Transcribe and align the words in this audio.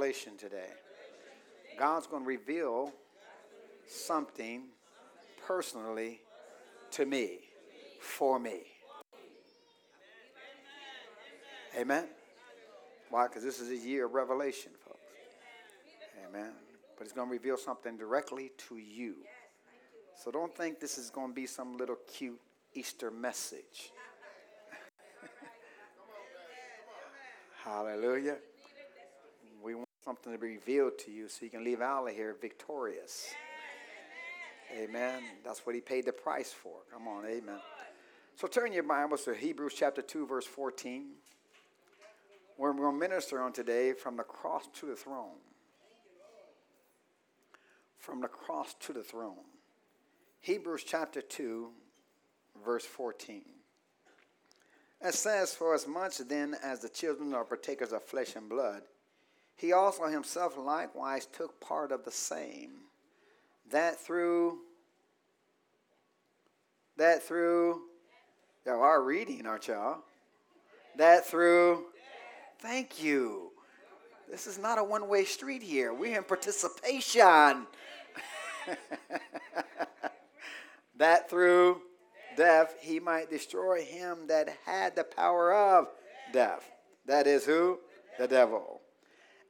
revelation 0.00 0.34
today. 0.38 0.70
God's 1.78 2.06
going 2.06 2.22
to 2.22 2.26
reveal 2.26 2.90
something 3.86 4.62
personally 5.46 6.20
to 6.92 7.04
me, 7.04 7.40
for 8.00 8.38
me. 8.38 8.60
Amen. 11.78 12.06
Why? 13.10 13.28
Because 13.28 13.44
this 13.44 13.60
is 13.60 13.68
a 13.68 13.76
year 13.76 14.06
of 14.06 14.14
revelation, 14.14 14.72
folks. 14.86 15.00
Amen. 16.26 16.52
But 16.96 17.04
it's 17.04 17.12
going 17.12 17.28
to 17.28 17.32
reveal 17.32 17.58
something 17.58 17.98
directly 17.98 18.52
to 18.68 18.78
you. 18.78 19.16
So 20.16 20.30
don't 20.30 20.56
think 20.56 20.80
this 20.80 20.96
is 20.96 21.10
going 21.10 21.28
to 21.28 21.34
be 21.34 21.46
some 21.46 21.76
little 21.76 21.98
cute 22.10 22.40
Easter 22.72 23.10
message. 23.10 23.92
Hallelujah. 27.64 28.38
Something 30.04 30.32
to 30.32 30.38
be 30.38 30.48
revealed 30.48 30.98
to 31.04 31.10
you 31.10 31.28
so 31.28 31.44
you 31.44 31.50
can 31.50 31.62
leave 31.62 31.82
out 31.82 32.08
of 32.08 32.14
here 32.14 32.34
victorious. 32.40 33.26
Amen. 34.74 35.22
That's 35.44 35.66
what 35.66 35.74
he 35.74 35.80
paid 35.80 36.06
the 36.06 36.12
price 36.12 36.52
for. 36.52 36.76
Come 36.92 37.06
on, 37.06 37.26
amen. 37.26 37.58
So 38.36 38.46
turn 38.46 38.72
your 38.72 38.84
Bibles 38.84 39.24
to 39.24 39.34
Hebrews 39.34 39.74
chapter 39.76 40.00
2, 40.00 40.26
verse 40.26 40.46
14. 40.46 41.10
Where 42.56 42.72
we're 42.72 42.78
going 42.78 43.00
to 43.00 43.08
minister 43.08 43.42
on 43.42 43.52
today 43.52 43.92
from 43.92 44.16
the 44.16 44.22
cross 44.22 44.68
to 44.80 44.86
the 44.86 44.96
throne. 44.96 45.36
From 47.98 48.20
the 48.22 48.28
cross 48.28 48.74
to 48.80 48.92
the 48.94 49.02
throne. 49.02 49.44
Hebrews 50.40 50.84
chapter 50.86 51.20
2, 51.20 51.68
verse 52.64 52.84
14. 52.84 53.42
It 55.02 55.14
says, 55.14 55.54
For 55.54 55.74
as 55.74 55.86
much 55.86 56.18
then 56.18 56.56
as 56.62 56.80
the 56.80 56.88
children 56.88 57.34
are 57.34 57.44
partakers 57.44 57.92
of 57.92 58.02
flesh 58.02 58.36
and 58.36 58.48
blood, 58.48 58.82
he 59.56 59.72
also 59.72 60.06
himself 60.06 60.56
likewise 60.56 61.26
took 61.26 61.60
part 61.60 61.92
of 61.92 62.04
the 62.04 62.10
same, 62.10 62.70
that 63.70 63.98
through 63.98 64.58
that 66.96 67.22
through 67.22 67.82
y'all 68.66 68.82
are 68.82 69.02
reading, 69.02 69.46
aren't 69.46 69.68
y'all? 69.68 69.98
That 70.96 71.24
through 71.24 71.84
thank 72.58 73.02
you. 73.02 73.50
This 74.30 74.46
is 74.46 74.58
not 74.58 74.78
a 74.78 74.84
one-way 74.84 75.24
street 75.24 75.62
here. 75.62 75.92
We're 75.92 76.18
in 76.18 76.24
participation. 76.24 77.66
that 80.96 81.28
through 81.28 81.80
death 82.36 82.74
he 82.80 83.00
might 83.00 83.30
destroy 83.30 83.82
him 83.82 84.26
that 84.28 84.48
had 84.64 84.94
the 84.94 85.04
power 85.04 85.52
of 85.52 85.88
death. 86.32 86.70
That 87.06 87.26
is 87.26 87.44
who? 87.44 87.78
The 88.18 88.28
devil. 88.28 88.79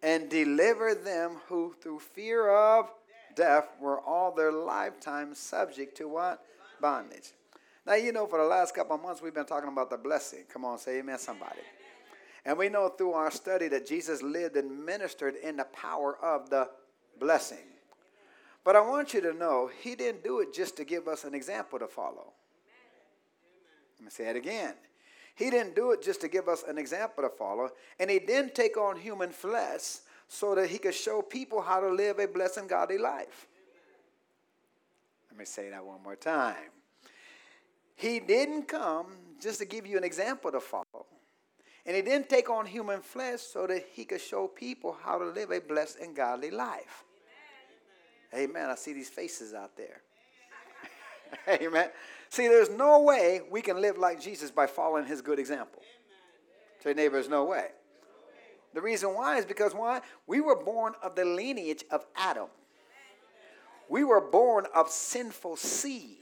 And 0.03 0.31
deliver 0.31 0.95
them 0.95 1.37
who 1.48 1.75
through 1.83 2.01
fear 2.01 2.48
of 2.51 2.91
death 3.37 3.69
were 3.81 4.01
all 4.01 4.34
their 4.34 4.53
lifetime 4.53 5.34
subject 5.34 5.97
to 5.98 6.09
what? 6.09 6.42
Bondage. 6.81 7.33
Now, 7.87 7.95
you 7.95 8.12
know, 8.12 8.27
for 8.27 8.39
the 8.39 8.47
last 8.47 8.75
couple 8.75 8.97
of 8.97 9.03
months, 9.03 9.23
we've 9.23 9.34
been 9.34 9.47
talking 9.47 9.69
about 9.69 9.91
the 9.91 9.97
blessing. 9.97 10.45
Come 10.53 10.65
on, 10.65 10.79
say 10.79 10.98
amen, 10.98 11.19
somebody. 11.19 11.61
And 12.45 12.57
we 12.57 12.69
know 12.69 12.89
through 12.89 13.12
our 13.12 13.31
study 13.31 13.69
that 13.69 13.87
Jesus 13.87 14.23
lived 14.23 14.57
and 14.57 14.84
ministered 14.84 15.34
in 15.37 15.57
the 15.57 15.65
power 15.65 16.17
of 16.23 16.48
the 16.48 16.70
blessing. 17.19 17.59
But 18.64 18.77
I 18.77 18.81
want 18.81 19.14
you 19.14 19.20
to 19.23 19.33
know, 19.33 19.70
he 19.83 19.95
didn't 19.95 20.23
do 20.23 20.41
it 20.41 20.55
just 20.55 20.77
to 20.77 20.85
give 20.85 21.09
us 21.09 21.25
an 21.25 21.35
example 21.35 21.79
to 21.79 21.87
follow. 21.87 22.33
Let 23.98 24.05
me 24.05 24.11
say 24.11 24.29
it 24.29 24.37
again. 24.37 24.75
He 25.34 25.50
didn't 25.50 25.75
do 25.75 25.92
it 25.92 26.03
just 26.03 26.20
to 26.20 26.28
give 26.28 26.48
us 26.48 26.64
an 26.67 26.78
example 26.78 27.23
to 27.23 27.31
follow, 27.31 27.70
and 27.98 28.11
he 28.11 28.19
didn't 28.19 28.55
take 28.55 28.77
on 28.77 28.97
human 28.97 29.31
flesh 29.31 29.98
so 30.28 30.55
that 30.55 30.69
he 30.69 30.78
could 30.78 30.95
show 30.95 31.23
people 31.23 31.61
how 31.61 31.81
to 31.81 31.89
live 31.89 32.19
a 32.19 32.27
blessed 32.27 32.59
and 32.59 32.69
godly 32.69 32.98
life. 32.98 33.48
Let 35.31 35.39
me 35.39 35.45
say 35.45 35.70
that 35.70 35.84
one 35.84 36.03
more 36.03 36.17
time. 36.17 36.70
He 37.96 38.20
didn't 38.20 38.68
come 38.68 39.07
just 39.41 39.58
to 39.58 39.64
give 39.64 39.86
you 39.86 39.96
an 39.96 40.05
example 40.05 40.52
to 40.52 40.61
follow. 40.61 41.07
And 41.86 41.97
he 41.97 42.02
didn't 42.02 42.29
take 42.29 42.51
on 42.51 42.67
human 42.67 43.01
flesh 43.01 43.41
so 43.41 43.67
that 43.67 43.85
he 43.92 44.05
could 44.05 44.20
show 44.20 44.47
people 44.47 44.97
how 45.02 45.18
to 45.18 45.24
live 45.24 45.51
a 45.51 45.61
blessed 45.61 45.98
and 46.01 46.14
godly 46.14 46.51
life. 46.51 47.05
Amen. 48.35 48.51
Amen. 48.51 48.70
I 48.70 48.74
see 48.74 48.92
these 48.92 49.08
faces 49.08 49.55
out 49.55 49.77
there. 49.77 50.02
Amen. 51.48 51.91
See, 52.30 52.46
there's 52.46 52.70
no 52.70 53.02
way 53.02 53.41
we 53.51 53.61
can 53.61 53.80
live 53.80 53.98
like 53.98 54.20
Jesus 54.20 54.51
by 54.52 54.67
following 54.67 55.05
his 55.05 55.20
good 55.20 55.39
example. 55.39 55.83
Say, 56.83 56.95
neighbor, 56.95 57.14
there's 57.14 57.29
no 57.29 57.45
way. 57.45 57.68
The 58.73 58.80
reason 58.80 59.14
why 59.14 59.39
is 59.39 59.45
because 59.45 59.74
why? 59.74 60.01
We 60.29 60.41
were 60.41 60.57
born 60.57 60.95
of 61.02 61.17
the 61.17 61.24
lineage 61.24 61.85
of 61.91 62.07
Adam. 62.17 62.46
We 63.89 64.05
were 64.05 64.20
born 64.20 64.67
of 64.73 64.89
sinful 64.89 65.57
seed. 65.57 66.18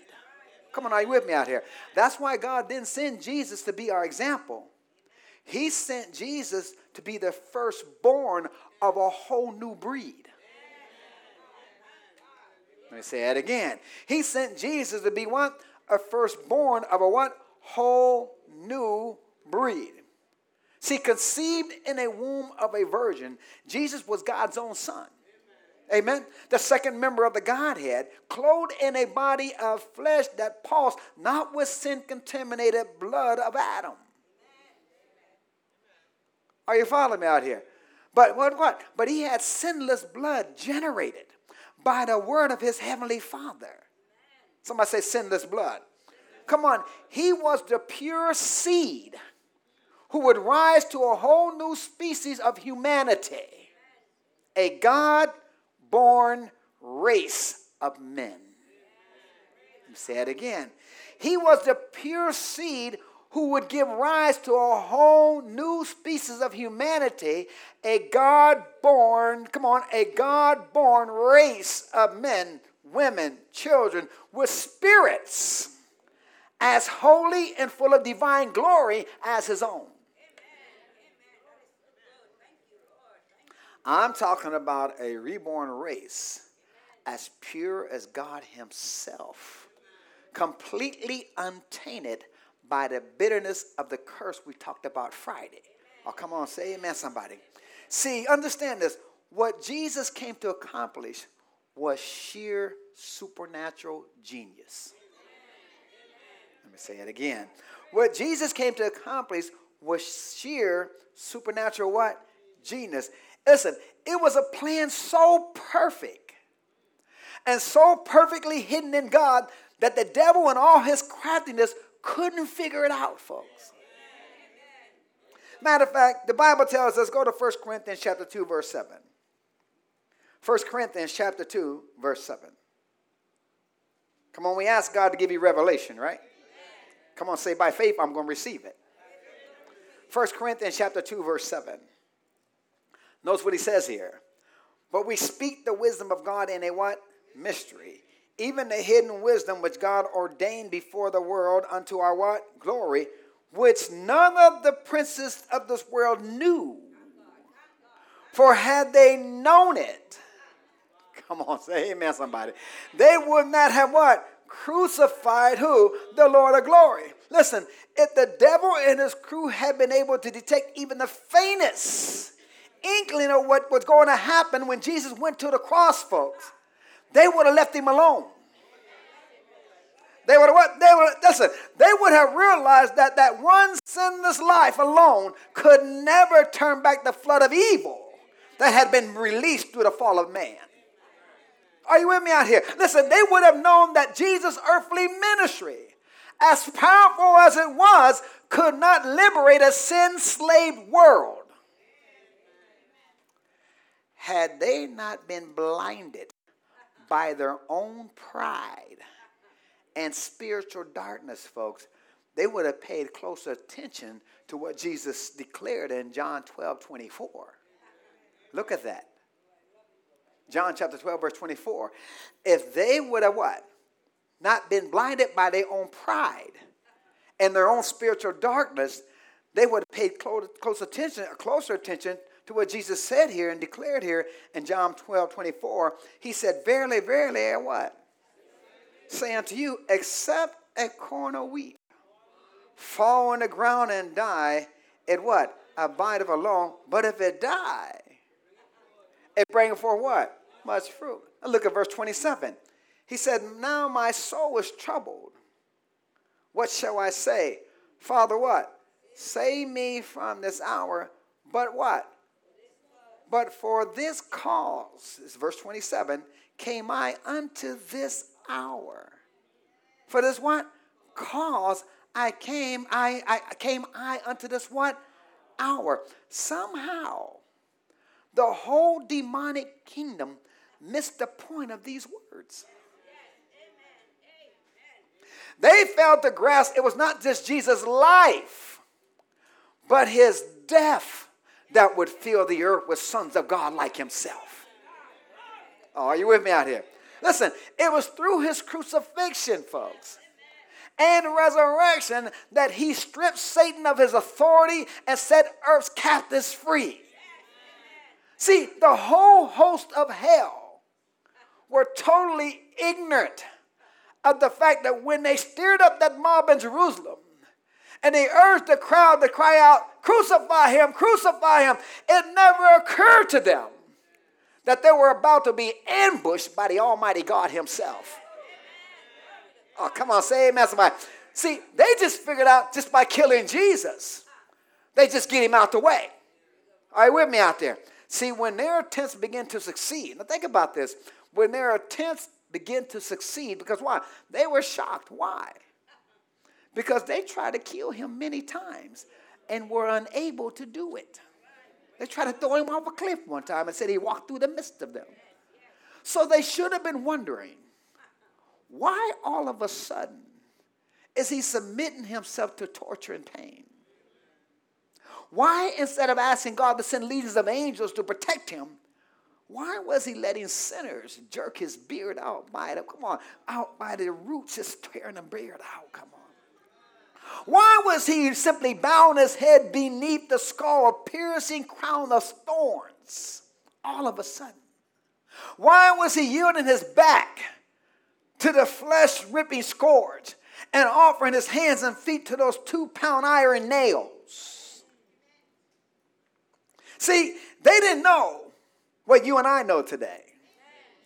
Come 0.73 0.87
on, 0.87 0.95
are 0.95 1.03
you 1.03 1.09
with 1.09 1.27
me 1.27 1.35
out 1.35 1.47
here? 1.47 1.63
That's 1.95 2.17
why 2.17 2.39
God 2.39 2.69
didn't 2.69 2.87
send 2.87 3.21
Jesus 3.21 3.63
to 3.63 3.75
be 3.75 3.91
our 3.91 4.05
example. 4.05 4.65
He 5.45 5.69
sent 5.69 6.15
Jesus 6.15 6.73
to 6.95 7.03
be 7.03 7.19
the 7.19 7.33
firstborn 7.33 8.49
of 8.81 8.97
a 8.97 9.11
whole 9.11 9.53
new 9.53 9.75
breed. 9.75 10.29
Let 12.91 12.97
me 12.97 13.03
say 13.03 13.21
that 13.21 13.37
again. 13.37 13.79
He 14.07 14.23
sent 14.23 14.57
Jesus 14.57 15.03
to 15.03 15.11
be 15.11 15.27
what? 15.27 15.61
A 15.91 15.99
firstborn 15.99 16.85
of 16.91 17.01
a 17.01 17.09
what? 17.09 17.37
Whole 17.61 18.37
new 18.57 19.19
breed. 19.51 19.93
See, 20.81 20.99
conceived 20.99 21.73
in 21.87 21.99
a 21.99 22.09
womb 22.09 22.51
of 22.59 22.75
a 22.75 22.85
virgin, 22.85 23.39
Jesus 23.67 24.07
was 24.07 24.23
God's 24.23 24.57
own 24.57 24.75
son. 24.75 25.07
Amen. 25.93 26.25
The 26.51 26.59
second 26.59 27.01
member 27.01 27.25
of 27.25 27.33
the 27.33 27.41
Godhead, 27.41 28.09
clothed 28.29 28.75
in 28.81 28.95
a 28.95 29.07
body 29.07 29.53
of 29.61 29.83
flesh 29.83 30.27
that 30.37 30.63
pulsed 30.63 30.99
not 31.19 31.55
with 31.55 31.69
sin 31.69 32.03
contaminated 32.07 32.87
blood 33.01 33.39
of 33.39 33.57
Adam. 33.57 33.95
Are 36.67 36.77
you 36.77 36.85
following 36.85 37.21
me 37.21 37.27
out 37.27 37.43
here? 37.43 37.63
But 38.15 38.37
what, 38.37 38.59
what? 38.59 38.83
But 38.97 39.09
he 39.09 39.23
had 39.23 39.41
sinless 39.41 40.05
blood 40.05 40.59
generated 40.59 41.27
by 41.83 42.05
the 42.05 42.19
word 42.19 42.51
of 42.51 42.61
his 42.61 42.79
heavenly 42.79 43.21
Father. 43.21 43.88
Somebody 44.69 44.91
say 44.91 45.01
sinless 45.01 45.47
blood. 45.47 45.81
Come 46.47 46.67
on. 46.67 46.81
He 47.09 47.33
was 47.33 47.63
the 47.63 47.79
pure 47.79 48.35
seed 48.35 49.17
who 50.11 50.21
would 50.27 50.37
rise 50.37 50.85
to 50.87 51.05
a 51.05 51.17
whole 51.17 51.57
new 51.57 51.75
species 51.75 52.39
of 52.39 52.59
humanity, 52.59 53.71
a 54.55 54.79
God 54.79 55.31
born 55.91 56.51
race 56.83 57.69
of 57.81 57.99
men. 57.99 58.37
Say 59.95 60.19
it 60.19 60.29
again. 60.29 60.71
He 61.19 61.39
was 61.39 61.65
the 61.65 61.75
pure 61.75 62.35
seed 62.35 62.99
who 63.31 63.49
would 63.53 63.71
give 63.71 63.89
rise 63.89 64.37
to 64.39 64.53
a 64.53 64.81
whole 64.81 65.41
new 65.41 65.87
species 65.87 66.43
of 66.43 66.53
humanity, 66.53 67.47
a 67.83 68.07
God 68.13 68.63
born, 68.83 69.47
come 69.47 69.65
on, 69.65 69.83
a 69.95 70.05
God 70.15 70.75
born 70.75 71.09
race 71.09 71.89
of 71.95 72.21
men 72.21 72.61
women, 72.93 73.39
children 73.53 74.09
with 74.33 74.51
spirits 74.51 75.77
as 76.61 76.87
holy 76.87 77.53
and 77.59 77.71
full 77.71 77.95
of 77.95 78.03
divine 78.03 78.53
glory 78.53 79.07
as 79.25 79.47
his 79.47 79.63
own. 79.63 79.87
I'm 83.85 84.13
talking 84.13 84.53
about 84.53 85.01
a 85.01 85.17
reborn 85.17 85.71
race 85.71 86.51
as 87.07 87.31
pure 87.41 87.89
as 87.91 88.05
God 88.05 88.43
Himself, 88.45 89.67
completely 90.35 91.29
untainted 91.39 92.25
by 92.69 92.87
the 92.89 93.03
bitterness 93.17 93.73
of 93.79 93.89
the 93.89 93.97
curse 93.97 94.43
we 94.47 94.53
talked 94.53 94.85
about 94.85 95.15
Friday. 95.15 95.63
Oh, 96.05 96.13
come 96.13 96.35
on, 96.35 96.47
say 96.47 96.75
amen, 96.75 96.95
somebody. 96.95 97.37
See, 97.89 98.27
understand 98.27 98.83
this. 98.83 98.99
What 99.31 99.63
Jesus 99.63 100.11
came 100.11 100.35
to 100.37 100.51
accomplish 100.51 101.25
was 101.79 102.01
sheer 102.01 102.75
supernatural 102.95 104.05
genius. 104.23 104.95
Let 106.65 106.73
me 106.73 106.79
say 106.79 106.99
it 106.99 107.09
again. 107.09 107.47
What 107.93 108.15
Jesus 108.15 108.53
came 108.53 108.75
to 108.75 108.85
accomplish 108.85 109.47
was 109.81 110.35
sheer 110.37 110.91
supernatural 111.15 111.93
what? 111.93 112.21
Genius. 112.65 113.11
Listen, 113.47 113.77
it 114.05 114.21
was 114.21 114.37
a 114.37 114.43
plan 114.57 114.91
so 114.91 115.51
perfect 115.55 116.33
and 117.47 117.61
so 117.61 117.97
perfectly 117.97 118.61
hidden 118.61 118.95
in 118.95 119.09
God 119.09 119.45
that 119.81 119.97
the 119.97 120.05
devil 120.05 120.49
and 120.49 120.59
all 120.59 120.81
his 120.81 121.03
craftiness 121.03 121.73
couldn't 122.03 122.47
figure 122.47 122.85
it 122.85 122.91
out, 122.91 123.21
folks. 123.21 123.73
Matter 125.61 125.85
of 125.85 125.93
fact, 125.93 126.27
the 126.27 126.35
Bible 126.35 126.67
tells 126.67 126.99
us, 126.99 127.11
go 127.11 127.25
to 127.25 127.33
1 127.37 127.53
Corinthians 127.65 128.01
chapter 128.01 128.25
2, 128.25 128.45
verse 128.45 128.71
7. 128.71 128.89
1 130.45 130.59
Corinthians 130.71 131.13
chapter 131.13 131.45
2, 131.45 131.83
verse 132.01 132.23
7. 132.25 132.49
Come 134.33 134.47
on, 134.47 134.57
we 134.57 134.67
ask 134.67 134.95
God 134.95 135.11
to 135.11 135.17
give 135.17 135.33
you 135.33 135.41
revelation, 135.41 135.97
right? 135.99 136.21
Come 137.17 137.29
on, 137.29 137.37
say 137.37 137.55
by 137.55 137.71
faith, 137.71 137.97
I'm 138.01 138.13
going 138.13 138.27
to 138.27 138.29
receive 138.29 138.65
it. 138.65 138.77
1 140.13 140.27
Corinthians 140.39 140.79
chapter 140.79 141.03
2, 141.03 141.23
verse 141.23 141.45
7. 141.45 141.79
Notice 143.25 143.45
what 143.45 143.53
he 143.53 143.59
says 143.59 143.87
here. 143.87 144.21
But 144.93 145.07
we 145.07 145.17
speak 145.17 145.65
the 145.65 145.75
wisdom 145.75 146.11
of 146.13 146.25
God 146.25 146.49
in 146.49 146.63
a 146.65 146.71
what? 146.71 147.01
Mystery. 147.37 148.01
Even 148.39 148.69
the 148.69 148.77
hidden 148.77 149.21
wisdom 149.21 149.61
which 149.61 149.81
God 149.81 150.07
ordained 150.15 150.71
before 150.71 151.11
the 151.11 151.21
world 151.21 151.65
unto 151.71 151.99
our 151.99 152.15
what? 152.15 152.43
Glory, 152.61 153.09
which 153.53 153.91
none 153.91 154.37
of 154.39 154.63
the 154.63 154.73
princes 154.73 155.43
of 155.53 155.69
this 155.69 155.85
world 155.91 156.25
knew. 156.25 156.79
For 158.33 158.55
had 158.55 158.93
they 158.93 159.17
known 159.17 159.77
it, 159.77 160.19
come 161.29 161.43
on, 161.43 161.61
say 161.61 161.93
amen, 161.93 162.15
somebody, 162.15 162.53
they 162.97 163.17
would 163.25 163.47
not 163.47 163.71
have 163.71 163.93
what? 163.93 164.27
Crucified 164.49 165.59
who? 165.59 165.95
The 166.17 166.27
Lord 166.27 166.59
of 166.59 166.65
glory. 166.65 167.13
Listen, 167.31 167.67
if 167.97 168.15
the 168.15 168.35
devil 168.39 168.73
and 168.81 168.99
his 168.99 169.15
crew 169.15 169.49
had 169.49 169.77
been 169.77 169.93
able 169.93 170.19
to 170.19 170.31
detect 170.31 170.77
even 170.77 170.97
the 170.97 171.07
faintest 171.07 172.33
inkling 172.83 173.31
of 173.31 173.45
what 173.45 173.71
was 173.71 173.85
going 173.85 174.09
to 174.09 174.17
happen 174.17 174.67
when 174.67 174.81
Jesus 174.81 175.13
went 175.19 175.39
to 175.41 175.51
the 175.51 175.59
cross, 175.59 176.03
folks, 176.03 176.51
they 177.13 177.29
would 177.29 177.47
have 177.47 177.55
left 177.55 177.77
him 177.77 177.89
alone. 177.89 178.25
They 180.27 180.37
would 180.37 180.47
have 180.47 180.55
what? 180.55 180.79
They 180.79 180.91
would 180.95 181.15
listen. 181.23 181.49
They 181.79 181.91
would 182.01 182.13
have 182.13 182.35
realized 182.35 182.97
that 182.97 183.17
that 183.17 183.43
one 183.43 183.79
sinless 183.85 184.41
life 184.41 184.79
alone 184.79 185.33
could 185.55 185.83
never 185.83 186.47
turn 186.53 186.83
back 186.83 187.03
the 187.03 187.15
flood 187.15 187.43
of 187.43 187.53
evil 187.53 187.99
that 188.59 188.73
had 188.73 188.93
been 188.93 189.15
released 189.15 189.73
through 189.73 189.85
the 189.85 189.91
fall 189.91 190.19
of 190.19 190.31
man. 190.31 190.57
Are 191.89 191.99
you 191.99 192.09
with 192.09 192.23
me 192.23 192.31
out 192.31 192.47
here? 192.47 192.63
Listen, 192.79 193.09
they 193.09 193.23
would 193.31 193.43
have 193.43 193.57
known 193.57 193.95
that 193.95 194.15
Jesus' 194.15 194.59
earthly 194.71 195.07
ministry, 195.07 195.95
as 196.41 196.69
powerful 196.71 197.37
as 197.39 197.57
it 197.57 197.75
was, 197.75 198.23
could 198.49 198.75
not 198.75 199.07
liberate 199.07 199.63
a 199.63 199.73
sin 199.73 200.19
slaved 200.19 200.89
world 200.91 201.39
had 204.29 204.61
they 204.61 204.87
not 204.87 205.27
been 205.27 205.55
blinded 205.57 206.35
by 207.09 207.33
their 207.33 207.57
own 207.71 208.11
pride 208.15 208.99
and 209.97 210.15
spiritual 210.15 210.85
darkness, 210.95 211.47
folks, 211.47 211.89
they 212.37 212.47
would 212.47 212.67
have 212.67 212.81
paid 212.81 213.15
close 213.15 213.47
attention 213.47 214.21
to 214.47 214.59
what 214.59 214.77
Jesus 214.77 215.31
declared 215.31 215.91
in 215.91 216.13
John 216.13 216.43
12 216.43 216.79
24. 216.79 217.47
Look 218.53 218.71
at 218.71 218.85
that. 218.85 219.08
John 220.51 220.75
chapter 220.77 220.97
12, 220.97 221.21
verse 221.21 221.33
24. 221.35 221.93
If 222.45 222.75
they 222.75 223.01
would 223.01 223.23
have 223.23 223.35
what? 223.35 223.65
Not 224.41 224.71
been 224.71 224.91
blinded 224.91 225.35
by 225.35 225.51
their 225.51 225.71
own 225.71 225.89
pride 225.89 226.53
and 227.41 227.55
their 227.55 227.69
own 227.69 227.83
spiritual 227.83 228.33
darkness, 228.33 229.03
they 229.55 229.67
would 229.67 229.85
have 229.89 229.91
paid 229.91 230.19
close, 230.19 230.49
close 230.61 230.81
attention, 230.81 231.25
closer 231.39 231.75
attention 231.75 232.17
to 232.47 232.55
what 232.55 232.69
Jesus 232.69 233.03
said 233.03 233.31
here 233.31 233.51
and 233.51 233.61
declared 233.61 234.03
here 234.03 234.27
in 234.55 234.65
John 234.65 234.95
12, 234.95 235.35
24. 235.35 235.95
He 236.21 236.33
said, 236.33 236.63
Verily, 236.65 237.01
verily, 237.01 237.53
I 237.53 237.57
what? 237.57 237.97
Say 239.09 239.35
unto 239.35 239.55
you, 239.55 239.79
except 239.89 240.57
a 240.77 240.89
corn 240.89 241.35
of 241.35 241.51
wheat 241.51 241.77
fall 242.79 243.31
on 243.31 243.41
the 243.41 243.49
ground 243.49 243.91
and 243.91 244.15
die, 244.15 244.69
it 245.07 245.23
what? 245.23 245.59
Abideth 245.77 246.29
alone. 246.29 246.75
But 246.89 247.05
if 247.05 247.21
it 247.21 247.41
die, 247.41 248.01
it 249.37 249.49
bringeth 249.51 249.81
forth 249.81 250.01
what? 250.01 250.38
Much 250.69 250.91
fruit. 250.91 251.23
Now 251.43 251.49
look 251.49 251.65
at 251.65 251.73
verse 251.73 251.89
27. 251.89 252.55
He 253.07 253.17
said, 253.17 253.41
Now 253.57 253.89
my 253.89 254.11
soul 254.11 254.59
is 254.59 254.71
troubled. 254.71 255.33
What 256.53 256.69
shall 256.69 256.99
I 256.99 257.09
say? 257.09 257.61
Father, 257.99 258.37
what? 258.37 258.79
Save 259.15 259.69
me 259.69 260.03
from 260.03 260.43
this 260.43 260.61
hour. 260.61 261.11
But 261.51 261.75
what? 261.75 262.07
But 263.31 263.55
for 263.55 263.87
this 263.87 264.21
cause, 264.21 265.19
is 265.25 265.37
verse 265.37 265.57
27, 265.57 266.23
came 266.59 266.91
I 266.91 267.17
unto 267.25 267.79
this 267.91 268.27
hour. 268.47 269.13
For 270.07 270.21
this 270.21 270.39
what? 270.39 270.67
Cause 271.15 271.83
I 272.15 272.31
came, 272.31 272.87
I, 272.91 273.23
I 273.27 273.55
came 273.55 273.87
I 273.95 274.21
unto 274.27 274.49
this 274.49 274.71
what? 274.71 275.01
Hour. 275.59 276.03
Somehow, 276.29 277.37
the 278.35 278.45
whole 278.45 279.01
demonic 279.07 279.87
kingdom 279.87 280.37
missed 280.81 281.19
the 281.19 281.27
point 281.27 281.71
of 281.71 281.85
these 281.85 282.07
words. 282.33 282.65
They 285.61 285.85
failed 285.97 286.23
to 286.23 286.31
grasp 286.31 286.75
it 286.77 286.85
was 286.85 286.97
not 286.97 287.21
just 287.21 287.47
Jesus' 287.47 287.85
life, 287.85 288.81
but 289.89 290.09
his 290.09 290.45
death 290.67 291.29
that 291.73 291.97
would 291.97 292.09
fill 292.09 292.47
the 292.47 292.63
earth 292.63 292.85
with 292.89 292.99
sons 292.99 293.35
of 293.35 293.49
God 293.49 293.75
like 293.75 293.97
himself. 293.97 294.67
Oh, 295.97 296.07
are 296.07 296.17
you 296.17 296.29
with 296.29 296.43
me 296.43 296.51
out 296.53 296.69
here? 296.69 296.85
Listen, 297.23 297.51
it 297.79 297.93
was 297.93 298.07
through 298.07 298.43
his 298.43 298.63
crucifixion, 298.63 299.63
folks, 299.63 300.19
and 300.97 301.27
resurrection 301.37 302.31
that 302.53 302.71
he 302.71 302.95
stripped 302.95 303.39
Satan 303.39 303.85
of 303.85 303.99
his 303.99 304.15
authority 304.15 304.87
and 305.09 305.19
set 305.19 305.57
earth's 305.69 305.89
captives 305.89 306.53
free. 306.53 307.01
See, 308.37 308.69
the 308.81 308.95
whole 308.95 309.47
host 309.47 309.93
of 309.97 310.11
hell 310.11 310.68
were 311.69 311.87
totally 311.97 312.61
ignorant 312.83 313.45
of 314.25 314.41
the 314.41 314.51
fact 314.51 314.83
that 314.85 315.03
when 315.03 315.23
they 315.23 315.37
stirred 315.37 315.81
up 315.81 316.01
that 316.01 316.19
mob 316.19 316.49
in 316.49 316.59
Jerusalem, 316.59 317.17
and 318.03 318.15
they 318.15 318.29
urged 318.29 318.67
the 318.67 318.77
crowd 318.77 319.17
to 319.17 319.29
cry 319.29 319.59
out, 319.59 320.03
Crucify 320.09 320.71
him, 320.71 320.93
crucify 320.93 321.65
him. 321.65 321.77
It 322.09 322.25
never 322.35 322.77
occurred 322.77 323.29
to 323.31 323.41
them 323.41 323.67
that 324.65 324.83
they 324.83 324.91
were 324.91 325.11
about 325.11 325.45
to 325.45 325.53
be 325.53 325.73
ambushed 325.87 326.57
by 326.57 326.69
the 326.69 326.79
Almighty 326.79 327.23
God 327.23 327.51
Himself. 327.51 328.19
Oh, 329.79 329.91
come 329.95 330.11
on, 330.11 330.23
say 330.23 330.49
amen, 330.49 330.67
somebody. 330.67 330.95
See, 331.35 331.61
they 331.77 331.95
just 332.01 332.21
figured 332.21 332.47
out 332.47 332.73
just 332.73 332.91
by 332.91 333.05
killing 333.05 333.47
Jesus, 333.47 334.25
they 334.95 335.09
just 335.09 335.31
get 335.31 335.43
him 335.43 335.55
out 335.55 335.73
the 335.73 335.79
way. 335.79 336.09
Are 336.95 337.07
you 337.07 337.15
with 337.15 337.29
me 337.29 337.39
out 337.39 337.61
there? 337.61 337.79
See, 338.09 338.33
when 338.33 338.57
their 338.57 338.81
attempts 338.81 339.15
begin 339.15 339.47
to 339.49 339.61
succeed, 339.61 340.17
now 340.17 340.25
think 340.25 340.45
about 340.45 340.75
this. 340.75 340.97
When 341.39 341.53
their 341.53 341.75
attempts 341.75 342.29
begin 342.53 342.87
to 342.89 343.01
succeed, 343.01 343.59
because 343.59 343.81
why? 343.81 344.01
They 344.31 344.47
were 344.47 344.63
shocked. 344.63 345.11
Why? 345.11 345.53
because 346.79 347.03
they 347.03 347.23
tried 347.23 347.55
to 347.55 347.59
kill 347.59 347.91
him 347.91 348.21
many 348.21 348.41
times 348.41 349.07
and 349.49 349.69
were 349.69 349.89
unable 349.89 350.49
to 350.53 350.65
do 350.65 350.95
it. 350.95 351.19
They 351.99 352.07
tried 352.07 352.27
to 352.27 352.33
throw 352.33 352.55
him 352.55 352.69
off 352.69 352.87
a 352.87 352.93
cliff 352.93 353.27
one 353.27 353.43
time 353.43 353.67
and 353.67 353.77
said 353.77 353.91
he 353.91 353.99
walked 353.99 354.29
through 354.29 354.39
the 354.39 354.47
midst 354.47 354.81
of 354.81 354.93
them. 354.93 355.07
So 356.05 356.25
they 356.25 356.41
should 356.41 356.73
have 356.73 356.85
been 356.85 357.03
wondering 357.03 357.57
why 358.69 359.13
all 359.25 359.49
of 359.49 359.61
a 359.61 359.67
sudden 359.67 360.21
is 361.17 361.29
he 361.29 361.43
submitting 361.43 362.05
himself 362.05 362.55
to 362.59 362.69
torture 362.69 363.15
and 363.15 363.27
pain? 363.27 363.65
Why, 365.31 365.73
instead 365.77 366.11
of 366.11 366.17
asking 366.17 366.55
God 366.55 366.75
to 366.75 366.85
send 366.85 367.09
legions 367.09 367.37
of 367.37 367.49
angels 367.49 367.93
to 367.95 368.05
protect 368.05 368.51
him, 368.51 368.69
why 369.49 369.79
was 369.79 370.05
he 370.05 370.15
letting 370.15 370.47
sinners 370.47 371.19
jerk 371.31 371.57
his 371.57 371.77
beard 371.77 372.19
out 372.19 372.53
by 372.53 372.75
the, 372.75 372.83
come 372.83 373.05
on, 373.05 373.19
out 373.49 373.79
by 373.79 373.97
the 373.97 374.13
roots, 374.13 374.57
just 374.57 374.83
tearing 374.93 375.15
the 375.15 375.23
beard 375.23 375.61
out? 375.75 375.91
Come 375.91 376.09
on. 376.13 376.21
Why 377.47 377.83
was 377.85 378.07
he 378.07 378.33
simply 378.35 378.75
bowing 378.75 379.17
his 379.17 379.35
head 379.35 379.73
beneath 379.73 380.29
the 380.29 380.39
skull, 380.39 380.89
a 380.89 381.11
piercing 381.11 381.65
crown 381.65 382.13
of 382.13 382.25
thorns 382.25 383.43
all 383.83 384.07
of 384.07 384.19
a 384.19 384.25
sudden? 384.25 384.55
Why 385.57 385.93
was 385.97 386.15
he 386.15 386.31
yielding 386.31 386.67
his 386.67 386.85
back 386.85 387.41
to 388.41 388.53
the 388.53 388.67
flesh 388.67 389.25
ripping 389.27 389.63
scourge 389.63 390.35
and 390.75 390.87
offering 390.89 391.33
his 391.33 391.49
hands 391.49 391.83
and 391.83 391.97
feet 391.97 392.27
to 392.27 392.37
those 392.37 392.59
two 392.67 392.89
pound 392.89 393.25
iron 393.25 393.69
nails? 393.69 394.85
See, 396.99 397.37
they 397.63 397.81
didn't 397.81 398.03
know 398.03 398.48
what 399.09 399.25
you 399.25 399.39
and 399.39 399.47
I 399.47 399.63
know 399.63 399.81
today. 399.81 400.21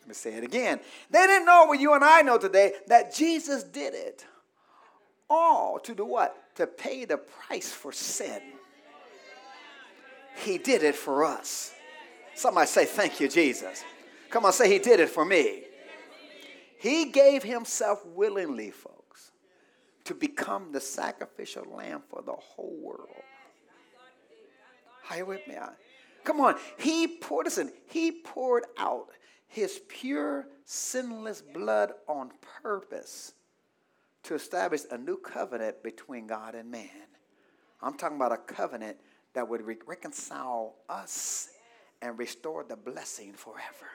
Let 0.00 0.08
me 0.08 0.14
say 0.14 0.34
it 0.34 0.42
again. 0.42 0.80
They 1.08 1.24
didn't 1.24 1.46
know 1.46 1.66
what 1.66 1.78
you 1.78 1.94
and 1.94 2.02
I 2.02 2.22
know 2.22 2.36
today 2.36 2.72
that 2.88 3.14
Jesus 3.14 3.62
did 3.62 3.94
it 3.94 4.26
all 5.30 5.78
to 5.78 5.94
do 5.94 6.04
what? 6.04 6.36
To 6.56 6.66
pay 6.66 7.04
the 7.04 7.16
price 7.16 7.70
for 7.70 7.92
sin. 7.92 8.42
He 10.44 10.58
did 10.58 10.82
it 10.82 10.96
for 10.96 11.24
us. 11.24 11.72
Somebody 12.34 12.66
say, 12.66 12.86
Thank 12.86 13.20
you, 13.20 13.28
Jesus. 13.28 13.84
Come 14.30 14.46
on, 14.46 14.52
say, 14.52 14.70
He 14.70 14.80
did 14.80 14.98
it 14.98 15.08
for 15.08 15.24
me. 15.24 15.62
He 16.78 17.06
gave 17.06 17.44
Himself 17.44 18.04
willingly, 18.04 18.72
folks, 18.72 19.30
to 20.04 20.14
become 20.14 20.72
the 20.72 20.80
sacrificial 20.80 21.64
lamb 21.72 22.02
for 22.10 22.20
the 22.22 22.32
whole 22.32 22.76
world. 22.82 23.22
Are 25.08 25.18
you 25.18 25.26
with 25.26 25.46
me? 25.46 25.54
Come 26.24 26.40
on. 26.40 26.56
He 26.78 27.06
poured, 27.06 27.46
listen, 27.46 27.72
He 27.86 28.12
poured 28.12 28.64
out 28.78 29.08
His 29.46 29.80
pure, 29.88 30.46
sinless 30.64 31.42
blood 31.42 31.92
on 32.08 32.30
purpose 32.62 33.34
to 34.24 34.34
establish 34.34 34.82
a 34.90 34.98
new 34.98 35.16
covenant 35.16 35.82
between 35.82 36.26
God 36.26 36.54
and 36.54 36.70
man. 36.70 36.88
I'm 37.80 37.96
talking 37.96 38.16
about 38.16 38.32
a 38.32 38.36
covenant 38.36 38.96
that 39.34 39.48
would 39.48 39.62
re- 39.62 39.76
reconcile 39.86 40.76
us 40.88 41.48
and 42.00 42.18
restore 42.18 42.64
the 42.64 42.76
blessing 42.76 43.32
forever. 43.32 43.90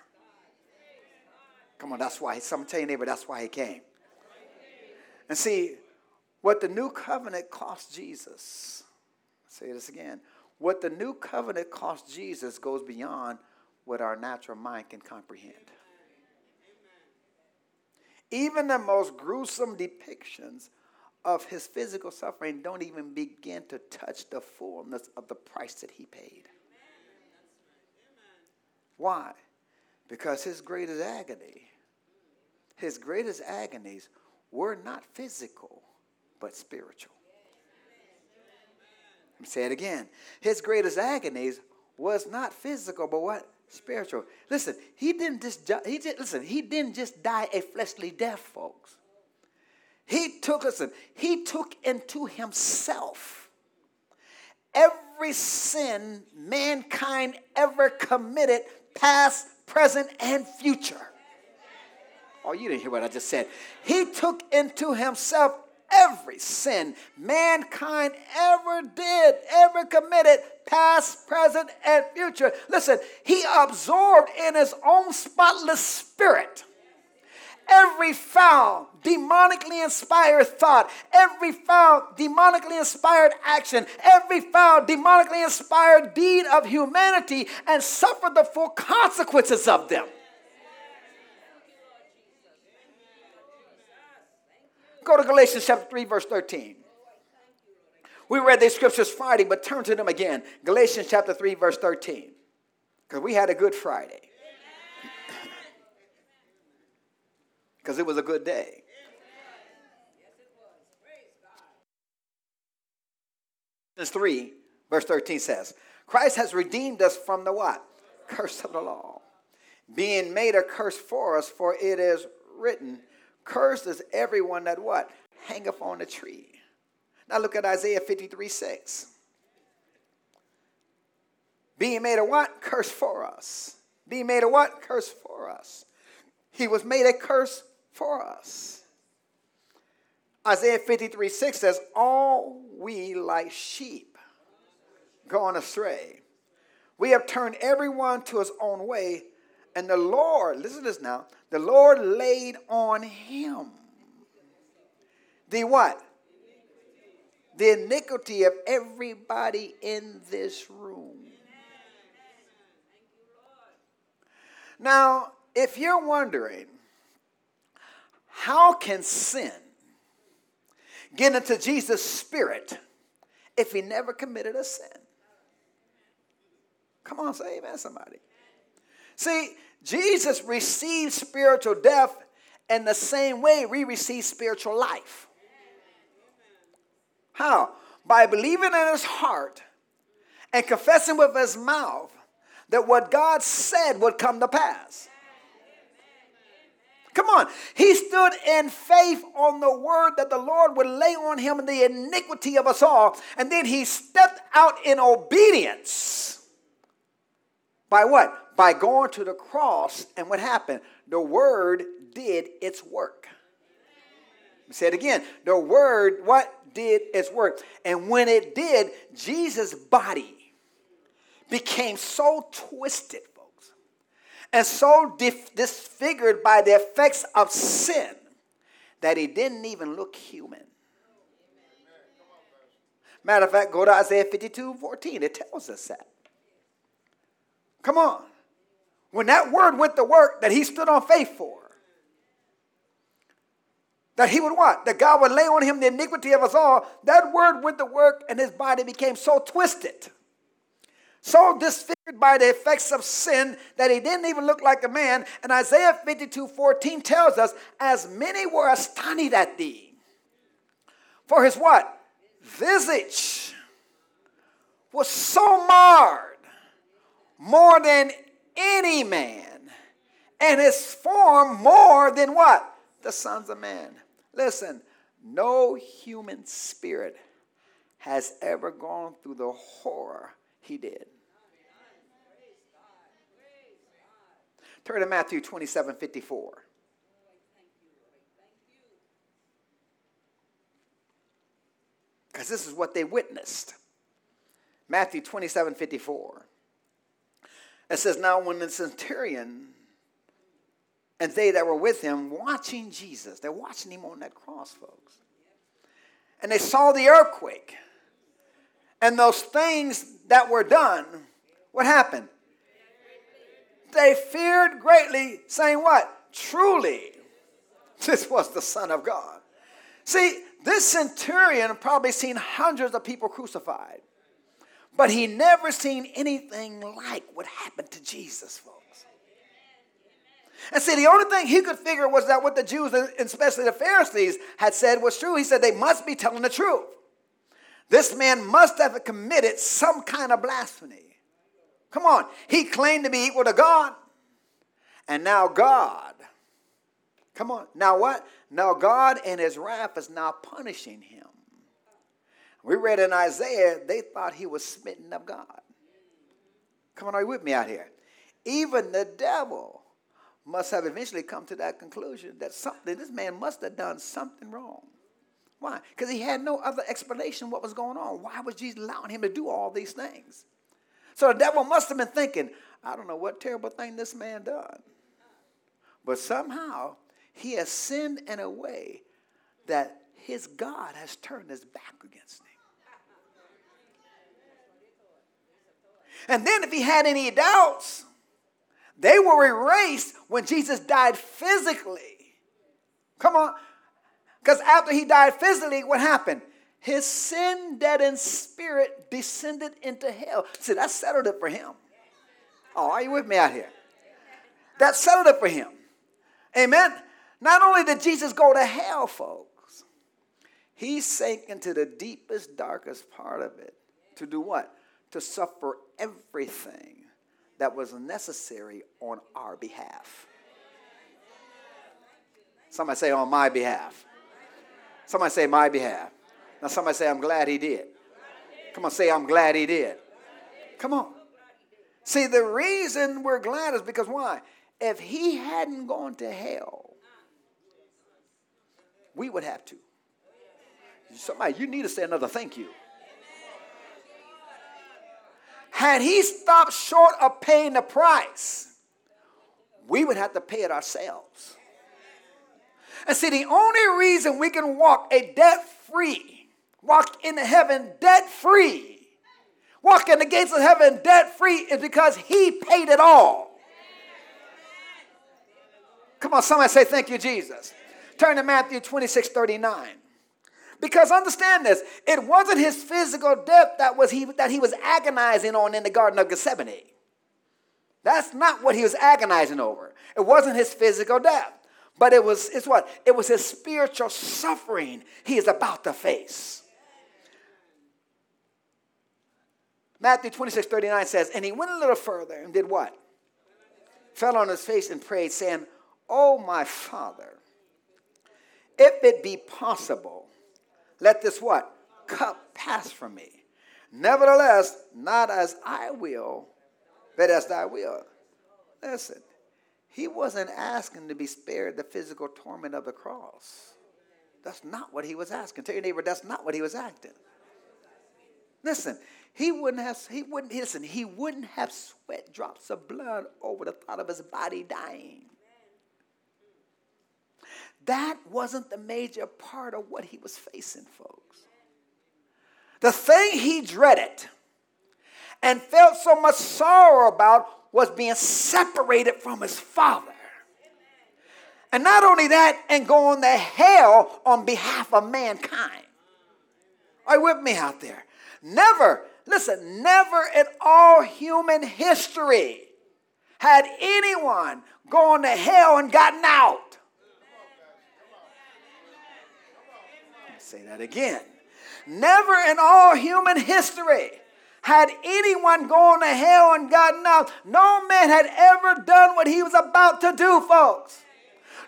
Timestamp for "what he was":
478.63-478.96, 514.94-515.32, 516.46-516.76, 529.89-530.38, 569.16-569.54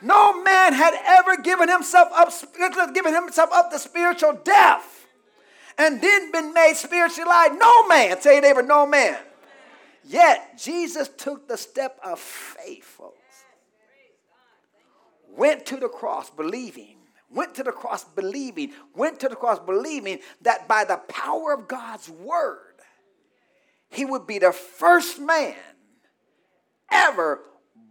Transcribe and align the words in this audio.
No 0.01 0.41
man 0.41 0.73
had 0.73 0.93
ever 1.05 1.37
given 1.41 1.67
himself 1.67 2.09
up, 2.13 2.31
given 2.93 3.13
himself 3.13 3.49
up 3.51 3.69
to 3.71 3.79
spiritual 3.79 4.39
death 4.43 5.07
and 5.77 6.01
then 6.01 6.31
been 6.31 6.53
made 6.53 6.75
spiritually 6.75 7.23
alive. 7.23 7.57
No 7.57 7.87
man. 7.87 8.19
Say 8.21 8.39
neighbor, 8.39 8.61
no 8.61 8.85
man. 8.85 9.17
Yet 10.05 10.57
Jesus 10.57 11.09
took 11.17 11.47
the 11.47 11.57
step 11.57 11.99
of 12.03 12.19
faith, 12.19 12.85
folks. 12.85 13.15
Went 15.29 15.65
to 15.67 15.77
the 15.77 15.89
cross 15.89 16.29
believing 16.29 16.98
went 17.31 17.55
to 17.55 17.63
the 17.63 17.71
cross 17.71 18.03
believing, 18.03 18.71
went 18.95 19.19
to 19.19 19.29
the 19.29 19.35
cross 19.35 19.59
believing 19.59 20.19
that 20.41 20.67
by 20.67 20.83
the 20.83 20.97
power 21.07 21.53
of 21.53 21.67
God's 21.67 22.09
word, 22.09 22.57
he 23.89 24.05
would 24.05 24.27
be 24.27 24.39
the 24.39 24.51
first 24.51 25.19
man 25.19 25.55
ever 26.91 27.41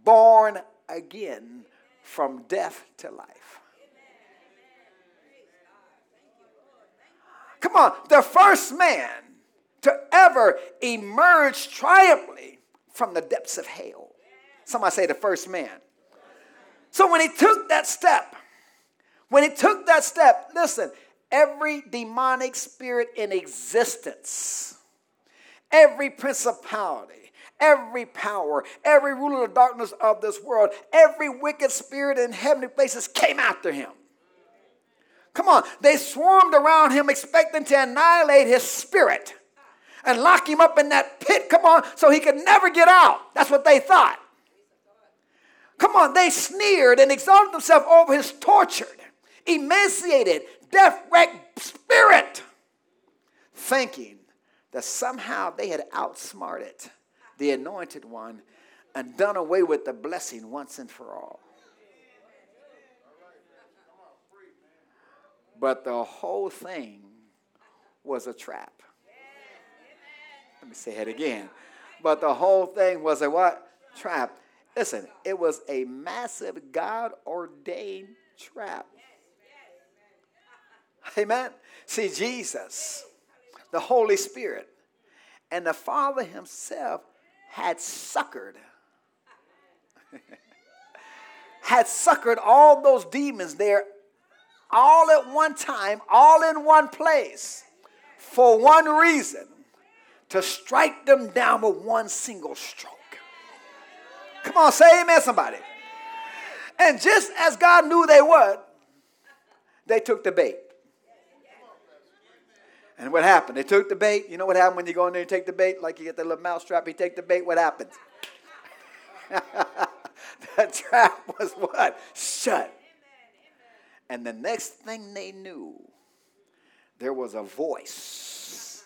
born 0.03 0.59
again 0.87 1.65
from 2.03 2.43
death 2.47 2.85
to 2.97 3.11
life. 3.11 3.59
Come 7.59 7.75
on, 7.75 7.93
the 8.07 8.21
first 8.21 8.75
man 8.77 9.09
to 9.81 9.93
ever 10.11 10.57
emerge 10.81 11.69
triumphantly 11.69 12.59
from 12.91 13.13
the 13.13 13.21
depths 13.21 13.57
of 13.57 13.65
hell. 13.65 14.09
Somebody 14.65 14.93
say 14.93 15.05
the 15.05 15.13
first 15.13 15.49
man. 15.49 15.69
So 16.91 17.09
when 17.11 17.21
he 17.21 17.29
took 17.29 17.69
that 17.69 17.85
step, 17.85 18.35
when 19.29 19.43
he 19.43 19.49
took 19.55 19.85
that 19.85 20.03
step, 20.03 20.51
listen, 20.53 20.91
every 21.31 21.83
demonic 21.89 22.55
spirit 22.55 23.09
in 23.15 23.31
existence, 23.31 24.77
every 25.71 26.09
principality, 26.09 27.31
every 27.59 28.05
power, 28.05 28.63
every 28.83 29.13
ruler 29.13 29.45
of 29.45 29.53
darkness 29.53 29.93
of 30.01 30.21
this 30.21 30.41
world, 30.43 30.69
every 30.91 31.29
wicked 31.29 31.71
spirit 31.71 32.17
in 32.17 32.31
heavenly 32.31 32.67
places 32.67 33.07
came 33.07 33.39
after 33.39 33.71
him. 33.71 33.89
Come 35.33 35.47
on, 35.47 35.63
they 35.81 35.95
swarmed 35.95 36.53
around 36.53 36.91
him 36.91 37.09
expecting 37.09 37.63
to 37.65 37.83
annihilate 37.83 38.47
his 38.47 38.63
spirit 38.63 39.35
and 40.03 40.21
lock 40.21 40.49
him 40.49 40.59
up 40.59 40.79
in 40.79 40.89
that 40.89 41.19
pit. 41.19 41.49
Come 41.49 41.65
on, 41.65 41.83
so 41.95 42.09
he 42.09 42.19
could 42.19 42.35
never 42.35 42.69
get 42.69 42.87
out. 42.87 43.33
That's 43.35 43.51
what 43.51 43.63
they 43.63 43.79
thought. 43.79 44.19
Come 45.77 45.95
on, 45.95 46.13
they 46.13 46.29
sneered 46.29 46.99
and 46.99 47.11
exalted 47.11 47.53
themselves 47.53 47.85
over 47.89 48.15
his 48.15 48.33
tortured, 48.33 48.87
emaciated, 49.49 50.43
death 50.71 51.03
wrecked 51.11 51.59
spirit, 51.59 52.43
thinking 53.53 54.17
that 54.71 54.83
somehow 54.83 55.49
they 55.49 55.69
had 55.69 55.83
outsmarted 55.93 56.75
the 57.37 57.51
anointed 57.51 58.05
one 58.05 58.41
and 58.95 59.17
done 59.17 59.35
away 59.35 59.63
with 59.63 59.85
the 59.85 59.93
blessing 59.93 60.51
once 60.51 60.79
and 60.79 60.89
for 60.89 61.15
all. 61.15 61.39
But 65.59 65.83
the 65.83 66.03
whole 66.03 66.49
thing 66.49 67.01
was 68.03 68.27
a 68.27 68.33
trap. 68.33 68.71
Let 70.61 70.69
me 70.69 70.75
say 70.75 70.95
it 70.97 71.07
again. 71.07 71.49
But 72.01 72.21
the 72.21 72.33
whole 72.33 72.65
thing 72.65 73.03
was 73.03 73.21
a 73.21 73.29
what? 73.29 73.69
Trap. 73.95 74.37
Listen, 74.75 75.07
it 75.25 75.37
was 75.37 75.61
a 75.67 75.83
massive 75.85 76.71
God 76.71 77.11
ordained 77.25 78.09
trap. 78.37 78.85
Amen. 81.17 81.51
See, 81.85 82.09
Jesus, 82.09 83.03
the 83.71 83.79
Holy 83.79 84.17
Spirit, 84.17 84.67
and 85.51 85.65
the 85.65 85.73
Father 85.73 86.23
Himself 86.23 87.01
had 87.49 87.77
suckered, 87.77 88.53
had 91.61 91.87
suckered 91.87 92.37
all 92.43 92.81
those 92.81 93.05
demons 93.05 93.55
there 93.55 93.83
all 94.71 95.09
at 95.09 95.27
one 95.31 95.55
time, 95.55 96.01
all 96.09 96.47
in 96.47 96.63
one 96.63 96.89
place, 96.89 97.63
for 98.17 98.59
one 98.59 98.85
reason 98.85 99.47
to 100.29 100.41
strike 100.41 101.05
them 101.05 101.29
down 101.29 101.61
with 101.61 101.77
one 101.77 102.07
single 102.07 102.53
stroke. 102.55 102.93
Come 104.43 104.57
on, 104.57 104.71
say 104.71 105.01
amen, 105.01 105.21
somebody. 105.21 105.57
And 106.77 107.01
just 107.01 107.31
as 107.37 107.57
God 107.57 107.87
knew 107.87 108.05
they 108.05 108.21
would, 108.21 108.57
they 109.85 109.99
took 109.99 110.23
the 110.23 110.31
bait. 110.31 110.57
And 112.99 113.13
what 113.13 113.23
happened? 113.23 113.57
They 113.57 113.63
took 113.63 113.87
the 113.87 113.95
bait. 113.95 114.25
You 114.29 114.37
know 114.37 114.45
what 114.45 114.57
happened 114.57 114.75
when 114.75 114.85
you 114.85 114.93
go 114.93 115.07
in 115.07 115.13
there 115.13 115.21
and 115.21 115.29
take 115.29 115.45
the 115.45 115.53
bait? 115.53 115.81
Like 115.81 115.99
you 115.99 116.05
get 116.05 116.17
the 116.17 116.23
little 116.23 116.43
mouse 116.43 116.65
trap, 116.65 116.85
you 116.85 116.93
take 116.93 117.15
the 117.15 117.21
bait, 117.21 117.45
what 117.45 117.57
happens? 117.57 117.93
the 119.29 120.67
trap 120.71 121.17
was 121.39 121.53
what? 121.53 121.97
Shut. 122.13 122.75
And 124.09 124.25
the 124.25 124.33
next 124.33 124.73
thing 124.73 125.13
they 125.13 125.31
knew, 125.31 125.75
there 126.99 127.13
was 127.13 127.35
a 127.35 127.43
voice 127.43 128.83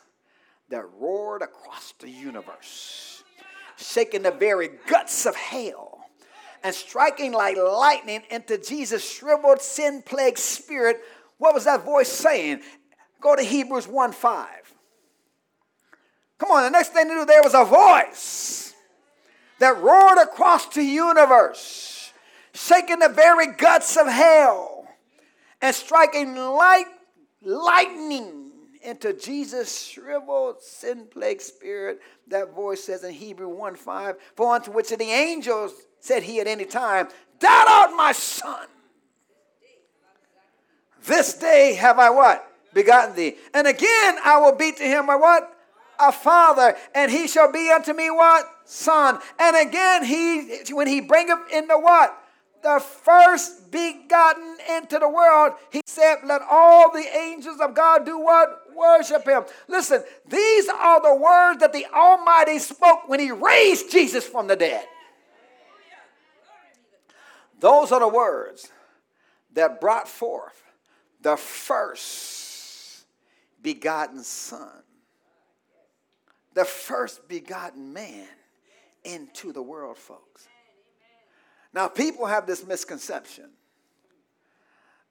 that 0.69 0.85
roared 0.99 1.41
across 1.41 1.93
the 1.99 2.09
universe, 2.09 3.23
shaking 3.77 4.21
the 4.21 4.31
very 4.31 4.69
guts 4.85 5.25
of 5.25 5.35
hell 5.35 6.01
and 6.63 6.75
striking 6.75 7.31
like 7.31 7.57
lightning 7.57 8.21
into 8.29 8.57
Jesus' 8.57 9.09
shriveled, 9.09 9.61
sin 9.61 10.03
plagued 10.05 10.37
spirit. 10.37 11.01
What 11.37 11.53
was 11.53 11.65
that 11.65 11.83
voice 11.83 12.11
saying? 12.11 12.61
Go 13.23 13.37
to 13.37 13.41
Hebrews 13.41 13.87
1 13.87 14.11
5. 14.11 14.47
Come 16.39 16.51
on, 16.51 16.63
the 16.63 16.69
next 16.69 16.89
thing 16.89 17.07
to 17.07 17.13
do, 17.13 17.25
there 17.25 17.41
was 17.41 17.53
a 17.53 17.63
voice 17.63 18.73
that 19.59 19.81
roared 19.81 20.17
across 20.17 20.67
the 20.67 20.83
universe, 20.83 22.11
shaking 22.53 22.99
the 22.99 23.07
very 23.07 23.47
guts 23.47 23.95
of 23.95 24.07
hell 24.07 24.85
and 25.61 25.73
striking 25.73 26.35
light, 26.35 26.87
lightning 27.41 28.51
into 28.81 29.13
Jesus' 29.13 29.87
shriveled, 29.87 30.61
sin 30.61 31.07
plagued 31.09 31.41
spirit. 31.41 32.01
That 32.27 32.53
voice 32.53 32.83
says 32.83 33.05
in 33.05 33.13
Hebrew 33.13 33.47
1 33.47 33.77
5, 33.77 34.17
For 34.35 34.53
unto 34.53 34.71
which 34.71 34.91
of 34.91 34.99
the 34.99 35.05
angels 35.05 35.71
said 36.01 36.23
he 36.23 36.41
at 36.41 36.47
any 36.47 36.65
time, 36.65 37.07
Thou 37.39 37.65
art 37.69 37.91
my 37.95 38.11
son. 38.11 38.67
This 41.05 41.35
day 41.35 41.75
have 41.75 41.99
I 41.99 42.09
what? 42.09 42.49
Begotten 42.73 43.15
thee. 43.15 43.35
And 43.53 43.67
again 43.67 44.17
I 44.23 44.39
will 44.39 44.55
be 44.55 44.71
to 44.71 44.83
him 44.83 45.07
what? 45.07 45.49
A 45.99 46.11
father, 46.11 46.75
and 46.95 47.11
he 47.11 47.27
shall 47.27 47.51
be 47.51 47.69
unto 47.69 47.93
me 47.93 48.09
what? 48.09 48.45
Son. 48.65 49.19
And 49.39 49.67
again 49.67 50.03
he 50.03 50.73
when 50.73 50.87
he 50.87 51.01
bringeth 51.01 51.39
into 51.53 51.77
what? 51.77 52.17
The 52.63 52.79
first 52.79 53.71
begotten 53.71 54.55
into 54.77 54.97
the 54.97 55.09
world, 55.09 55.53
he 55.69 55.81
said, 55.85 56.19
Let 56.23 56.41
all 56.49 56.91
the 56.91 57.05
angels 57.17 57.59
of 57.59 57.75
God 57.75 58.05
do 58.05 58.17
what? 58.17 58.61
Worship 58.73 59.27
him. 59.27 59.43
Listen, 59.67 60.01
these 60.29 60.69
are 60.69 61.01
the 61.01 61.13
words 61.13 61.59
that 61.59 61.73
the 61.73 61.85
Almighty 61.93 62.59
spoke 62.59 63.09
when 63.09 63.19
he 63.19 63.31
raised 63.31 63.91
Jesus 63.91 64.25
from 64.25 64.47
the 64.47 64.55
dead. 64.55 64.85
Those 67.59 67.91
are 67.91 67.99
the 67.99 68.07
words 68.07 68.69
that 69.53 69.81
brought 69.81 70.07
forth 70.07 70.63
the 71.21 71.35
first 71.35 72.42
begotten 73.63 74.23
Son, 74.23 74.83
the 76.53 76.65
first 76.65 77.27
begotten 77.27 77.93
man 77.93 78.27
into 79.03 79.51
the 79.51 79.61
world, 79.61 79.97
folks. 79.97 80.47
Now, 81.73 81.87
people 81.87 82.27
have 82.27 82.45
this 82.45 82.65
misconception 82.65 83.49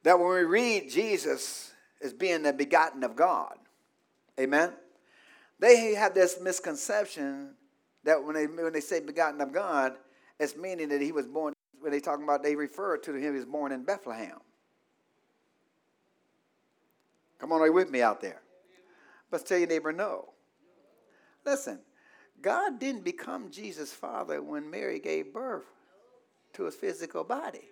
that 0.03 0.17
when 0.17 0.29
we 0.29 0.43
read 0.43 0.89
Jesus 0.89 1.73
as 2.01 2.13
being 2.13 2.43
the 2.43 2.53
begotten 2.53 3.03
of 3.03 3.15
God, 3.15 3.57
amen, 4.39 4.71
they 5.59 5.93
have 5.95 6.13
this 6.13 6.39
misconception 6.41 7.55
that 8.03 8.23
when 8.23 8.35
they, 8.35 8.47
when 8.47 8.73
they 8.73 8.81
say 8.81 8.99
begotten 8.99 9.41
of 9.41 9.51
God, 9.51 9.93
it's 10.39 10.55
meaning 10.55 10.89
that 10.89 11.01
he 11.01 11.11
was 11.11 11.27
born, 11.27 11.53
when 11.79 11.91
they 11.91 11.99
talking 11.99 12.23
about, 12.23 12.43
they 12.43 12.55
refer 12.55 12.97
to 12.97 13.13
him, 13.13 13.35
as 13.35 13.45
born 13.45 13.71
in 13.71 13.83
Bethlehem. 13.83 14.39
Come 17.39 17.51
on, 17.51 17.61
are 17.61 17.67
you 17.67 17.73
with 17.73 17.89
me 17.89 18.01
out 18.01 18.21
there? 18.21 18.42
But 19.33 19.47
tell 19.47 19.57
your 19.57 19.67
neighbor 19.67 19.91
no. 19.91 20.29
Listen, 21.43 21.79
God 22.39 22.79
didn't 22.79 23.03
become 23.03 23.49
Jesus' 23.49 23.91
father 23.91 24.43
when 24.43 24.69
Mary 24.69 24.99
gave 24.99 25.33
birth 25.33 25.65
to 26.53 26.65
his 26.65 26.75
physical 26.75 27.23
body. 27.23 27.67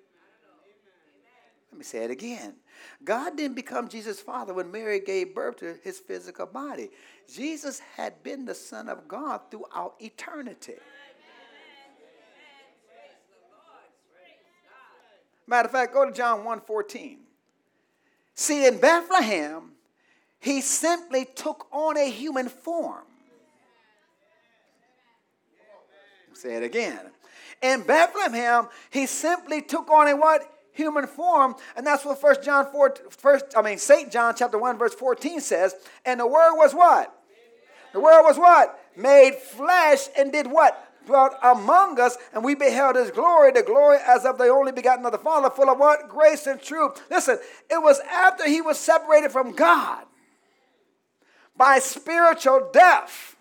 Let 1.72 1.78
me 1.78 1.84
say 1.84 2.04
it 2.04 2.10
again. 2.10 2.56
God 3.04 3.38
didn't 3.38 3.56
become 3.56 3.90
Jesus' 3.90 4.20
father 4.20 4.56
when 4.56 4.72
Mary 4.72 5.02
gave 5.02 5.36
birth 5.36 5.58
to 5.58 5.76
his 5.84 6.00
physical 6.00 6.48
body. 6.48 6.90
Jesus 7.32 7.80
had 7.96 8.24
been 8.24 8.44
the 8.46 8.56
Son 8.56 8.90
of 8.90 9.08
God 9.08 9.42
throughout 9.52 9.94
eternity. 10.00 10.78
Matter 15.46 15.68
of 15.68 15.72
fact, 15.72 15.94
go 15.94 16.08
to 16.08 16.12
John 16.12 16.44
1:14. 16.44 17.20
See, 18.34 18.66
in 18.66 18.80
Bethlehem, 18.80 19.76
he 20.42 20.60
simply 20.60 21.26
took 21.26 21.68
on 21.72 21.98
a 21.98 22.10
human 22.10 22.50
form. 22.50 23.04
Say 26.34 26.56
it 26.56 26.64
again. 26.64 27.00
In 27.62 27.84
Bethlehem, 27.84 28.68
he 28.90 29.06
simply 29.06 29.62
took 29.62 29.90
on 29.92 30.08
a 30.08 30.18
what? 30.18 30.42
Human 30.74 31.06
form. 31.06 31.56
And 31.78 31.86
that's 31.86 32.04
what 32.04 32.20
First 32.20 32.42
John 32.42 32.66
4, 32.72 32.96
first, 33.12 33.46
I 33.56 33.62
mean, 33.62 33.78
St. 33.78 34.12
John 34.12 34.34
chapter 34.36 34.58
1, 34.58 34.80
verse 34.80 34.96
14 34.96 35.42
says. 35.42 35.76
And 36.06 36.20
the 36.20 36.26
word 36.26 36.56
was 36.56 36.74
what? 36.74 37.16
The 37.94 38.00
word 38.00 38.24
was 38.24 38.40
what? 38.40 38.80
Made 38.98 39.36
flesh 39.36 40.08
and 40.18 40.32
did 40.32 40.48
what? 40.48 40.88
dwelt 41.08 41.34
among 41.42 42.00
us, 42.00 42.16
and 42.32 42.44
we 42.44 42.54
beheld 42.54 42.96
his 42.96 43.10
glory, 43.10 43.52
the 43.52 43.64
glory 43.64 43.98
as 44.06 44.24
of 44.24 44.38
the 44.38 44.44
only 44.44 44.72
begotten 44.72 45.04
of 45.04 45.12
the 45.12 45.18
Father, 45.18 45.50
full 45.50 45.68
of 45.68 45.80
what? 45.80 46.08
Grace 46.08 46.46
and 46.46 46.62
truth. 46.62 47.02
Listen, 47.10 47.40
it 47.72 47.82
was 47.82 48.00
after 48.02 48.48
he 48.48 48.62
was 48.62 48.78
separated 48.78 49.32
from 49.32 49.54
God 49.54 50.06
by 51.58 51.80
spiritual 51.80 52.70
death 52.74 53.36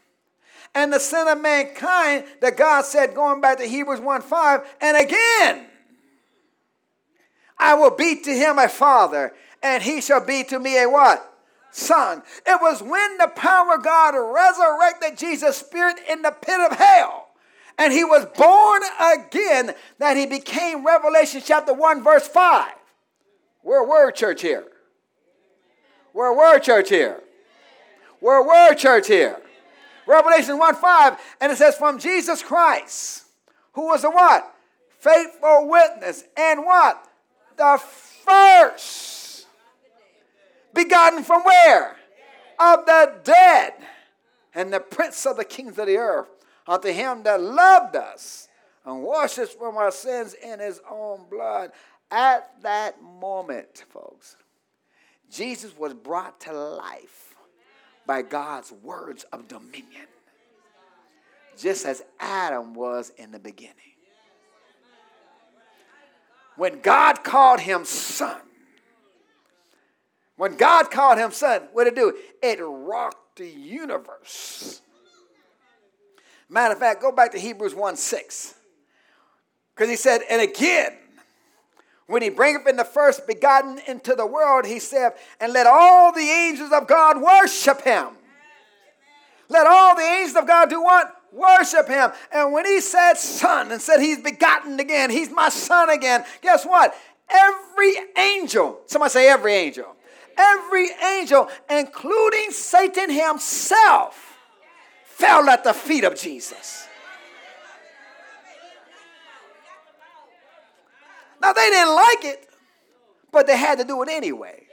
and 0.74 0.92
the 0.92 1.00
sin 1.00 1.26
of 1.28 1.40
mankind 1.40 2.24
that 2.40 2.56
God 2.56 2.84
said, 2.84 3.14
going 3.14 3.40
back 3.40 3.58
to 3.58 3.66
Hebrews 3.66 4.00
1 4.00 4.22
5, 4.22 4.76
and 4.80 4.96
again, 4.96 5.66
I 7.58 7.74
will 7.74 7.90
be 7.90 8.20
to 8.22 8.30
him 8.30 8.58
a 8.58 8.68
father, 8.68 9.32
and 9.62 9.82
he 9.82 10.00
shall 10.00 10.24
be 10.24 10.44
to 10.44 10.58
me 10.58 10.82
a 10.82 10.88
what? 10.88 11.26
Son. 11.72 12.22
It 12.46 12.60
was 12.60 12.82
when 12.82 13.18
the 13.18 13.28
power 13.28 13.74
of 13.74 13.84
God 13.84 14.14
resurrected 14.14 15.18
Jesus' 15.18 15.56
spirit 15.56 15.98
in 16.08 16.22
the 16.22 16.32
pit 16.32 16.60
of 16.60 16.76
hell 16.76 17.30
and 17.80 17.94
he 17.94 18.04
was 18.04 18.26
born 18.36 18.82
again 19.00 19.74
that 19.98 20.14
he 20.14 20.26
became 20.26 20.86
Revelation 20.86 21.40
chapter 21.42 21.72
1, 21.72 22.04
verse 22.04 22.28
5. 22.28 22.72
We're 23.62 23.78
a 23.78 23.88
word 23.88 24.14
church 24.14 24.42
here. 24.42 24.66
We're 26.12 26.26
a 26.26 26.36
word 26.36 26.60
church 26.60 26.90
here. 26.90 27.22
We're 28.20 28.36
a 28.36 28.46
word 28.46 28.74
church 28.76 29.06
here. 29.06 29.40
Revelation 30.06 30.58
1 30.58 30.74
5, 30.74 31.18
and 31.40 31.52
it 31.52 31.58
says, 31.58 31.76
From 31.76 31.98
Jesus 31.98 32.42
Christ, 32.42 33.24
who 33.72 33.86
was 33.86 34.02
the 34.02 34.10
what? 34.10 34.54
Faithful 34.98 35.68
witness, 35.68 36.24
and 36.36 36.64
what? 36.64 37.06
The 37.56 37.80
first. 38.24 39.46
Begotten 40.74 41.22
from 41.22 41.44
where? 41.44 41.96
Of 42.58 42.86
the 42.86 43.12
dead, 43.24 43.72
and 44.54 44.72
the 44.72 44.80
prince 44.80 45.24
of 45.26 45.36
the 45.36 45.44
kings 45.44 45.78
of 45.78 45.86
the 45.86 45.96
earth. 45.96 46.28
Unto 46.66 46.92
him 46.92 47.22
that 47.22 47.40
loved 47.40 47.96
us 47.96 48.48
and 48.84 49.02
washed 49.02 49.38
us 49.38 49.50
from 49.50 49.76
our 49.76 49.90
sins 49.90 50.34
in 50.34 50.60
his 50.60 50.80
own 50.90 51.26
blood. 51.30 51.72
At 52.10 52.50
that 52.62 53.02
moment, 53.02 53.84
folks, 53.88 54.36
Jesus 55.30 55.76
was 55.76 55.94
brought 55.94 56.40
to 56.40 56.52
life 56.52 57.29
by 58.10 58.22
God's 58.22 58.72
words 58.72 59.22
of 59.32 59.46
dominion, 59.46 60.08
just 61.56 61.86
as 61.86 62.02
Adam 62.18 62.74
was 62.74 63.12
in 63.16 63.30
the 63.30 63.38
beginning. 63.38 63.76
When 66.56 66.80
God 66.80 67.22
called 67.22 67.60
him 67.60 67.84
son, 67.84 68.40
when 70.34 70.56
God 70.56 70.90
called 70.90 71.18
him 71.18 71.30
son, 71.30 71.68
what 71.72 71.84
did 71.84 71.92
it 71.92 71.96
do? 72.00 72.18
It 72.42 72.58
rocked 72.60 73.36
the 73.36 73.46
universe. 73.46 74.82
Matter 76.48 76.74
of 76.74 76.80
fact, 76.80 77.00
go 77.00 77.12
back 77.12 77.30
to 77.30 77.38
Hebrews 77.38 77.76
1 77.76 77.94
6. 77.94 78.54
Because 79.72 79.88
he 79.88 79.94
said, 79.94 80.22
and 80.28 80.42
again, 80.42 80.94
when 82.10 82.22
he 82.22 82.28
bringeth 82.28 82.66
in 82.66 82.76
the 82.76 82.84
first 82.84 83.24
begotten 83.26 83.80
into 83.86 84.16
the 84.16 84.26
world, 84.26 84.66
he 84.66 84.80
said, 84.80 85.12
and 85.40 85.52
let 85.52 85.66
all 85.66 86.12
the 86.12 86.20
angels 86.20 86.72
of 86.72 86.88
God 86.88 87.22
worship 87.22 87.82
him. 87.82 88.08
Let 89.48 89.66
all 89.66 89.94
the 89.94 90.02
angels 90.02 90.36
of 90.36 90.46
God 90.46 90.68
do 90.68 90.82
what? 90.82 91.14
Worship 91.32 91.86
him. 91.86 92.10
And 92.32 92.52
when 92.52 92.66
he 92.66 92.80
said 92.80 93.14
son 93.14 93.70
and 93.70 93.80
said 93.80 94.00
he's 94.00 94.18
begotten 94.18 94.80
again, 94.80 95.10
he's 95.10 95.30
my 95.30 95.50
son 95.50 95.88
again, 95.88 96.24
guess 96.42 96.66
what? 96.66 96.96
Every 97.28 97.94
angel, 98.18 98.80
somebody 98.86 99.10
say 99.10 99.28
every 99.28 99.54
angel, 99.54 99.86
every 100.36 100.88
angel, 101.16 101.48
including 101.70 102.50
Satan 102.50 103.10
himself, 103.10 104.36
fell 105.04 105.48
at 105.48 105.62
the 105.62 105.72
feet 105.72 106.02
of 106.02 106.16
Jesus. 106.16 106.88
Now, 111.40 111.52
they 111.52 111.70
didn't 111.70 111.94
like 111.94 112.24
it, 112.24 112.48
but 113.32 113.46
they 113.46 113.56
had 113.56 113.78
to 113.78 113.84
do 113.84 114.02
it 114.02 114.08
anyway. 114.10 114.66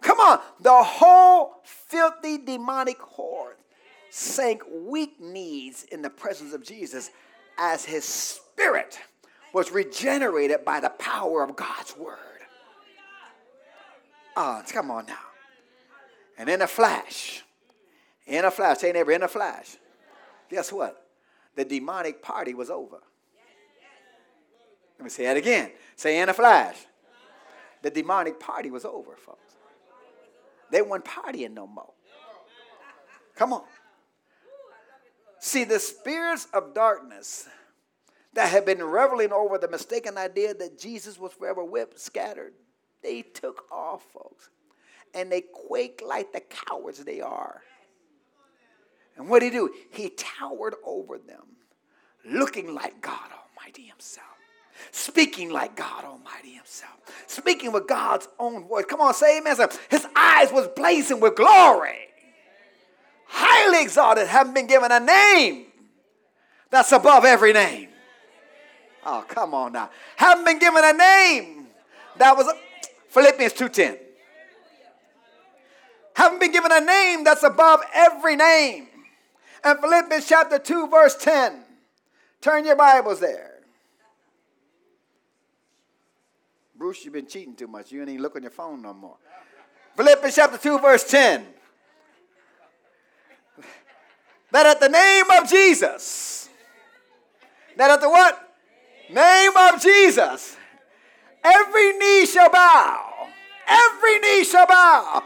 Come 0.00 0.18
on. 0.18 0.40
The 0.60 0.82
whole 0.82 1.60
filthy 1.64 2.38
demonic 2.38 2.98
horde 3.00 3.56
sank 4.10 4.62
weak 4.70 5.20
knees 5.20 5.86
in 5.92 6.02
the 6.02 6.10
presence 6.10 6.52
of 6.52 6.64
Jesus 6.64 7.10
as 7.58 7.84
his 7.84 8.04
spirit 8.04 8.98
was 9.52 9.70
regenerated 9.70 10.64
by 10.64 10.80
the 10.80 10.90
power 10.90 11.42
of 11.42 11.56
God's 11.56 11.96
word. 11.96 12.18
Oh, 14.36 14.62
come 14.72 14.90
on 14.90 15.06
now. 15.06 15.18
And 16.38 16.48
in 16.48 16.62
a 16.62 16.66
flash, 16.66 17.44
in 18.26 18.44
a 18.44 18.50
flash, 18.50 18.78
say 18.78 18.92
neighbor, 18.92 19.12
in 19.12 19.22
a 19.22 19.28
flash. 19.28 19.76
Guess 20.48 20.72
what? 20.72 21.06
The 21.56 21.64
demonic 21.64 22.22
party 22.22 22.54
was 22.54 22.70
over. 22.70 23.00
Let 25.00 25.04
me 25.04 25.08
say 25.08 25.30
it 25.30 25.36
again. 25.38 25.70
Say 25.96 26.20
in 26.20 26.28
a 26.28 26.34
flash. 26.34 26.76
The 27.80 27.88
demonic 27.88 28.38
party 28.38 28.70
was 28.70 28.84
over, 28.84 29.16
folks. 29.16 29.56
They 30.70 30.82
weren't 30.82 31.06
partying 31.06 31.54
no 31.54 31.66
more. 31.66 31.94
Come 33.34 33.54
on. 33.54 33.62
See, 35.38 35.64
the 35.64 35.78
spirits 35.78 36.48
of 36.52 36.74
darkness 36.74 37.48
that 38.34 38.50
had 38.50 38.66
been 38.66 38.82
reveling 38.82 39.32
over 39.32 39.56
the 39.56 39.68
mistaken 39.68 40.18
idea 40.18 40.52
that 40.52 40.78
Jesus 40.78 41.18
was 41.18 41.32
forever 41.32 41.64
whipped, 41.64 41.98
scattered, 41.98 42.52
they 43.02 43.22
took 43.22 43.64
off, 43.72 44.02
folks. 44.12 44.50
And 45.14 45.32
they 45.32 45.40
quaked 45.40 46.02
like 46.02 46.34
the 46.34 46.40
cowards 46.40 47.02
they 47.02 47.22
are. 47.22 47.62
And 49.16 49.30
what 49.30 49.38
did 49.38 49.54
he 49.54 49.58
do? 49.58 49.72
He 49.92 50.10
towered 50.10 50.74
over 50.84 51.16
them, 51.16 51.56
looking 52.26 52.74
like 52.74 53.00
God 53.00 53.30
Almighty 53.32 53.84
Himself 53.84 54.29
speaking 54.92 55.50
like 55.50 55.76
God 55.76 56.04
Almighty 56.04 56.54
Himself, 56.54 56.92
speaking 57.26 57.72
with 57.72 57.86
God's 57.86 58.28
own 58.38 58.66
voice. 58.66 58.84
Come 58.86 59.00
on, 59.00 59.14
say 59.14 59.38
amen. 59.38 59.56
His 59.88 60.06
eyes 60.16 60.52
was 60.52 60.68
blazing 60.68 61.20
with 61.20 61.36
glory, 61.36 62.08
highly 63.26 63.82
exalted, 63.82 64.26
having 64.26 64.54
been 64.54 64.66
given 64.66 64.90
a 64.92 65.00
name 65.00 65.66
that's 66.70 66.92
above 66.92 67.24
every 67.24 67.52
name. 67.52 67.88
Oh, 69.04 69.24
come 69.26 69.54
on 69.54 69.72
now. 69.72 69.90
Haven't 70.16 70.44
been 70.44 70.58
given 70.58 70.84
a 70.84 70.92
name 70.92 71.66
that 72.18 72.36
was 72.36 72.52
Philippians 73.08 73.54
2:10. 73.54 73.98
Haven't 76.14 76.38
been 76.38 76.52
given 76.52 76.70
a 76.70 76.80
name 76.80 77.24
that's 77.24 77.42
above 77.42 77.80
every 77.94 78.36
name. 78.36 78.88
And 79.64 79.78
Philippians 79.78 80.26
chapter 80.26 80.58
2, 80.58 80.88
verse 80.88 81.16
10. 81.16 81.64
Turn 82.40 82.64
your 82.64 82.76
Bibles 82.76 83.20
there. 83.20 83.49
Bruce, 86.80 87.04
you've 87.04 87.12
been 87.12 87.26
cheating 87.26 87.54
too 87.54 87.66
much. 87.66 87.92
You 87.92 88.00
ain't 88.00 88.08
even 88.08 88.22
look 88.22 88.36
on 88.36 88.40
your 88.40 88.50
phone 88.50 88.80
no 88.80 88.94
more. 88.94 89.18
Philippians 89.98 90.34
chapter 90.34 90.56
2, 90.56 90.78
verse 90.78 91.04
10. 91.04 91.44
That 94.50 94.64
at 94.64 94.80
the 94.80 94.88
name 94.88 95.30
of 95.30 95.46
Jesus, 95.46 96.48
that 97.76 97.90
at 97.90 98.00
the 98.00 98.08
what? 98.08 98.56
Name 99.10 99.52
of 99.54 99.82
Jesus, 99.82 100.56
every 101.44 101.98
knee 101.98 102.24
shall 102.24 102.50
bow. 102.50 103.28
Every 103.68 104.18
knee 104.20 104.42
shall 104.42 104.66
bow. 104.66 105.22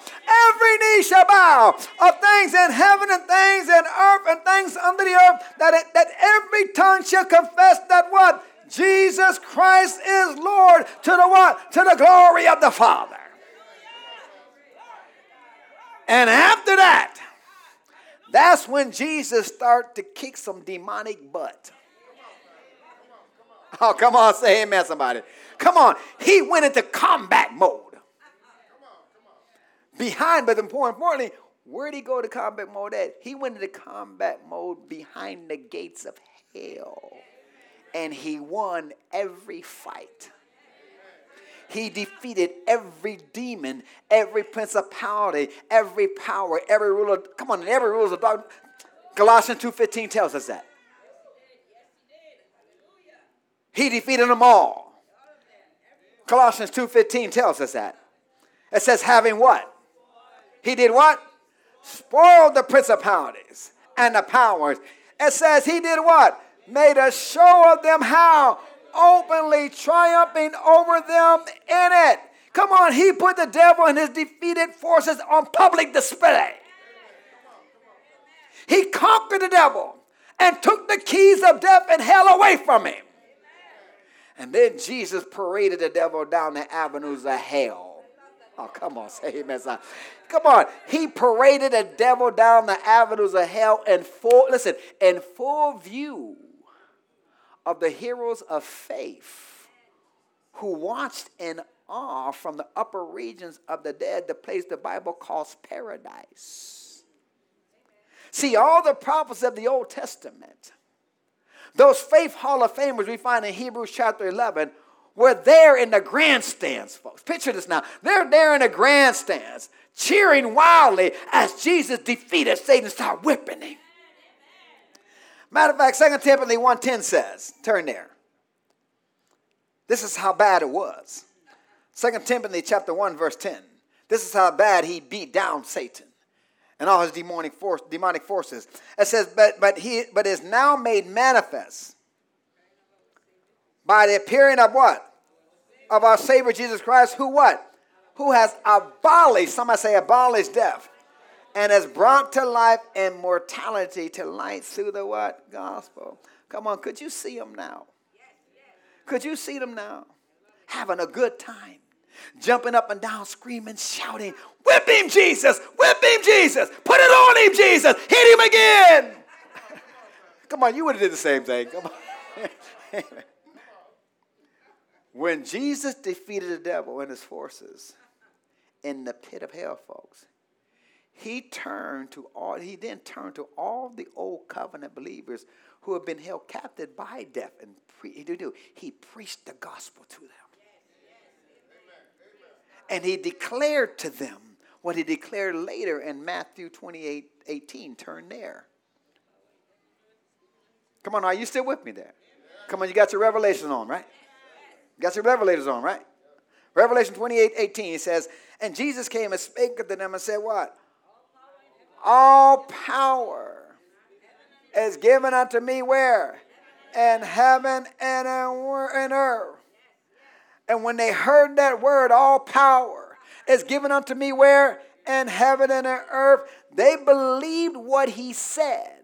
Every 0.49 0.77
knee 0.79 1.03
shall 1.05 1.25
bow 1.25 1.77
of 2.01 2.21
things 2.21 2.53
in 2.53 2.73
heaven 2.73 3.09
and 3.13 3.23
things 3.29 3.69
in 3.69 3.85
earth 3.87 4.23
and 4.27 4.41
things 4.43 4.77
under 4.77 5.05
the 5.05 5.15
earth. 5.15 5.55
That, 5.59 5.73
it, 5.75 5.95
that 5.95 6.09
every 6.21 6.73
tongue 6.73 7.05
shall 7.05 7.25
confess 7.25 7.79
that 7.89 8.07
what? 8.11 8.45
Jesus 8.75 9.39
Christ 9.39 10.01
is 10.05 10.39
Lord 10.39 10.87
to 11.03 11.11
the 11.11 11.29
what? 11.29 11.73
To 11.73 11.85
the 11.89 11.95
glory 11.97 12.49
of 12.49 12.61
the 12.61 12.71
Father. 12.71 13.17
And 16.09 16.29
after 16.29 16.77
that, 16.77 17.19
that's 18.33 18.69
when 18.69 18.91
Jesus 18.91 19.47
started 19.47 19.95
to 19.95 20.03
kick 20.03 20.37
some 20.37 20.61
demonic 20.63 21.33
butt. 21.33 21.71
Oh, 23.81 23.93
come 23.93 24.15
on, 24.17 24.35
say 24.35 24.63
amen, 24.63 24.85
somebody. 24.85 25.21
Come 25.59 25.77
on. 25.77 25.97
He 26.21 26.43
went 26.43 26.65
into 26.65 26.83
combat 26.83 27.53
mode. 27.55 27.81
Behind, 29.97 30.47
but 30.47 30.73
more 30.73 30.89
importantly, 30.89 31.33
where 31.65 31.91
did 31.91 31.97
he 31.97 32.03
go 32.03 32.21
to 32.21 32.29
combat 32.29 32.73
mode 32.73 32.95
at? 32.95 33.15
He 33.23 33.35
went 33.35 33.55
into 33.55 33.69
combat 33.69 34.41
mode 34.49 34.89
behind 34.89 35.49
the 35.49 35.57
gates 35.57 36.05
of 36.05 36.15
hell 36.55 37.13
and 37.95 38.13
he 38.13 38.41
won 38.41 38.93
every 39.13 39.63
fight. 39.63 40.31
He 41.69 41.89
defeated 41.89 42.51
every 42.67 43.19
demon, 43.33 43.85
every 44.11 44.43
principality, 44.43 45.49
every 45.71 46.09
power, 46.09 46.61
every 46.69 46.93
ruler. 46.93 47.19
Come 47.37 47.51
on, 47.51 47.67
every 47.67 47.91
ruler 47.91 48.13
of 48.13 48.21
darkness. 48.21 48.53
Colossians 49.15 49.63
2.15 49.63 50.11
tells 50.11 50.35
us 50.35 50.47
that. 50.47 50.67
He 53.73 53.89
defeated 53.89 54.29
them 54.29 54.43
all. 54.43 55.03
Colossians 56.27 56.71
2.15 56.71 57.31
tells 57.31 57.61
us 57.61 57.73
that. 57.73 57.99
It 58.73 58.83
says 58.83 59.03
having 59.03 59.39
what? 59.39 59.73
He 60.63 60.75
did 60.75 60.93
what? 60.93 61.21
Spoiled 61.83 62.55
the 62.55 62.63
principalities 62.63 63.73
and 63.97 64.15
the 64.15 64.23
powers. 64.23 64.79
It 65.21 65.33
says 65.33 65.65
he 65.65 65.81
did 65.81 65.99
what? 65.99 66.41
Made 66.67 66.97
a 66.97 67.11
show 67.11 67.73
of 67.73 67.83
them 67.83 68.03
how? 68.03 68.59
Openly 68.95 69.69
triumphing 69.71 70.53
over 70.67 71.01
them 71.07 71.41
in 71.69 71.91
it. 71.93 72.21
Come 72.53 72.71
on, 72.71 72.93
he 72.93 73.13
put 73.13 73.37
the 73.37 73.47
devil 73.47 73.87
and 73.87 73.99
his 73.99 74.11
defeated 74.11 74.71
forces 74.71 75.21
on 75.31 75.47
public 75.47 75.93
display. 75.93 76.53
He 78.67 78.87
conquered 78.87 79.41
the 79.41 79.49
devil 79.49 79.97
and 80.39 80.63
took 80.63 80.89
the 80.89 80.99
keys 80.99 81.43
of 81.43 81.61
death 81.61 81.87
and 81.91 82.01
hell 82.01 82.29
away 82.29 82.57
from 82.57 82.87
him. 82.87 83.03
And 84.39 84.53
then 84.53 84.79
Jesus 84.79 85.25
paraded 85.31 85.81
the 85.81 85.89
devil 85.89 86.25
down 86.25 86.55
the 86.55 86.73
avenues 86.73 87.25
of 87.25 87.39
hell. 87.39 88.03
Oh, 88.57 88.69
come 88.69 88.99
on, 88.99 89.11
say 89.11 89.41
amen. 89.41 89.61
Come 90.29 90.47
on. 90.47 90.67
He 90.89 91.09
paraded 91.09 91.73
the 91.73 91.89
devil 91.97 92.31
down 92.31 92.67
the 92.67 92.79
avenues 92.87 93.35
of 93.35 93.49
hell 93.49 93.83
in 93.87 94.05
full, 94.05 94.47
listen, 94.49 94.75
in 95.01 95.21
full 95.21 95.79
view 95.79 96.37
of 97.67 97.81
the 97.81 97.91
heroes 97.91 98.43
of 98.43 98.65
faith 98.65 99.69
who 100.55 100.75
watched 100.75 101.31
in 101.39 101.61
awe 101.89 102.33
from 102.33 102.57
the 102.57 102.67
upper 102.77 103.05
regions 103.05 103.59
of 103.69 103.83
the 103.83 103.93
dead, 103.93 104.29
the 104.29 104.35
place 104.35 104.65
the 104.65 104.77
Bible 104.77 105.13
calls 105.13 105.57
paradise. 105.69 107.03
See, 108.31 108.57
all 108.57 108.83
the 108.83 108.95
prophets 108.95 109.43
of 109.43 109.55
the 109.57 109.69
Old 109.69 109.91
Testament, 109.91 110.73
those 111.75 112.01
faith 112.01 112.35
hall 112.35 112.63
of 112.63 112.75
famers 112.75 113.07
we 113.07 113.17
find 113.17 113.45
in 113.45 113.55
Hebrews 113.55 113.91
chapter 113.91 114.27
11, 114.27 114.71
were 115.17 115.35
there 115.35 115.77
in 115.77 115.91
the 115.91 116.01
grandstands, 116.01 116.97
folks. 116.97 117.23
Picture 117.23 117.53
this 117.53 117.69
now. 117.69 117.85
They're 118.03 118.29
there 118.29 118.55
in 118.55 118.61
the 118.61 118.69
grandstands, 118.69 119.69
cheering 119.97 120.55
wildly 120.55 121.13
as 121.33 121.63
Jesus 121.63 122.01
defeated 122.01 122.59
Satan 122.59 122.85
and 122.85 122.93
started 122.93 123.25
whipping 123.25 123.61
him. 123.61 123.79
Matter 125.55 125.73
of 125.73 125.79
fact, 125.79 125.97
2 125.99 126.19
Timothy 126.19 126.57
1.10 126.57 127.03
says, 127.03 127.53
turn 127.63 127.87
there. 127.87 128.11
This 129.87 130.03
is 130.03 130.17
how 130.17 130.33
bad 130.33 130.63
it 130.63 130.69
was. 130.69 131.27
2 131.95 132.11
Timothy 132.25 132.61
chapter 132.61 132.93
1, 132.93 133.17
verse 133.17 133.37
10. 133.37 133.59
This 134.09 134.27
is 134.27 134.33
how 134.33 134.51
bad 134.51 134.85
he 134.85 134.99
beat 134.99 135.33
down 135.33 135.63
Satan 135.63 136.07
and 136.81 136.91
all 136.91 137.03
his 137.03 137.13
demonic, 137.13 137.53
force, 137.53 137.81
demonic 137.89 138.25
forces. 138.25 138.67
It 138.99 139.07
says, 139.07 139.33
but, 139.37 139.61
but 139.61 139.79
he 139.79 140.03
but 140.13 140.27
is 140.27 140.43
now 140.43 140.75
made 140.75 141.07
manifest 141.07 141.95
by 143.87 144.09
the 144.09 144.17
appearing 144.17 144.59
of 144.59 144.73
what? 144.73 145.09
Of 145.89 146.03
our 146.03 146.19
Savior 146.19 146.51
Jesus 146.51 146.83
Christ, 146.83 147.15
who 147.15 147.29
what? 147.29 147.65
Who 148.17 148.33
has 148.33 148.57
abolished, 148.65 149.55
somebody 149.55 149.79
say 149.79 149.95
abolished 149.95 150.53
death, 150.53 150.89
and 151.55 151.71
has 151.71 151.87
brought 151.87 152.33
to 152.33 152.45
life 152.45 152.81
and 152.97 153.17
mortality 153.17 154.09
to 154.11 154.25
light 154.25 154.65
through 154.65 154.93
the 154.93 155.07
what? 155.07 155.51
Gospel. 155.51 156.19
Come 156.49 156.67
on, 156.67 156.79
could 156.79 157.01
you 157.01 157.11
see 157.11 157.39
them 157.39 157.55
now? 157.55 157.87
Could 159.07 159.25
you 159.25 159.37
see 159.37 159.59
them 159.59 159.75
now? 159.75 160.07
Having 160.67 161.01
a 161.01 161.07
good 161.07 161.39
time 161.39 161.79
jumping 162.41 162.75
up 162.75 162.91
and 162.91 163.01
down, 163.01 163.27
screaming, 163.27 163.77
shouting, 163.77 164.35
Whip 164.65 164.89
him, 164.89 165.09
Jesus! 165.09 165.61
Whip 165.79 166.03
him, 166.03 166.21
Jesus! 166.25 166.71
Put 166.85 166.97
it 167.01 167.11
on 167.11 167.51
him, 167.51 167.57
Jesus! 167.57 167.95
Hit 168.09 168.33
him 168.33 168.41
again! 168.41 169.17
Come 170.49 170.63
on, 170.63 170.75
you 170.75 170.85
would 170.85 170.97
have 170.97 171.03
did 171.03 171.13
the 171.13 171.17
same 171.17 171.45
thing. 171.45 171.67
Come 171.67 171.87
on. 171.87 173.03
when 175.13 175.45
Jesus 175.45 175.95
defeated 175.95 176.51
the 176.51 176.59
devil 176.59 177.01
and 177.01 177.11
his 177.11 177.23
forces 177.23 177.95
in 178.83 179.05
the 179.05 179.13
pit 179.13 179.43
of 179.43 179.53
hell, 179.53 179.79
folks, 179.87 180.27
he 181.15 181.41
turned 181.41 182.11
to 182.13 182.27
all, 182.35 182.59
he 182.59 182.77
then 182.77 182.99
turned 182.99 183.37
to 183.37 183.47
all 183.57 183.89
the 183.89 184.09
old 184.17 184.49
covenant 184.49 184.95
believers 184.95 185.47
who 185.83 185.95
had 185.95 186.05
been 186.05 186.19
held 186.19 186.49
captive 186.49 186.97
by 186.97 187.27
death 187.33 187.53
and 187.63 187.75
pre- 188.01 188.25
he 188.75 188.91
preached 188.91 189.47
the 189.47 189.55
gospel 189.55 190.05
to 190.09 190.21
them. 190.21 190.29
And 192.91 193.05
he 193.05 193.17
declared 193.17 193.97
to 193.99 194.11
them 194.11 194.37
what 194.83 194.97
he 194.97 195.03
declared 195.03 195.57
later 195.57 196.01
in 196.01 196.25
Matthew 196.25 196.69
28 196.69 197.31
18. 197.47 197.97
Turn 197.97 198.29
there. 198.29 198.67
Come 201.03 201.15
on, 201.15 201.25
are 201.25 201.35
you 201.35 201.47
still 201.47 201.65
with 201.65 201.85
me 201.85 201.93
there? 201.93 202.15
Come 202.69 202.83
on, 202.83 202.89
you 202.89 202.95
got 202.95 203.13
your 203.13 203.21
revelation 203.21 203.71
on, 203.71 203.89
right? 203.89 204.05
You 204.99 205.03
got 205.03 205.15
your 205.17 205.25
revelators 205.25 205.73
on, 205.73 205.83
right? 205.83 206.03
Revelation 206.75 207.15
28 207.15 207.53
18 207.57 207.99
says, 207.99 208.29
And 208.61 208.75
Jesus 208.75 209.09
came 209.09 209.33
and 209.33 209.41
spake 209.41 209.79
unto 209.79 209.97
them 209.97 210.13
and 210.13 210.21
said, 210.21 210.39
What? 210.39 210.77
All 212.05 212.59
power 212.65 213.77
is 214.77 214.97
given 214.97 215.33
unto 215.33 215.61
me 215.61 215.83
where? 215.83 216.39
In 216.95 217.23
heaven 217.23 217.87
and 218.01 218.29
in 218.29 219.13
earth. 219.13 219.57
And 220.69 220.83
when 220.85 220.97
they 220.97 221.13
heard 221.13 221.57
that 221.57 221.81
word, 221.81 222.13
all 222.13 222.39
power 222.39 223.17
is 223.49 223.63
given 223.65 223.91
unto 223.91 224.15
me 224.15 224.33
where? 224.33 224.81
In 225.07 225.29
heaven 225.29 225.71
and 225.71 225.87
in 225.87 225.99
earth. 226.11 226.49
They 226.75 226.97
believed 226.97 227.77
what 227.77 228.09
he 228.11 228.33
said. 228.33 229.01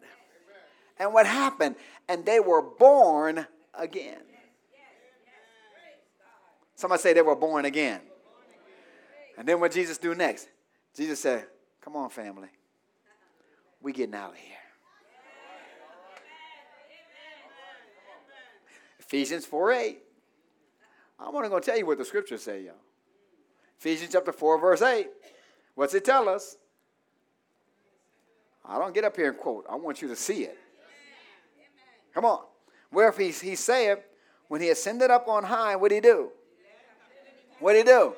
And 0.98 1.12
what 1.14 1.26
happened? 1.26 1.76
And 2.08 2.24
they 2.24 2.40
were 2.40 2.62
born 2.62 3.46
again. 3.74 4.20
Somebody 6.74 7.02
say 7.02 7.12
they 7.12 7.22
were 7.22 7.36
born 7.36 7.64
again. 7.64 8.00
And 9.36 9.46
then 9.46 9.60
what 9.60 9.72
Jesus 9.72 9.98
do 9.98 10.14
next? 10.14 10.48
Jesus 10.96 11.20
said, 11.20 11.46
Come 11.82 11.96
on, 11.96 12.10
family. 12.10 12.48
We 13.82 13.92
getting 13.92 14.14
out 14.14 14.30
of 14.30 14.36
here. 14.36 14.56
Ephesians 18.98 19.46
4 19.46 19.72
8. 19.72 19.98
I'm 21.18 21.34
only 21.34 21.48
going 21.48 21.62
to 21.62 21.66
tell 21.66 21.78
you 21.78 21.86
what 21.86 21.98
the 21.98 22.04
scriptures 22.04 22.42
say, 22.42 22.62
y'all. 22.64 22.74
Ephesians 23.78 24.12
chapter 24.12 24.32
4, 24.32 24.60
verse 24.60 24.82
8. 24.82 25.08
What's 25.74 25.94
it 25.94 26.04
tell 26.04 26.28
us? 26.28 26.56
I 28.64 28.78
don't 28.78 28.94
get 28.94 29.04
up 29.04 29.16
here 29.16 29.30
and 29.30 29.38
quote. 29.38 29.66
I 29.68 29.74
want 29.76 30.00
you 30.00 30.08
to 30.08 30.16
see 30.16 30.44
it. 30.44 30.58
Come 32.14 32.24
on. 32.24 32.40
Wherefore 32.92 33.24
he, 33.24 33.30
he 33.30 33.56
said, 33.56 34.04
when 34.48 34.60
he 34.60 34.70
ascended 34.70 35.10
up 35.10 35.28
on 35.28 35.44
high, 35.44 35.76
what 35.76 35.88
did 35.88 35.96
he 35.96 36.00
do? 36.00 36.30
What 37.58 37.72
did 37.72 37.86
he 37.86 37.92
do? 37.92 38.14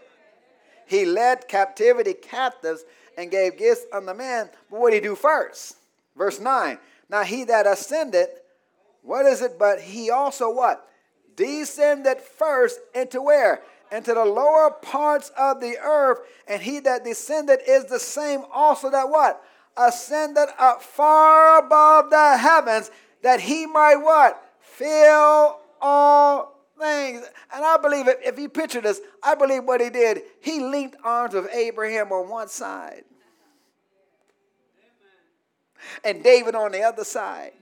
He 0.87 1.05
led 1.05 1.49
captivity 1.49 2.15
captives 2.15 2.85
and 3.17 3.31
gave 3.31 3.59
gifts 3.59 3.87
unto 3.93 4.15
men. 4.15 4.51
But 4.71 4.81
what 4.81 4.91
did 4.91 5.03
he 5.03 5.09
do 5.09 5.15
first? 5.15 5.77
Verse 6.17 6.41
9. 6.41 6.79
Now 7.09 7.23
he 7.23 7.45
that 7.45 7.67
ascended, 7.67 8.29
what 9.03 9.27
is 9.27 9.43
it? 9.43 9.59
But 9.59 9.81
he 9.81 10.11
also 10.11 10.53
what? 10.53 10.89
descended 11.37 12.21
first 12.21 12.81
into 12.95 13.23
where? 13.23 13.63
Into 13.91 14.15
the 14.15 14.25
lower 14.25 14.71
parts 14.71 15.31
of 15.39 15.61
the 15.61 15.77
earth, 15.79 16.21
and 16.49 16.63
he 16.63 16.81
that 16.81 17.05
descended 17.05 17.61
is 17.67 17.85
the 17.87 17.99
same 18.01 18.43
also 18.53 18.91
that 18.91 19.11
what? 19.11 19.43
Ascended 19.77 20.49
up 20.59 20.83
far 20.83 21.59
above 21.65 22.11
the 22.11 22.37
heavens, 22.39 22.91
that 23.23 23.41
he 23.41 23.67
might 23.67 23.97
what? 23.97 24.43
Fill 24.61 25.59
all 25.81 26.52
things. 26.83 27.25
And 27.55 27.65
I 27.65 27.77
believe 27.79 28.09
if, 28.09 28.17
if 28.23 28.39
you 28.39 28.49
picture 28.49 28.81
this, 28.81 29.01
I 29.23 29.35
believe 29.35 29.65
what 29.65 29.81
he 29.81 29.91
did, 29.91 30.23
he 30.41 30.61
linked 30.61 30.97
arms 31.05 31.35
with 31.35 31.49
Abraham 31.53 32.13
on 32.13 32.29
one 32.29 32.49
side. 32.49 33.05
And 36.05 36.23
David 36.23 36.55
on 36.55 36.73
the 36.73 36.83
other 36.83 37.05
side. 37.05 37.53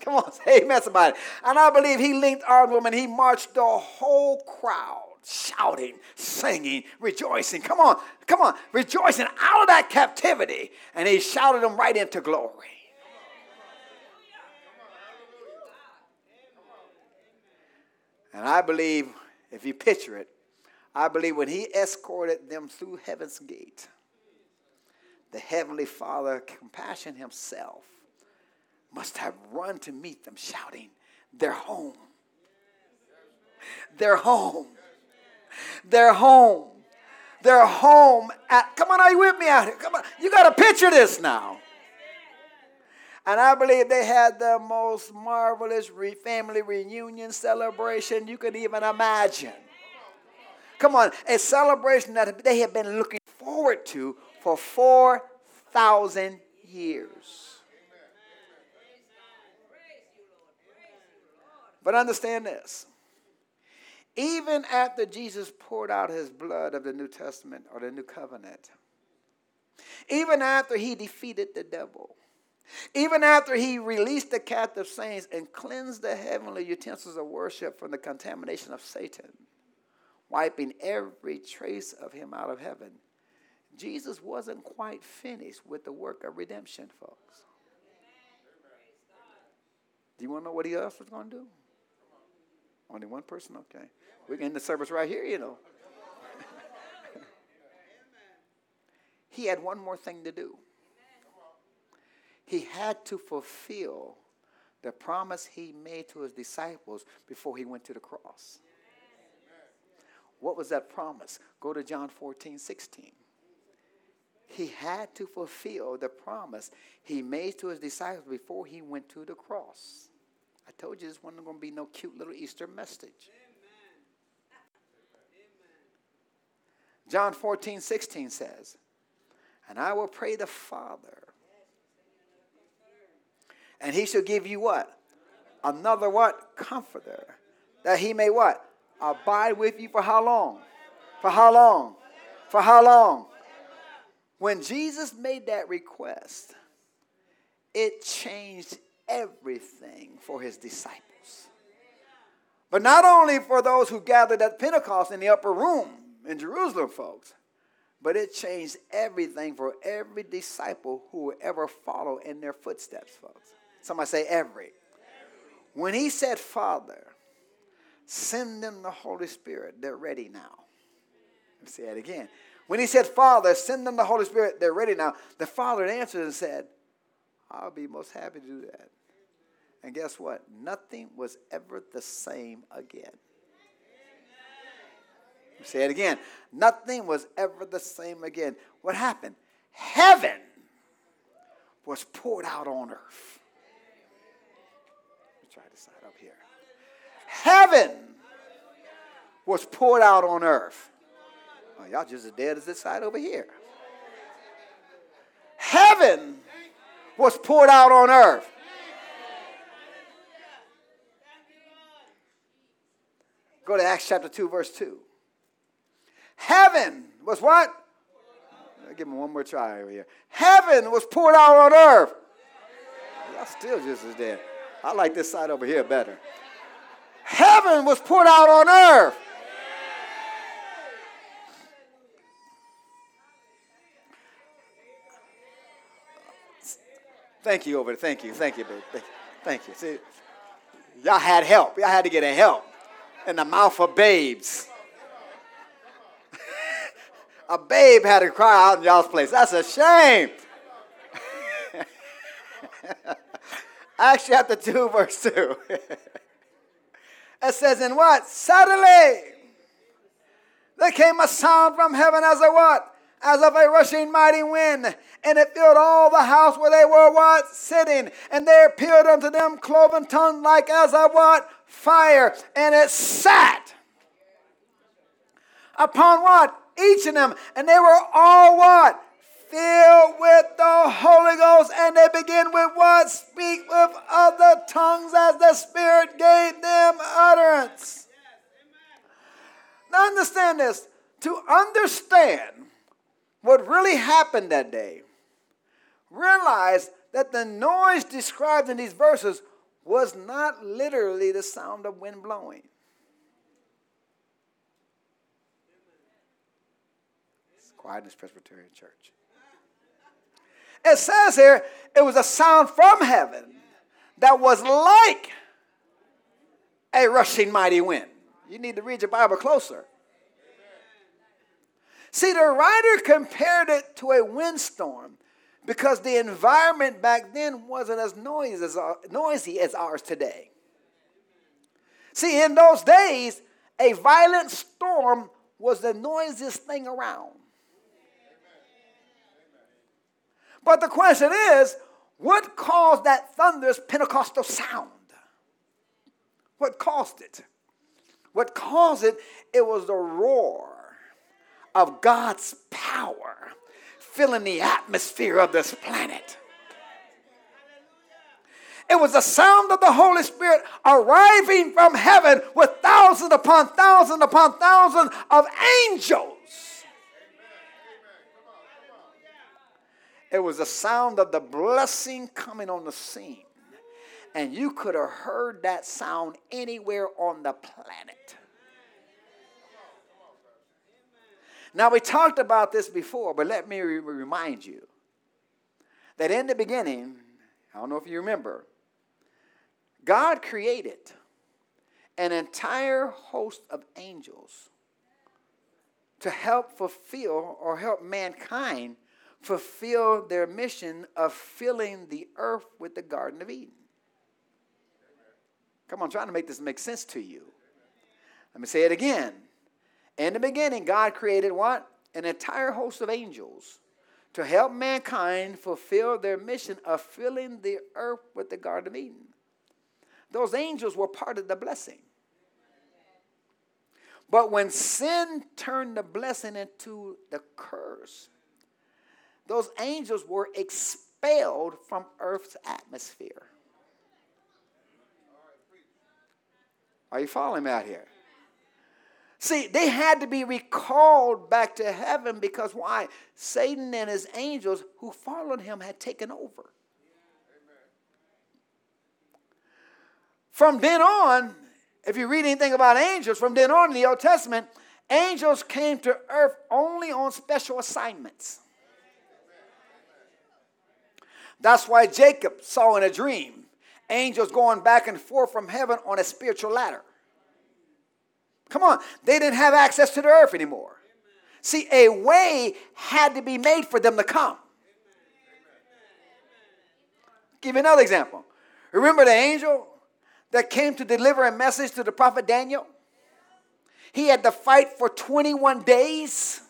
Come 0.00 0.16
on, 0.16 0.32
say 0.32 0.62
amen, 0.62 0.82
somebody. 0.82 1.16
And 1.44 1.58
I 1.58 1.70
believe 1.70 1.98
he 1.98 2.14
linked 2.14 2.44
arms 2.46 2.70
with 2.70 2.80
him 2.80 2.86
and 2.86 2.94
he 2.94 3.06
marched 3.06 3.54
the 3.54 3.64
whole 3.64 4.42
crowd 4.42 5.02
shouting, 5.26 5.94
singing, 6.14 6.84
rejoicing. 7.00 7.60
Come 7.60 7.80
on, 7.80 7.96
come 8.26 8.40
on, 8.40 8.54
rejoicing 8.72 9.26
out 9.40 9.62
of 9.62 9.66
that 9.68 9.88
captivity. 9.90 10.70
And 10.94 11.08
he 11.08 11.20
shouted 11.20 11.62
them 11.62 11.76
right 11.76 11.96
into 11.96 12.20
glory. 12.20 12.75
And 18.36 18.46
I 18.46 18.60
believe, 18.60 19.08
if 19.50 19.64
you 19.64 19.72
picture 19.72 20.18
it, 20.18 20.28
I 20.94 21.08
believe 21.08 21.36
when 21.36 21.48
he 21.48 21.68
escorted 21.74 22.50
them 22.50 22.68
through 22.68 23.00
heaven's 23.02 23.38
gate, 23.38 23.88
the 25.32 25.38
Heavenly 25.38 25.86
Father, 25.86 26.40
compassion 26.40 27.14
himself, 27.14 27.84
must 28.94 29.16
have 29.16 29.32
run 29.50 29.78
to 29.80 29.92
meet 29.92 30.24
them, 30.24 30.34
shouting, 30.36 30.90
They're 31.32 31.52
home. 31.52 31.96
They're 33.96 34.16
home. 34.16 34.66
They're 35.88 36.12
home. 36.12 36.68
They're 37.42 37.66
home 37.66 38.30
at, 38.50 38.76
come 38.76 38.90
on, 38.90 39.00
are 39.00 39.10
you 39.10 39.18
with 39.18 39.38
me 39.38 39.48
out 39.48 39.64
here? 39.64 39.76
Come 39.76 39.94
on, 39.94 40.02
you 40.20 40.30
got 40.30 40.54
to 40.54 40.62
picture 40.62 40.90
this 40.90 41.20
now. 41.20 41.58
And 43.26 43.40
I 43.40 43.56
believe 43.56 43.88
they 43.88 44.06
had 44.06 44.38
the 44.38 44.58
most 44.60 45.12
marvelous 45.12 45.90
re- 45.90 46.14
family 46.14 46.62
reunion 46.62 47.32
celebration 47.32 48.28
you 48.28 48.38
could 48.38 48.54
even 48.54 48.84
imagine. 48.84 49.52
Come 50.78 50.94
on, 50.94 51.10
a 51.28 51.38
celebration 51.38 52.14
that 52.14 52.44
they 52.44 52.60
had 52.60 52.72
been 52.72 52.98
looking 52.98 53.18
forward 53.38 53.84
to 53.86 54.16
for 54.40 54.56
4,000 54.56 56.38
years. 56.68 57.56
But 61.82 61.94
understand 61.94 62.46
this. 62.46 62.86
Even 64.16 64.64
after 64.72 65.04
Jesus 65.04 65.52
poured 65.58 65.90
out 65.90 66.10
his 66.10 66.30
blood 66.30 66.74
of 66.74 66.84
the 66.84 66.92
New 66.92 67.08
Testament 67.08 67.66
or 67.72 67.80
the 67.80 67.90
New 67.90 68.02
Covenant, 68.02 68.70
even 70.08 70.42
after 70.42 70.76
he 70.76 70.94
defeated 70.94 71.48
the 71.54 71.62
devil, 71.62 72.16
Even 72.94 73.22
after 73.22 73.54
he 73.54 73.78
released 73.78 74.30
the 74.30 74.40
captive 74.40 74.86
saints 74.86 75.28
and 75.32 75.50
cleansed 75.52 76.02
the 76.02 76.16
heavenly 76.16 76.64
utensils 76.64 77.16
of 77.16 77.26
worship 77.26 77.78
from 77.78 77.90
the 77.90 77.98
contamination 77.98 78.72
of 78.72 78.80
Satan, 78.80 79.32
wiping 80.28 80.72
every 80.80 81.38
trace 81.38 81.92
of 81.92 82.12
him 82.12 82.34
out 82.34 82.50
of 82.50 82.60
heaven, 82.60 82.90
Jesus 83.76 84.22
wasn't 84.22 84.64
quite 84.64 85.04
finished 85.04 85.66
with 85.66 85.84
the 85.84 85.92
work 85.92 86.24
of 86.24 86.36
redemption, 86.36 86.88
folks. 87.00 87.42
Do 90.18 90.24
you 90.24 90.30
want 90.30 90.44
to 90.44 90.46
know 90.46 90.54
what 90.54 90.64
he 90.66 90.74
else 90.74 90.98
was 90.98 91.08
going 91.08 91.30
to 91.30 91.36
do? 91.36 91.46
Only 92.88 93.06
one 93.06 93.22
person? 93.22 93.56
Okay. 93.56 93.84
We're 94.28 94.40
in 94.40 94.54
the 94.54 94.60
service 94.60 94.90
right 94.90 95.08
here, 95.08 95.24
you 95.24 95.38
know. 95.38 95.58
he 99.28 99.46
had 99.46 99.62
one 99.62 99.78
more 99.78 99.96
thing 99.96 100.24
to 100.24 100.32
do. 100.32 100.56
He 102.46 102.60
had 102.60 103.04
to 103.06 103.18
fulfill 103.18 104.16
the 104.82 104.92
promise 104.92 105.44
he 105.44 105.72
made 105.72 106.08
to 106.10 106.20
his 106.20 106.30
disciples 106.30 107.04
before 107.28 107.56
he 107.56 107.64
went 107.64 107.84
to 107.84 107.92
the 107.92 108.00
cross. 108.00 108.60
What 110.40 110.56
was 110.56 110.68
that 110.68 110.88
promise? 110.88 111.38
Go 111.60 111.72
to 111.72 111.82
John 111.82 112.08
14, 112.08 112.58
16. 112.58 113.10
He 114.48 114.68
had 114.68 115.14
to 115.16 115.26
fulfill 115.26 115.98
the 115.98 116.08
promise 116.08 116.70
he 117.02 117.20
made 117.20 117.58
to 117.58 117.68
his 117.68 117.80
disciples 117.80 118.26
before 118.28 118.64
he 118.64 118.80
went 118.80 119.08
to 119.10 119.24
the 119.24 119.34
cross. 119.34 120.08
I 120.68 120.70
told 120.78 121.02
you 121.02 121.08
this 121.08 121.22
wasn't 121.22 121.44
going 121.44 121.56
to 121.56 121.60
be 121.60 121.70
no 121.70 121.86
cute 121.86 122.16
little 122.16 122.32
Easter 122.32 122.66
message. 122.66 123.30
John 127.08 127.32
14, 127.32 127.80
16 127.80 128.30
says, 128.30 128.78
And 129.68 129.78
I 129.78 129.92
will 129.92 130.08
pray 130.08 130.36
the 130.36 130.46
Father, 130.46 131.22
and 133.86 133.94
he 133.94 134.04
shall 134.04 134.22
give 134.22 134.48
you 134.48 134.58
what? 134.58 134.98
Another 135.62 136.10
what? 136.10 136.56
Comforter. 136.56 137.24
That 137.84 138.00
he 138.00 138.14
may 138.14 138.30
what? 138.30 138.68
Abide 139.00 139.52
with 139.52 139.80
you 139.80 139.88
for 139.88 140.02
how 140.02 140.24
long? 140.24 140.58
For 141.22 141.30
how 141.30 141.54
long? 141.54 141.94
For 142.48 142.60
how 142.60 142.84
long? 142.84 143.26
When 144.38 144.60
Jesus 144.60 145.14
made 145.14 145.46
that 145.46 145.68
request, 145.68 146.52
it 147.72 148.02
changed 148.02 148.76
everything 149.08 150.18
for 150.20 150.40
his 150.40 150.56
disciples. 150.56 151.46
But 152.72 152.82
not 152.82 153.04
only 153.04 153.38
for 153.38 153.62
those 153.62 153.88
who 153.88 154.00
gathered 154.00 154.42
at 154.42 154.58
Pentecost 154.58 155.12
in 155.12 155.20
the 155.20 155.28
upper 155.28 155.52
room 155.52 155.90
in 156.28 156.40
Jerusalem, 156.40 156.88
folks, 156.88 157.34
but 158.02 158.16
it 158.16 158.34
changed 158.34 158.78
everything 158.90 159.54
for 159.54 159.74
every 159.84 160.24
disciple 160.24 161.04
who 161.12 161.26
would 161.26 161.36
ever 161.40 161.68
follow 161.68 162.16
in 162.16 162.40
their 162.40 162.52
footsteps, 162.52 163.12
folks. 163.12 163.52
Somebody 163.86 164.08
say 164.08 164.24
every. 164.24 164.70
When 165.72 165.94
he 165.94 166.10
said, 166.10 166.40
Father, 166.40 167.06
send 168.04 168.60
them 168.60 168.82
the 168.82 168.90
Holy 168.90 169.28
Spirit, 169.28 169.76
they're 169.80 169.96
ready 169.96 170.28
now. 170.28 170.64
Let 171.60 171.62
me 171.62 171.68
say 171.68 171.84
it 171.84 171.96
again. 171.96 172.28
When 172.66 172.80
he 172.80 172.86
said, 172.86 173.06
Father, 173.06 173.54
send 173.54 173.86
them 173.86 173.94
the 173.94 174.04
Holy 174.04 174.24
Spirit, 174.24 174.58
they're 174.58 174.72
ready 174.72 174.96
now. 174.96 175.14
The 175.38 175.46
Father 175.46 175.86
answered 175.86 176.24
and 176.24 176.34
said, 176.34 176.64
I'll 177.48 177.70
be 177.70 177.86
most 177.86 178.10
happy 178.10 178.40
to 178.40 178.46
do 178.46 178.60
that. 178.62 178.90
And 179.84 179.94
guess 179.94 180.18
what? 180.18 180.42
Nothing 180.60 181.10
was 181.14 181.38
ever 181.52 181.80
the 181.92 182.02
same 182.02 182.64
again. 182.72 183.12
Say 185.62 185.84
it 185.84 185.92
again. 185.92 186.18
Nothing 186.52 187.06
was 187.06 187.28
ever 187.36 187.64
the 187.64 187.78
same 187.78 188.24
again. 188.24 188.56
What 188.82 188.96
happened? 188.96 189.36
Heaven 189.70 190.40
was 191.84 192.02
poured 192.02 192.44
out 192.44 192.66
on 192.66 192.90
earth. 192.90 193.38
Let 195.36 195.42
me 195.42 195.48
try 195.52 195.62
this 195.70 195.80
side 195.80 195.94
up 196.04 196.14
here. 196.20 196.32
Heaven 197.42 197.90
was 199.44 199.64
poured 199.66 200.02
out 200.02 200.24
on 200.24 200.42
earth. 200.42 200.90
Oh, 201.78 201.84
y'all 201.86 202.04
just 202.04 202.24
as 202.24 202.32
dead 202.32 202.56
as 202.56 202.64
this 202.64 202.80
side 202.80 203.02
over 203.02 203.18
here. 203.18 203.46
Heaven 205.56 206.36
was 207.16 207.38
poured 207.38 207.70
out 207.70 207.92
on 207.92 208.10
earth. 208.10 208.48
Go 213.64 213.76
to 213.76 213.82
Acts 213.82 214.08
chapter 214.08 214.28
2, 214.28 214.48
verse 214.48 214.70
2. 214.70 214.96
Heaven 216.36 217.04
was 217.24 217.40
what? 217.40 217.74
I'll 218.88 218.94
give 218.94 219.08
me 219.08 219.16
one 219.16 219.32
more 219.32 219.42
try 219.42 219.80
over 219.80 219.90
here. 219.90 220.06
Heaven 220.28 220.90
was 220.90 221.04
poured 221.10 221.34
out 221.34 221.56
on 221.56 221.74
earth. 221.74 222.14
Y'all 223.34 223.46
still 223.46 223.78
just 223.80 224.04
as 224.04 224.14
dead. 224.14 224.38
I 224.84 224.92
like 224.92 225.14
this 225.14 225.30
side 225.30 225.50
over 225.50 225.66
here 225.66 225.82
better. 225.82 226.16
Heaven 227.26 227.84
was 227.84 227.98
poured 227.98 228.28
out 228.28 228.48
on 228.48 228.68
earth. 228.68 229.18
Thank 237.42 237.66
you 237.66 237.80
over. 237.80 237.96
Thank 237.96 238.22
you. 238.22 238.32
Thank 238.32 238.58
you, 238.58 238.64
baby. 238.64 239.04
Thank 239.42 239.66
you. 239.66 239.74
See, 239.74 239.98
y'all 241.04 241.18
had 241.18 241.42
help. 241.42 241.76
Y'all 241.76 241.88
had 241.88 242.04
to 242.04 242.10
get 242.10 242.22
a 242.22 242.32
help 242.32 242.64
in 243.26 243.36
the 243.36 243.44
mouth 243.44 243.78
of 243.80 243.96
babes. 243.96 244.68
a 247.48 247.58
babe 247.58 248.04
had 248.04 248.20
to 248.20 248.30
cry 248.30 248.70
out 248.70 248.78
in 248.78 248.84
y'all's 248.84 249.08
place. 249.08 249.32
That's 249.32 249.52
a 249.52 249.64
shame. 249.64 250.30
Acts 253.98 254.28
chapter 254.28 254.54
2, 254.54 254.90
verse 254.90 255.22
2. 255.22 255.56
it 257.42 257.54
says, 257.54 257.80
In 257.80 257.96
what? 257.96 258.26
Suddenly 258.26 259.32
there 260.78 260.92
came 260.92 261.20
a 261.20 261.28
sound 261.28 261.76
from 261.76 261.94
heaven 261.94 262.22
as 262.24 262.40
a 262.40 262.52
what? 262.52 262.92
As 263.22 263.42
of 263.42 263.54
a 263.56 263.68
rushing 263.68 264.12
mighty 264.12 264.42
wind, 264.42 264.94
and 265.24 265.38
it 265.38 265.54
filled 265.54 265.78
all 265.78 266.10
the 266.10 266.22
house 266.22 266.58
where 266.58 266.70
they 266.70 266.84
were 266.84 267.12
what? 267.12 267.48
Sitting. 267.48 268.10
And 268.30 268.46
there 268.46 268.68
appeared 268.68 269.06
unto 269.06 269.30
them 269.30 269.56
cloven 269.56 270.06
tongues 270.06 270.44
like 270.44 270.68
as 270.68 270.92
of 270.92 271.12
what? 271.12 271.50
fire, 271.66 272.34
and 272.54 272.74
it 272.74 272.90
sat 272.90 273.74
upon 275.78 276.22
what? 276.22 276.58
Each 276.78 277.06
of 277.06 277.14
them. 277.14 277.34
And 277.54 277.68
they 277.68 277.78
were 277.78 278.00
all 278.14 278.56
what? 278.56 279.02
Filled 279.50 280.14
with 280.18 280.46
the 280.56 280.90
Holy 280.90 281.36
Ghost, 281.36 281.72
and 281.76 281.96
they 281.96 282.08
begin 282.12 282.50
with 282.52 282.72
what? 282.74 283.08
Speak 283.08 283.60
with 283.68 283.96
other 284.10 284.62
tongues 284.68 285.12
as 285.16 285.36
the 285.38 285.54
Spirit 285.54 286.18
gave 286.18 286.60
them 286.60 286.96
utterance. 287.00 288.08
Now, 289.92 290.06
understand 290.06 290.60
this. 290.60 290.88
To 291.20 291.40
understand 291.48 292.66
what 293.42 293.66
really 293.66 293.96
happened 293.96 294.50
that 294.50 294.70
day, 294.70 295.02
realize 296.10 296.90
that 297.12 297.32
the 297.32 297.44
noise 297.44 298.04
described 298.04 298.68
in 298.68 298.76
these 298.76 298.92
verses 298.92 299.42
was 299.84 300.14
not 300.14 300.64
literally 300.64 301.32
the 301.32 301.42
sound 301.42 301.86
of 301.86 301.98
wind 301.98 302.22
blowing. 302.22 302.62
It's 307.56 307.72
quiet 307.76 307.98
in 307.98 308.04
this 308.04 308.14
Presbyterian 308.14 308.70
church. 308.74 309.12
It 310.86 310.98
says 310.98 311.34
here 311.34 311.64
it 311.96 312.04
was 312.04 312.14
a 312.14 312.22
sound 312.22 312.70
from 312.70 313.02
heaven 313.02 313.56
that 314.18 314.38
was 314.38 314.62
like 314.62 315.32
a 316.94 317.08
rushing 317.08 317.50
mighty 317.50 317.80
wind. 317.80 318.06
You 318.48 318.60
need 318.60 318.76
to 318.76 318.82
read 318.82 319.02
your 319.02 319.10
Bible 319.10 319.36
closer. 319.36 319.84
See, 322.12 322.32
the 322.32 322.40
writer 322.40 323.02
compared 323.04 323.68
it 323.68 323.96
to 323.96 324.12
a 324.12 324.24
windstorm 324.24 325.18
because 325.66 326.00
the 326.00 326.18
environment 326.18 327.02
back 327.02 327.34
then 327.34 327.66
wasn't 327.66 327.98
as 327.98 328.16
noisy 328.16 328.64
as, 328.64 328.76
uh, 328.76 328.94
noisy 329.10 329.58
as 329.58 329.74
ours 329.74 330.00
today. 330.00 330.50
See, 332.12 332.42
in 332.42 332.54
those 332.54 332.82
days, 332.82 333.42
a 333.80 333.92
violent 333.92 334.50
storm 334.52 335.28
was 335.58 335.80
the 335.80 335.92
noisiest 335.92 336.62
thing 336.62 336.86
around. 336.86 337.32
But 340.66 340.80
the 340.80 340.88
question 340.88 341.30
is, 341.32 341.76
what 342.18 342.56
caused 342.56 343.04
that 343.04 343.34
thunderous 343.36 343.80
Pentecostal 343.86 344.42
sound? 344.42 344.90
What 346.58 346.80
caused 346.80 347.20
it? 347.20 347.42
What 348.32 348.54
caused 348.54 349.04
it? 349.04 349.16
It 349.54 349.64
was 349.64 349.86
the 349.86 349.94
roar 349.94 350.96
of 351.74 352.00
God's 352.00 352.56
power 352.70 353.52
filling 354.00 354.42
the 354.42 354.60
atmosphere 354.60 355.38
of 355.38 355.52
this 355.52 355.72
planet. 355.72 356.36
It 358.90 358.96
was 358.96 359.12
the 359.12 359.20
sound 359.20 359.70
of 359.70 359.80
the 359.80 359.92
Holy 359.92 360.24
Spirit 360.24 360.62
arriving 360.84 361.74
from 361.74 361.94
heaven 361.94 362.40
with 362.56 362.70
thousands 362.82 363.32
upon 363.32 363.68
thousands 363.68 364.22
upon 364.22 364.58
thousands 364.58 365.10
of 365.30 365.46
angels. 365.88 366.35
It 370.36 370.42
was 370.42 370.58
the 370.58 370.66
sound 370.66 371.18
of 371.18 371.32
the 371.32 371.40
blessing 371.40 372.28
coming 372.28 372.68
on 372.68 372.84
the 372.84 372.92
scene. 372.92 373.46
And 374.34 374.52
you 374.52 374.72
could 374.72 374.94
have 374.94 375.08
heard 375.08 375.62
that 375.62 375.86
sound 375.86 376.36
anywhere 376.52 377.08
on 377.16 377.42
the 377.42 377.54
planet. 377.54 378.36
Now, 381.72 381.88
we 381.88 382.00
talked 382.00 382.38
about 382.38 382.70
this 382.70 382.86
before, 382.86 383.32
but 383.32 383.46
let 383.46 383.66
me 383.66 383.80
re- 383.80 383.98
remind 383.98 384.66
you 384.66 384.86
that 386.18 386.30
in 386.30 386.48
the 386.48 386.54
beginning, 386.54 387.16
I 387.74 387.78
don't 387.78 387.88
know 387.88 387.96
if 387.96 388.06
you 388.06 388.18
remember, 388.18 388.66
God 390.04 390.42
created 390.42 391.12
an 392.18 392.32
entire 392.32 393.06
host 393.06 393.62
of 393.70 393.86
angels 393.96 394.68
to 396.20 396.28
help 396.28 396.76
fulfill 396.76 397.56
or 397.58 397.78
help 397.78 398.02
mankind 398.02 398.96
fulfill 399.46 400.26
their 400.26 400.46
mission 400.46 401.06
of 401.16 401.32
filling 401.32 402.08
the 402.08 402.26
earth 402.36 402.66
with 402.80 402.94
the 402.96 403.02
Garden 403.02 403.40
of 403.40 403.48
Eden. 403.48 403.74
Come 405.88 406.00
on, 406.00 406.06
I'm 406.06 406.10
trying 406.10 406.26
to 406.26 406.32
make 406.32 406.48
this 406.48 406.60
make 406.60 406.80
sense 406.80 407.04
to 407.06 407.20
you. 407.20 407.44
Let 408.52 408.60
me 408.60 408.66
say 408.66 408.82
it 408.82 408.92
again. 408.92 409.34
In 410.18 410.32
the 410.32 410.40
beginning, 410.40 410.84
God 410.84 411.14
created 411.14 411.52
what? 411.52 411.86
An 412.14 412.24
entire 412.24 412.72
host 412.72 413.00
of 413.00 413.08
angels 413.08 413.78
to 414.32 414.44
help 414.44 414.72
mankind 414.72 415.58
fulfill 415.58 416.18
their 416.18 416.36
mission 416.36 416.78
of 416.84 417.00
filling 417.00 417.60
the 417.60 417.78
earth 417.94 418.20
with 418.34 418.50
the 418.50 418.56
Garden 418.56 418.88
of 418.88 418.96
Eden. 418.96 419.28
Those 420.32 420.54
angels 420.54 420.96
were 420.96 421.08
part 421.08 421.38
of 421.38 421.46
the 421.46 421.56
blessing. 421.56 421.98
But 424.28 424.50
when 424.50 424.70
sin 424.70 425.44
turned 425.54 425.96
the 425.96 426.02
blessing 426.02 426.56
into 426.56 427.16
the 427.30 427.40
curse, 427.54 428.28
those 429.48 429.70
angels 429.80 430.24
were 430.26 430.48
expelled 430.54 431.74
from 431.88 432.04
earth's 432.20 432.56
atmosphere. 432.66 433.42
Are 437.12 437.20
you 437.20 437.26
following 437.26 437.64
me 437.64 437.70
out 437.70 437.86
here? 437.86 438.04
See, 439.38 439.66
they 439.68 439.88
had 439.88 440.20
to 440.20 440.26
be 440.26 440.44
recalled 440.44 441.48
back 441.48 441.76
to 441.76 441.92
heaven 441.92 442.40
because 442.40 442.74
why? 442.74 443.08
Satan 443.34 443.94
and 443.94 444.10
his 444.10 444.26
angels 444.34 444.82
who 444.98 445.12
followed 445.12 445.60
him 445.60 445.80
had 445.80 446.00
taken 446.00 446.32
over. 446.32 446.72
From 450.50 450.80
then 450.80 451.02
on, 451.02 451.54
if 452.06 452.16
you 452.16 452.28
read 452.28 452.46
anything 452.46 452.72
about 452.72 452.96
angels, 452.96 453.38
from 453.38 453.52
then 453.54 453.70
on 453.70 453.90
in 453.90 453.94
the 453.94 454.06
Old 454.06 454.20
Testament, 454.20 454.66
angels 455.10 455.62
came 455.62 455.98
to 455.98 456.16
earth 456.30 456.56
only 456.70 457.12
on 457.12 457.30
special 457.30 457.78
assignments. 457.78 458.60
That's 461.60 461.88
why 461.88 462.06
Jacob 462.06 462.62
saw 462.62 462.96
in 462.96 463.02
a 463.02 463.10
dream 463.10 463.64
angels 464.08 464.50
going 464.50 464.80
back 464.80 465.08
and 465.08 465.20
forth 465.20 465.52
from 465.52 465.68
heaven 465.68 465.98
on 466.06 466.18
a 466.18 466.24
spiritual 466.24 466.72
ladder. 466.72 467.02
Come 468.68 468.82
on, 468.82 468.98
they 469.24 469.38
didn't 469.38 469.56
have 469.56 469.74
access 469.74 470.10
to 470.10 470.22
the 470.22 470.28
earth 470.28 470.54
anymore. 470.54 470.96
See, 471.62 471.88
a 471.90 472.08
way 472.08 472.74
had 472.94 473.34
to 473.34 473.42
be 473.42 473.58
made 473.58 473.86
for 473.86 473.98
them 473.98 474.16
to 474.16 474.24
come. 474.24 474.56
Give 477.60 477.74
you 477.74 477.80
another 477.80 478.02
example. 478.02 478.44
Remember 478.92 479.24
the 479.24 479.32
angel 479.32 479.88
that 480.52 480.70
came 480.70 480.94
to 480.94 481.04
deliver 481.04 481.44
a 481.44 481.52
message 481.52 481.92
to 481.92 482.04
the 482.04 482.12
prophet 482.12 482.46
Daniel? 482.46 482.86
He 484.12 484.28
had 484.28 484.42
to 484.44 484.52
fight 484.52 484.96
for 484.96 485.08
21 485.08 485.82
days. 485.82 486.60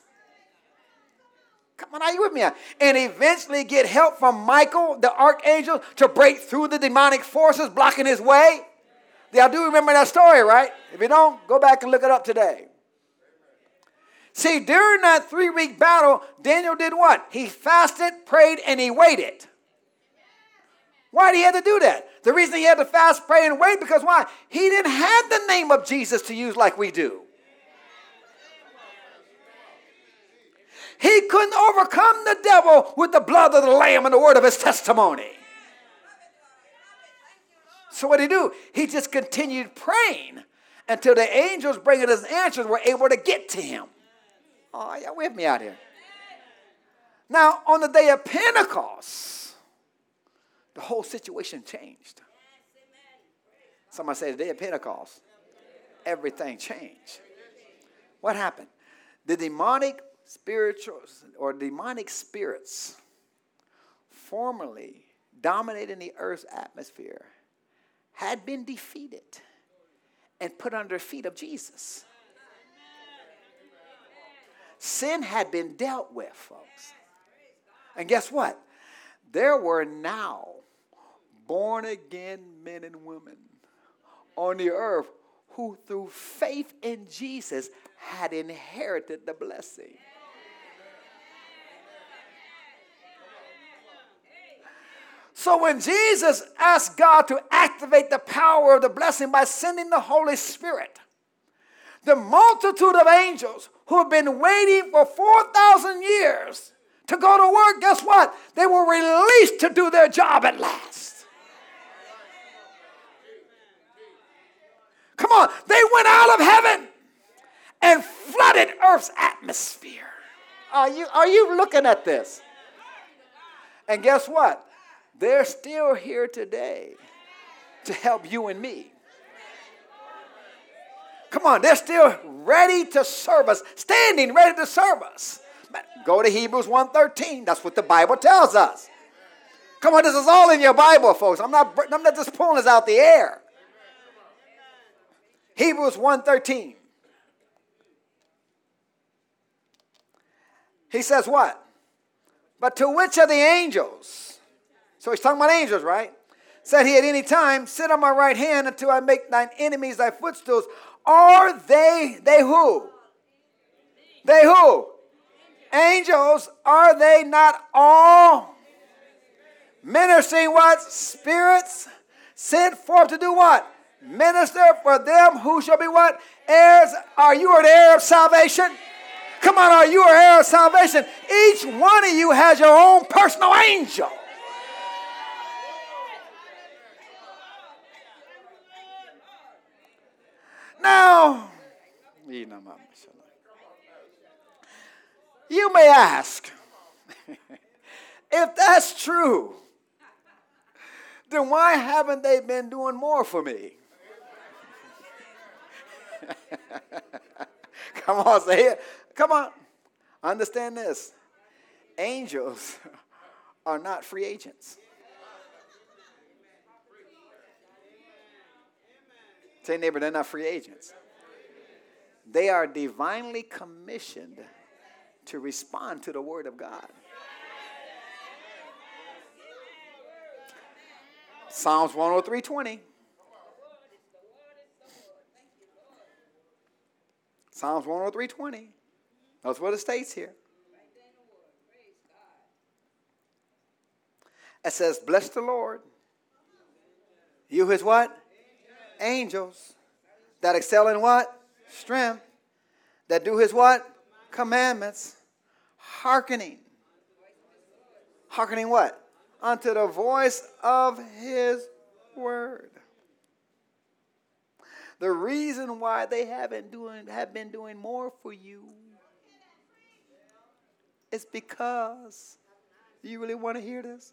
Come 1.76 1.90
on, 1.94 2.02
are 2.02 2.12
you 2.12 2.22
with 2.22 2.32
me? 2.32 2.42
And 2.80 2.96
eventually 2.96 3.64
get 3.64 3.86
help 3.86 4.18
from 4.18 4.40
Michael, 4.40 4.98
the 4.98 5.12
archangel, 5.12 5.82
to 5.96 6.08
break 6.08 6.38
through 6.38 6.68
the 6.68 6.78
demonic 6.78 7.22
forces 7.22 7.68
blocking 7.68 8.06
his 8.06 8.20
way. 8.20 8.60
Y'all 9.32 9.50
do 9.50 9.64
remember 9.66 9.92
that 9.92 10.08
story, 10.08 10.42
right? 10.42 10.70
If 10.94 11.00
you 11.00 11.08
don't, 11.08 11.44
go 11.46 11.58
back 11.58 11.82
and 11.82 11.92
look 11.92 12.02
it 12.02 12.10
up 12.10 12.24
today. 12.24 12.68
See, 14.32 14.60
during 14.60 15.02
that 15.02 15.28
three 15.28 15.50
week 15.50 15.78
battle, 15.78 16.22
Daniel 16.40 16.74
did 16.74 16.94
what? 16.94 17.26
He 17.30 17.46
fasted, 17.46 18.24
prayed, 18.24 18.58
and 18.66 18.80
he 18.80 18.90
waited. 18.90 19.46
Why 21.10 21.32
did 21.32 21.38
he 21.38 21.44
have 21.44 21.54
to 21.54 21.62
do 21.62 21.78
that? 21.80 22.08
The 22.22 22.32
reason 22.32 22.56
he 22.56 22.64
had 22.64 22.76
to 22.76 22.84
fast, 22.84 23.26
pray, 23.26 23.46
and 23.46 23.58
wait 23.58 23.80
because 23.80 24.02
why? 24.02 24.26
He 24.48 24.58
didn't 24.58 24.90
have 24.90 25.30
the 25.30 25.40
name 25.48 25.70
of 25.70 25.86
Jesus 25.86 26.22
to 26.22 26.34
use 26.34 26.56
like 26.56 26.76
we 26.76 26.90
do. 26.90 27.22
He 30.98 31.28
couldn't 31.28 31.54
overcome 31.54 32.24
the 32.24 32.36
devil 32.42 32.92
with 32.96 33.12
the 33.12 33.20
blood 33.20 33.54
of 33.54 33.64
the 33.64 33.70
Lamb 33.70 34.06
and 34.06 34.14
the 34.14 34.18
word 34.18 34.36
of 34.36 34.44
his 34.44 34.56
testimony. 34.56 35.30
So 37.90 38.08
what 38.08 38.18
did 38.18 38.24
he 38.24 38.28
do? 38.28 38.52
He 38.74 38.86
just 38.86 39.10
continued 39.10 39.74
praying 39.74 40.42
until 40.88 41.14
the 41.14 41.34
angels 41.34 41.78
bringing 41.78 42.08
his 42.08 42.24
answers 42.24 42.66
were 42.66 42.80
able 42.84 43.08
to 43.08 43.16
get 43.16 43.48
to 43.50 43.60
him. 43.60 43.86
Oh, 44.72 44.94
y'all 44.96 45.16
with 45.16 45.34
me 45.34 45.46
out 45.46 45.62
here? 45.62 45.76
Now, 47.28 47.60
on 47.66 47.80
the 47.80 47.88
day 47.88 48.10
of 48.10 48.24
Pentecost, 48.24 49.54
the 50.74 50.80
whole 50.80 51.02
situation 51.02 51.62
changed. 51.64 52.20
Somebody 53.90 54.18
say 54.18 54.30
the 54.32 54.36
day 54.36 54.50
of 54.50 54.58
Pentecost, 54.58 55.22
everything 56.04 56.58
changed. 56.58 57.20
What 58.20 58.36
happened? 58.36 58.68
The 59.24 59.36
demonic 59.36 60.00
spiritual 60.26 61.00
or 61.38 61.52
demonic 61.52 62.10
spirits 62.10 62.96
formerly 64.10 65.04
dominating 65.40 65.98
the 65.98 66.12
earth's 66.18 66.44
atmosphere 66.52 67.24
had 68.12 68.44
been 68.44 68.64
defeated 68.64 69.22
and 70.40 70.58
put 70.58 70.74
under 70.74 70.96
the 70.96 71.00
feet 71.00 71.26
of 71.26 71.34
Jesus. 71.34 72.04
Sin 74.78 75.22
had 75.22 75.50
been 75.50 75.76
dealt 75.76 76.12
with, 76.12 76.32
folks. 76.32 76.92
And 77.96 78.08
guess 78.08 78.30
what? 78.30 78.60
There 79.32 79.56
were 79.56 79.84
now 79.84 80.48
born 81.46 81.84
again 81.84 82.40
men 82.62 82.84
and 82.84 83.04
women 83.04 83.36
on 84.36 84.58
the 84.58 84.70
earth 84.70 85.08
who, 85.50 85.76
through 85.86 86.08
faith 86.08 86.74
in 86.82 87.06
Jesus, 87.10 87.70
had 87.96 88.32
inherited 88.32 89.26
the 89.26 89.32
blessing. 89.32 89.94
So 95.46 95.62
when 95.62 95.80
Jesus 95.80 96.42
asked 96.58 96.96
God 96.96 97.28
to 97.28 97.40
activate 97.52 98.10
the 98.10 98.18
power 98.18 98.74
of 98.74 98.82
the 98.82 98.88
blessing 98.88 99.30
by 99.30 99.44
sending 99.44 99.90
the 99.90 100.00
Holy 100.00 100.34
Spirit, 100.34 100.98
the 102.04 102.16
multitude 102.16 102.96
of 102.96 103.06
angels 103.06 103.68
who 103.86 103.98
have 103.98 104.10
been 104.10 104.40
waiting 104.40 104.90
for 104.90 105.06
4,000 105.06 106.02
years 106.02 106.72
to 107.06 107.16
go 107.16 107.36
to 107.36 107.54
work, 107.54 107.80
guess 107.80 108.02
what? 108.02 108.34
They 108.56 108.66
were 108.66 108.90
released 108.90 109.60
to 109.60 109.70
do 109.70 109.88
their 109.88 110.08
job 110.08 110.44
at 110.44 110.58
last. 110.58 111.26
Come 115.16 115.30
on, 115.30 115.48
they 115.68 115.80
went 115.94 116.08
out 116.08 116.40
of 116.40 116.44
heaven 116.44 116.88
and 117.82 118.02
flooded 118.02 118.70
earth's 118.84 119.12
atmosphere. 119.16 120.10
Are 120.72 120.90
you, 120.90 121.06
are 121.14 121.28
you 121.28 121.56
looking 121.56 121.86
at 121.86 122.04
this? 122.04 122.42
And 123.88 124.02
guess 124.02 124.26
what? 124.26 124.65
They're 125.18 125.44
still 125.44 125.94
here 125.94 126.28
today 126.28 126.94
to 127.84 127.92
help 127.92 128.30
you 128.30 128.48
and 128.48 128.60
me. 128.60 128.92
Come 131.30 131.46
on, 131.46 131.62
they're 131.62 131.76
still 131.76 132.18
ready 132.24 132.84
to 132.86 133.04
serve 133.04 133.48
us, 133.48 133.62
standing 133.74 134.34
ready 134.34 134.56
to 134.56 134.66
serve 134.66 135.02
us. 135.02 135.40
Go 136.04 136.22
to 136.22 136.28
Hebrews 136.28 136.66
1:13. 136.66 137.44
That's 137.44 137.64
what 137.64 137.74
the 137.74 137.82
Bible 137.82 138.16
tells 138.16 138.54
us. 138.54 138.88
Come 139.80 139.94
on, 139.94 140.02
this 140.02 140.14
is 140.14 140.26
all 140.26 140.50
in 140.50 140.60
your 140.60 140.74
Bible, 140.74 141.12
folks. 141.14 141.40
I'm 141.40 141.50
not, 141.50 141.76
I'm 141.92 142.02
not 142.02 142.14
just 142.14 142.32
pulling 142.32 142.56
this 142.56 142.66
out 142.66 142.86
the 142.86 142.98
air. 142.98 143.42
Hebrews 145.54 145.96
1:13. 145.96 146.76
He 150.90 151.02
says 151.02 151.26
what? 151.26 151.62
But 152.60 152.76
to 152.76 152.88
which 152.88 153.18
of 153.18 153.28
the 153.28 153.34
angels? 153.34 154.35
So 155.06 155.12
he's 155.12 155.20
talking 155.20 155.40
about 155.40 155.52
angels, 155.52 155.84
right? 155.84 156.12
Said 156.64 156.84
he 156.84 156.98
at 156.98 157.04
any 157.04 157.22
time, 157.22 157.68
sit 157.68 157.92
on 157.92 158.00
my 158.00 158.10
right 158.10 158.36
hand 158.36 158.66
until 158.66 158.90
I 158.90 158.98
make 158.98 159.30
thine 159.30 159.50
enemies 159.56 159.98
thy 159.98 160.10
footstools. 160.10 160.64
Are 161.06 161.56
they, 161.60 162.18
they 162.24 162.40
who? 162.40 162.88
They 164.24 164.42
who? 164.42 164.88
Angels, 165.72 166.48
are 166.64 166.98
they 166.98 167.22
not 167.24 167.54
all 167.72 168.56
ministering 169.84 170.52
what? 170.52 170.82
Spirits 170.82 171.86
sent 172.34 172.76
forth 172.76 173.06
to 173.10 173.16
do 173.16 173.32
what? 173.32 173.64
Minister 174.02 174.74
for 174.82 174.98
them 174.98 175.38
who 175.38 175.62
shall 175.62 175.78
be 175.78 175.86
what? 175.86 176.18
Heirs. 176.48 176.90
Are 177.16 177.36
you 177.36 177.56
an 177.56 177.64
heir 177.64 177.94
of 177.94 178.02
salvation? 178.02 178.72
Come 179.40 179.56
on, 179.56 179.70
are 179.70 179.86
you 179.86 180.02
an 180.02 180.16
heir 180.16 180.40
of 180.40 180.46
salvation? 180.46 181.04
Each 181.32 181.64
one 181.64 182.04
of 182.04 182.10
you 182.10 182.32
has 182.32 182.58
your 182.58 182.76
own 182.76 183.04
personal 183.04 183.54
angel. 183.54 184.10
Now, 190.86 191.50
you 195.48 195.72
may 195.72 195.88
ask, 195.88 196.52
if 198.30 198.54
that's 198.54 199.02
true, 199.02 199.56
then 201.28 201.50
why 201.50 201.74
haven't 201.74 202.22
they 202.22 202.38
been 202.38 202.70
doing 202.70 202.94
more 202.94 203.24
for 203.24 203.42
me? 203.42 203.72
Come 207.94 208.18
on, 208.18 208.40
say 208.42 208.66
it. 208.66 208.80
Come 209.16 209.32
on. 209.32 209.50
Understand 210.22 210.76
this. 210.76 211.12
Angels 211.98 212.78
are 213.66 213.80
not 213.80 214.04
free 214.04 214.24
agents. 214.24 214.78
Say, 219.66 219.78
neighbor, 219.78 219.98
they're 219.98 220.12
not 220.12 220.26
free 220.26 220.46
agents. 220.46 220.94
They 222.24 222.50
are 222.50 222.68
divinely 222.68 223.42
commissioned 223.42 224.38
to 225.24 225.40
respond 225.40 226.04
to 226.04 226.12
the 226.12 226.20
word 226.20 226.46
of 226.46 226.56
God. 226.56 226.86
Psalms 231.48 231.94
103:20. 231.94 232.78
Psalms 237.50 237.86
103:20. 237.86 238.68
That's 239.42 239.58
what 239.58 239.74
it 239.74 239.78
states 239.78 240.12
here. 240.12 240.32
It 244.64 244.72
says, 244.72 245.00
Bless 245.00 245.28
the 245.28 245.40
Lord. 245.40 245.80
You 247.48 247.66
his 247.66 247.82
what? 247.82 248.16
Angels. 249.00 249.74
That 250.40 250.56
excel 250.56 250.88
in 250.88 251.00
what? 251.00 251.40
Strength. 251.68 252.22
That 253.08 253.24
do 253.24 253.38
his 253.38 253.52
what? 253.52 253.88
Commandments. 254.30 255.16
Hearkening. 255.76 256.58
Hearkening 258.28 258.68
what? 258.68 259.00
Unto 259.40 259.72
the 259.74 259.86
voice 259.86 260.42
of 260.62 261.00
his 261.18 261.66
word. 262.16 262.70
The 264.98 265.10
reason 265.10 265.78
why 265.78 266.06
they 266.06 266.24
haven't 266.24 266.70
doing 266.70 267.06
have 267.06 267.34
been 267.34 267.50
doing 267.50 267.76
more 267.76 268.12
for 268.22 268.32
you 268.32 268.64
is 271.12 271.26
because 271.30 272.38
you 273.02 273.20
really 273.20 273.34
want 273.34 273.56
to 273.56 273.62
hear 273.62 273.82
this? 273.82 274.12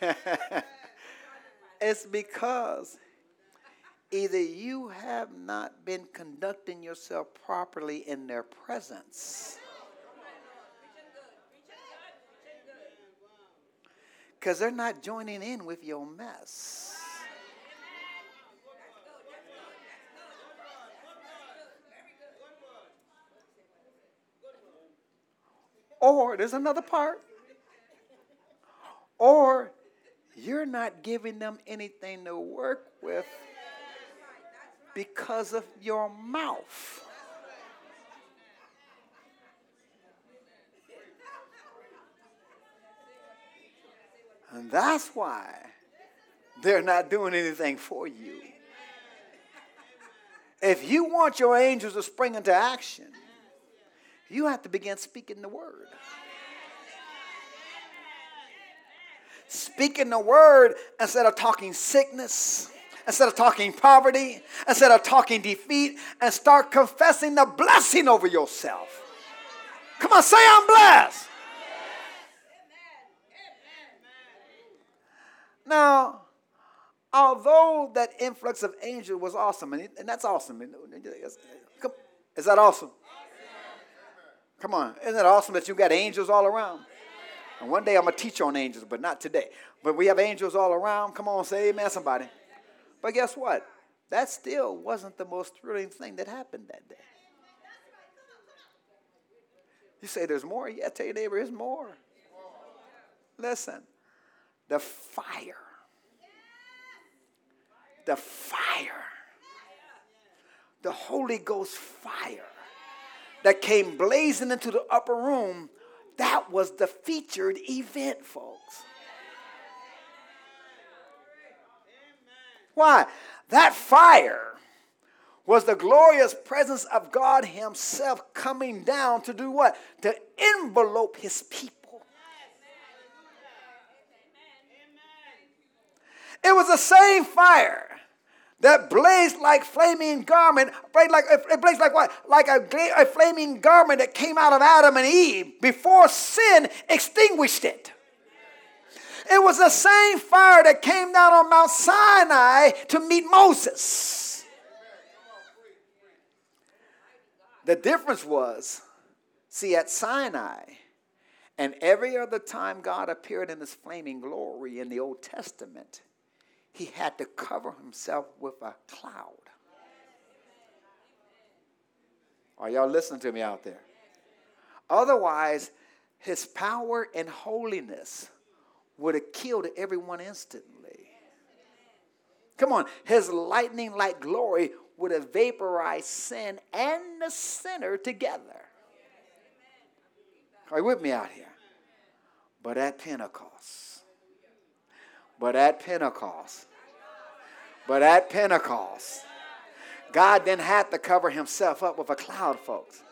it's 1.80 2.06
because 2.06 2.98
either 4.10 4.40
you 4.40 4.88
have 4.88 5.28
not 5.32 5.84
been 5.84 6.06
conducting 6.12 6.82
yourself 6.82 7.28
properly 7.44 8.08
in 8.08 8.26
their 8.26 8.42
presence. 8.42 9.58
Because 14.38 14.58
they're 14.58 14.70
not 14.70 15.02
joining 15.02 15.42
in 15.42 15.64
with 15.64 15.84
your 15.84 16.06
mess. 16.06 16.96
Or 26.00 26.38
there's 26.38 26.54
another 26.54 26.80
part. 26.80 27.20
Or 29.18 29.70
you're 30.36 30.66
not 30.66 31.02
giving 31.02 31.38
them 31.38 31.58
anything 31.66 32.24
to 32.24 32.38
work 32.38 32.86
with 33.02 33.26
because 34.94 35.52
of 35.52 35.64
your 35.80 36.10
mouth. 36.10 37.06
And 44.52 44.70
that's 44.70 45.08
why 45.14 45.54
they're 46.62 46.82
not 46.82 47.08
doing 47.08 47.34
anything 47.34 47.76
for 47.76 48.06
you. 48.06 48.40
If 50.60 50.88
you 50.90 51.04
want 51.04 51.40
your 51.40 51.56
angels 51.56 51.94
to 51.94 52.02
spring 52.02 52.34
into 52.34 52.52
action, 52.52 53.06
you 54.28 54.46
have 54.46 54.62
to 54.62 54.68
begin 54.68 54.96
speaking 54.96 55.40
the 55.40 55.48
word. 55.48 55.86
Speaking 59.50 60.10
the 60.10 60.20
word 60.20 60.74
instead 61.00 61.26
of 61.26 61.34
talking 61.34 61.72
sickness, 61.72 62.70
instead 63.04 63.26
of 63.26 63.34
talking 63.34 63.72
poverty, 63.72 64.42
instead 64.68 64.92
of 64.92 65.02
talking 65.02 65.40
defeat, 65.40 65.98
and 66.20 66.32
start 66.32 66.70
confessing 66.70 67.34
the 67.34 67.44
blessing 67.44 68.06
over 68.06 68.28
yourself. 68.28 69.02
Come 69.98 70.12
on, 70.12 70.22
say 70.22 70.36
I'm 70.38 70.66
blessed. 70.68 71.26
Now, 75.66 76.20
although 77.12 77.90
that 77.96 78.10
influx 78.20 78.62
of 78.62 78.76
angels 78.84 79.20
was 79.20 79.34
awesome, 79.34 79.72
and, 79.72 79.88
that's 80.04 80.24
awesome. 80.24 80.62
Is 82.36 82.44
that 82.44 82.56
awesome? 82.56 82.92
Come 84.60 84.74
on. 84.74 84.94
Isn't 85.02 85.18
it 85.18 85.26
awesome 85.26 85.54
that 85.54 85.66
you've 85.66 85.76
got 85.76 85.90
angels 85.90 86.30
all 86.30 86.46
around? 86.46 86.82
And 87.60 87.70
one 87.70 87.84
day 87.84 87.96
I'm 87.96 88.02
going 88.02 88.14
to 88.14 88.22
teach 88.22 88.40
on 88.40 88.56
angels, 88.56 88.84
but 88.88 89.00
not 89.00 89.20
today. 89.20 89.48
But 89.82 89.96
we 89.96 90.06
have 90.06 90.18
angels 90.18 90.54
all 90.54 90.72
around. 90.72 91.14
Come 91.14 91.28
on, 91.28 91.44
say 91.44 91.68
amen, 91.68 91.90
somebody. 91.90 92.26
But 93.02 93.14
guess 93.14 93.36
what? 93.36 93.66
That 94.10 94.28
still 94.28 94.76
wasn't 94.76 95.16
the 95.16 95.24
most 95.24 95.60
thrilling 95.60 95.88
thing 95.88 96.16
that 96.16 96.26
happened 96.26 96.64
that 96.68 96.88
day. 96.88 96.96
You 100.02 100.08
say 100.08 100.26
there's 100.26 100.44
more? 100.44 100.68
Yeah, 100.68 100.88
tell 100.88 101.06
your 101.06 101.14
neighbor, 101.14 101.36
there's 101.36 101.52
more. 101.52 101.88
Listen, 103.38 103.82
the 104.68 104.78
fire, 104.78 105.54
the 108.06 108.16
fire, 108.16 109.04
the 110.82 110.92
Holy 110.92 111.38
Ghost 111.38 111.76
fire 111.76 112.44
that 113.42 113.60
came 113.60 113.96
blazing 113.96 114.50
into 114.50 114.70
the 114.70 114.84
upper 114.90 115.14
room, 115.14 115.70
that 116.20 116.52
was 116.52 116.72
the 116.72 116.86
featured 116.86 117.56
event, 117.66 118.22
folks. 118.22 118.82
Why? 122.74 123.06
That 123.48 123.74
fire 123.74 124.52
was 125.46 125.64
the 125.64 125.74
glorious 125.74 126.34
presence 126.34 126.84
of 126.84 127.10
God 127.10 127.46
Himself 127.46 128.34
coming 128.34 128.84
down 128.84 129.22
to 129.22 129.32
do 129.32 129.50
what? 129.50 129.78
To 130.02 130.14
envelope 130.38 131.16
His 131.16 131.42
people. 131.44 132.02
It 136.44 136.54
was 136.54 136.68
the 136.68 136.76
same 136.76 137.24
fire 137.24 137.88
that 138.60 138.90
blazed 138.90 139.38
like 139.40 139.64
flaming 139.64 140.22
garment, 140.22 140.70
blazed 140.92 141.10
like, 141.10 141.24
it 141.30 141.60
blazed 141.60 141.80
like 141.80 141.94
what? 141.94 142.12
Like 142.28 142.48
a, 142.48 142.66
a 142.98 143.06
flaming 143.06 143.60
garment 143.60 144.00
that 144.00 144.14
came 144.14 144.36
out 144.36 144.52
of 144.52 144.60
Adam 144.62 144.96
and 144.96 145.06
Eve 145.06 145.60
before 145.60 146.08
sin 146.08 146.68
extinguished 146.88 147.64
it. 147.64 147.92
It 149.32 149.42
was 149.42 149.58
the 149.58 149.68
same 149.68 150.18
fire 150.18 150.62
that 150.64 150.82
came 150.82 151.12
down 151.12 151.32
on 151.32 151.50
Mount 151.50 151.70
Sinai 151.70 152.70
to 152.88 153.00
meet 153.00 153.24
Moses. 153.30 154.44
The 157.64 157.76
difference 157.76 158.24
was, 158.24 158.80
see, 159.48 159.76
at 159.76 159.88
Sinai, 159.88 160.64
and 161.56 161.74
every 161.80 162.16
other 162.16 162.38
time 162.38 162.80
God 162.80 163.08
appeared 163.08 163.50
in 163.50 163.60
his 163.60 163.74
flaming 163.74 164.20
glory 164.20 164.80
in 164.80 164.88
the 164.88 164.98
Old 164.98 165.22
Testament, 165.22 166.02
he 166.72 166.86
had 166.86 167.18
to 167.18 167.24
cover 167.24 167.72
himself 167.72 168.26
with 168.38 168.54
a 168.62 168.74
cloud. 168.88 169.34
Are 172.58 172.70
y'all 172.70 172.88
listening 172.88 173.20
to 173.20 173.32
me 173.32 173.40
out 173.40 173.64
there? 173.64 173.80
Otherwise, 174.88 175.70
his 176.18 176.44
power 176.46 177.08
and 177.14 177.28
holiness 177.28 178.28
would 178.98 179.14
have 179.14 179.32
killed 179.32 179.66
everyone 179.76 180.20
instantly. 180.20 181.08
Come 182.58 182.72
on, 182.72 182.84
his 183.04 183.30
lightning 183.30 183.96
like 183.96 184.20
glory 184.20 184.72
would 184.98 185.12
have 185.12 185.32
vaporized 185.32 186.04
sin 186.04 186.60
and 186.74 187.02
the 187.22 187.30
sinner 187.30 187.96
together. 187.96 188.60
Are 190.70 190.78
you 190.78 190.84
with 190.84 191.00
me 191.00 191.10
out 191.10 191.30
here? 191.30 191.48
But 192.62 192.76
at 192.76 192.98
Pentecost, 192.98 193.89
but 195.40 195.56
at 195.56 195.84
Pentecost, 195.84 196.66
but 197.88 198.02
at 198.02 198.28
Pentecost, 198.28 199.24
God 200.12 200.44
didn't 200.44 200.60
have 200.62 200.90
to 200.90 200.98
cover 200.98 201.30
himself 201.30 201.82
up 201.82 201.98
with 201.98 202.10
a 202.10 202.14
cloud, 202.14 202.60
folks. 202.60 203.02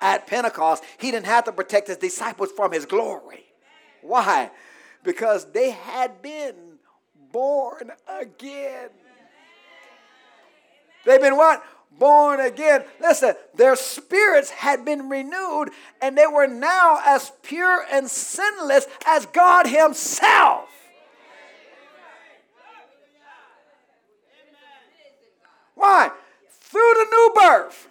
At 0.00 0.26
Pentecost, 0.26 0.84
he 0.98 1.10
didn't 1.10 1.26
have 1.26 1.44
to 1.44 1.52
protect 1.52 1.88
his 1.88 1.96
disciples 1.96 2.52
from 2.52 2.70
his 2.70 2.84
glory. 2.84 3.46
Why? 4.02 4.50
Because 5.02 5.46
they 5.52 5.70
had 5.70 6.20
been 6.20 6.54
born 7.32 7.92
again. 8.06 8.90
They've 11.06 11.20
been 11.20 11.36
what? 11.36 11.64
Born 11.98 12.40
again. 12.40 12.84
Listen, 13.00 13.34
their 13.54 13.74
spirits 13.74 14.50
had 14.50 14.84
been 14.84 15.08
renewed 15.08 15.70
and 16.02 16.18
they 16.18 16.26
were 16.26 16.46
now 16.46 17.00
as 17.06 17.32
pure 17.42 17.86
and 17.90 18.10
sinless 18.10 18.86
as 19.06 19.24
God 19.26 19.66
Himself. 19.66 20.68
Why? 25.86 26.10
Through 26.50 26.94
the 26.94 27.06
new 27.12 27.32
birth, 27.36 27.88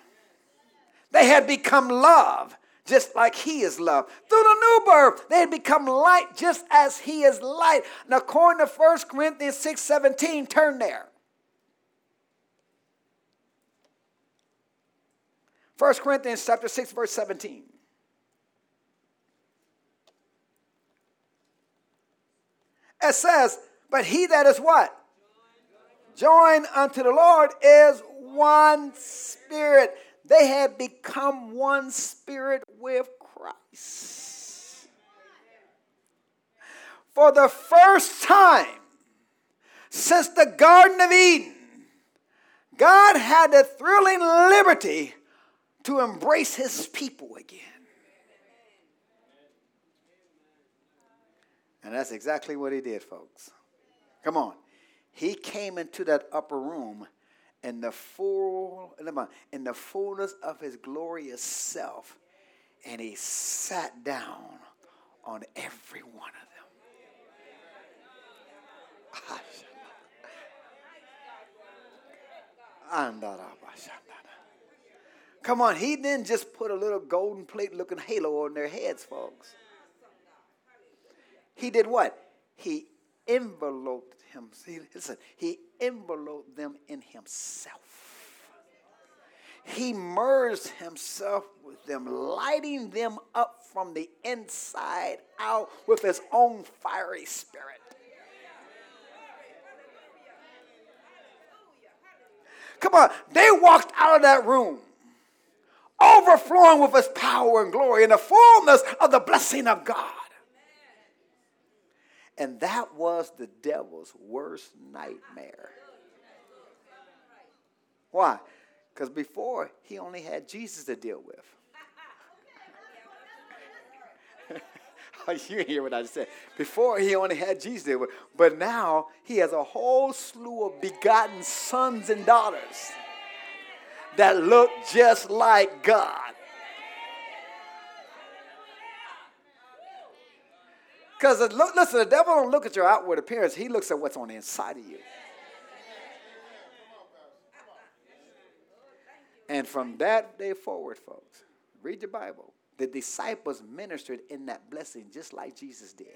they 1.11 1.27
had 1.27 1.47
become 1.47 1.87
love, 1.87 2.57
just 2.85 3.15
like 3.15 3.35
He 3.35 3.61
is 3.61 3.79
love. 3.79 4.11
Through 4.29 4.43
the 4.43 4.57
new 4.59 4.81
birth, 4.85 5.29
they 5.29 5.37
had 5.37 5.49
become 5.49 5.85
light, 5.85 6.35
just 6.35 6.65
as 6.69 6.97
He 6.97 7.23
is 7.23 7.41
light. 7.41 7.83
Now, 8.09 8.17
according 8.17 8.67
to 8.67 8.71
1 8.71 8.97
Corinthians 9.09 9.55
6 9.55 9.79
17, 9.79 10.45
turn 10.45 10.77
there. 10.77 11.07
1 15.77 15.93
Corinthians 15.95 16.45
chapter 16.45 16.67
6, 16.67 16.91
verse 16.91 17.11
17. 17.13 17.63
It 23.03 23.15
says, 23.15 23.57
But 23.89 24.03
he 24.03 24.25
that 24.27 24.45
is 24.47 24.57
what? 24.57 24.93
Joined 26.16 26.66
unto 26.74 27.03
the 27.03 27.11
Lord 27.11 27.51
is 27.61 28.01
one 28.20 28.93
spirit. 28.95 29.91
They 30.24 30.47
have 30.47 30.78
become 30.78 31.55
one 31.55 31.91
spirit 31.91 32.63
with 32.80 33.07
Christ. 33.20 34.88
For 37.13 37.32
the 37.32 37.47
first 37.47 38.24
time 38.24 38.80
since 39.89 40.30
the 40.30 40.53
Garden 40.57 40.99
of 40.99 41.11
Eden, 41.11 41.53
God 42.78 43.18
had 43.18 43.51
the 43.51 43.63
thrilling 43.63 44.20
liberty 44.20 45.13
to 45.84 45.99
embrace 45.99 46.55
his 46.55 46.88
people 46.88 47.36
again. 47.38 47.61
And 51.84 51.93
that's 51.93 52.11
exactly 52.11 52.55
what 52.55 52.74
he 52.74 52.82
did, 52.82 53.03
folks. 53.03 53.51
Come 54.24 54.38
on. 54.38 54.55
He 55.16 55.34
came 55.34 55.78
into 55.78 56.03
that 56.03 56.28
upper 56.34 56.59
room 56.59 57.07
in 57.63 57.80
the 57.80 57.91
full 57.91 58.93
in 59.53 59.63
the 59.63 59.74
fullness 59.74 60.36
of 60.43 60.59
his 60.59 60.76
glorious 60.76 61.41
self 61.41 62.20
and 62.86 62.99
he 62.99 63.16
sat 63.16 64.03
down 64.03 64.59
on 65.24 65.43
every 65.55 66.01
one 66.01 66.32
of 66.41 66.47
them. 69.32 69.39
Come 75.41 75.61
on, 75.61 75.78
he 75.78 75.95
didn't 75.95 76.28
just 76.28 76.53
put 76.53 76.72
a 76.72 76.76
little 76.76 76.99
golden 76.99 77.45
plate 77.45 77.74
looking 77.74 77.97
halo 77.99 78.45
on 78.45 78.53
their 78.53 78.68
heads, 78.68 79.03
folks. 79.03 79.55
He 81.55 81.70
did 81.70 81.88
what? 81.88 82.20
He 82.57 82.88
enveloped 83.28 84.14
him. 84.32 84.49
See, 84.51 84.80
listen, 84.93 85.17
he 85.38 85.59
enveloped 85.80 86.55
them 86.55 86.76
in 86.88 87.01
himself. 87.01 87.82
He 89.63 89.93
merged 89.93 90.67
himself 90.67 91.45
with 91.63 91.84
them, 91.86 92.05
lighting 92.05 92.91
them 92.91 93.17
up 93.34 93.63
from 93.73 93.93
the 93.93 94.09
inside 94.23 95.17
out 95.39 95.69
with 95.88 96.01
his 96.01 96.21
own 96.32 96.63
fiery 96.63 97.26
spirit. 97.26 97.82
Come 102.80 102.93
on, 102.93 103.09
they 103.32 103.49
walked 103.51 103.91
out 103.97 104.17
of 104.17 104.21
that 104.21 104.45
room 104.45 104.78
overflowing 105.99 106.82
with 106.82 106.93
his 106.93 107.07
power 107.15 107.63
and 107.63 107.71
glory 107.71 108.03
in 108.03 108.09
the 108.09 108.17
fullness 108.17 108.84
of 108.99 109.11
the 109.11 109.19
blessing 109.19 109.67
of 109.67 109.86
God. 109.86 110.24
And 112.38 112.59
that 112.59 112.95
was 112.95 113.31
the 113.38 113.47
devil's 113.61 114.13
worst 114.19 114.71
nightmare. 114.91 115.69
Why? 118.11 118.39
Because 118.93 119.09
before 119.09 119.71
he 119.83 119.99
only 119.99 120.21
had 120.21 120.47
Jesus 120.47 120.86
to 120.86 120.95
deal 120.95 121.21
with. 121.25 121.41
Oh, 125.27 125.31
you 125.31 125.65
hear 125.65 125.81
what 125.81 125.91
I 125.91 126.05
said. 126.05 126.27
Before 126.55 126.99
he 126.99 127.15
only 127.15 127.36
had 127.36 127.59
Jesus 127.59 127.81
to 127.86 127.89
deal 127.89 127.99
with, 128.01 128.11
but 128.38 128.59
now 128.59 129.07
he 129.23 129.38
has 129.38 129.53
a 129.53 129.63
whole 129.63 130.13
slew 130.13 130.65
of 130.65 130.79
begotten 130.79 131.41
sons 131.41 132.11
and 132.11 132.23
daughters 132.27 132.91
that 134.17 134.43
look 134.43 134.69
just 134.93 135.31
like 135.31 135.81
God. 135.83 136.34
Because 141.18 141.39
listen, 141.76 141.99
the 141.99 142.05
devil 142.05 142.36
don't 142.36 142.51
look 142.51 142.66
at 142.66 142.76
your 142.76 142.88
outward 142.88 143.20
appearance, 143.20 143.55
he 143.55 143.70
looks 143.70 143.89
at 143.91 143.99
what's 143.99 144.18
on 144.18 144.28
the 144.28 144.36
inside 144.36 144.78
of 144.78 144.86
you. 144.86 144.97
And 149.47 149.68
from 149.68 149.97
that 149.97 150.39
day 150.39 150.53
forward, 150.53 150.97
folks, 150.97 151.43
read 151.82 152.01
your 152.01 152.09
Bible. 152.09 152.51
The 152.78 152.88
disciples 152.88 153.63
ministered 153.63 154.22
in 154.30 154.47
that 154.47 154.70
blessing 154.70 155.05
just 155.13 155.34
like 155.34 155.55
Jesus 155.55 155.93
did. 155.93 156.07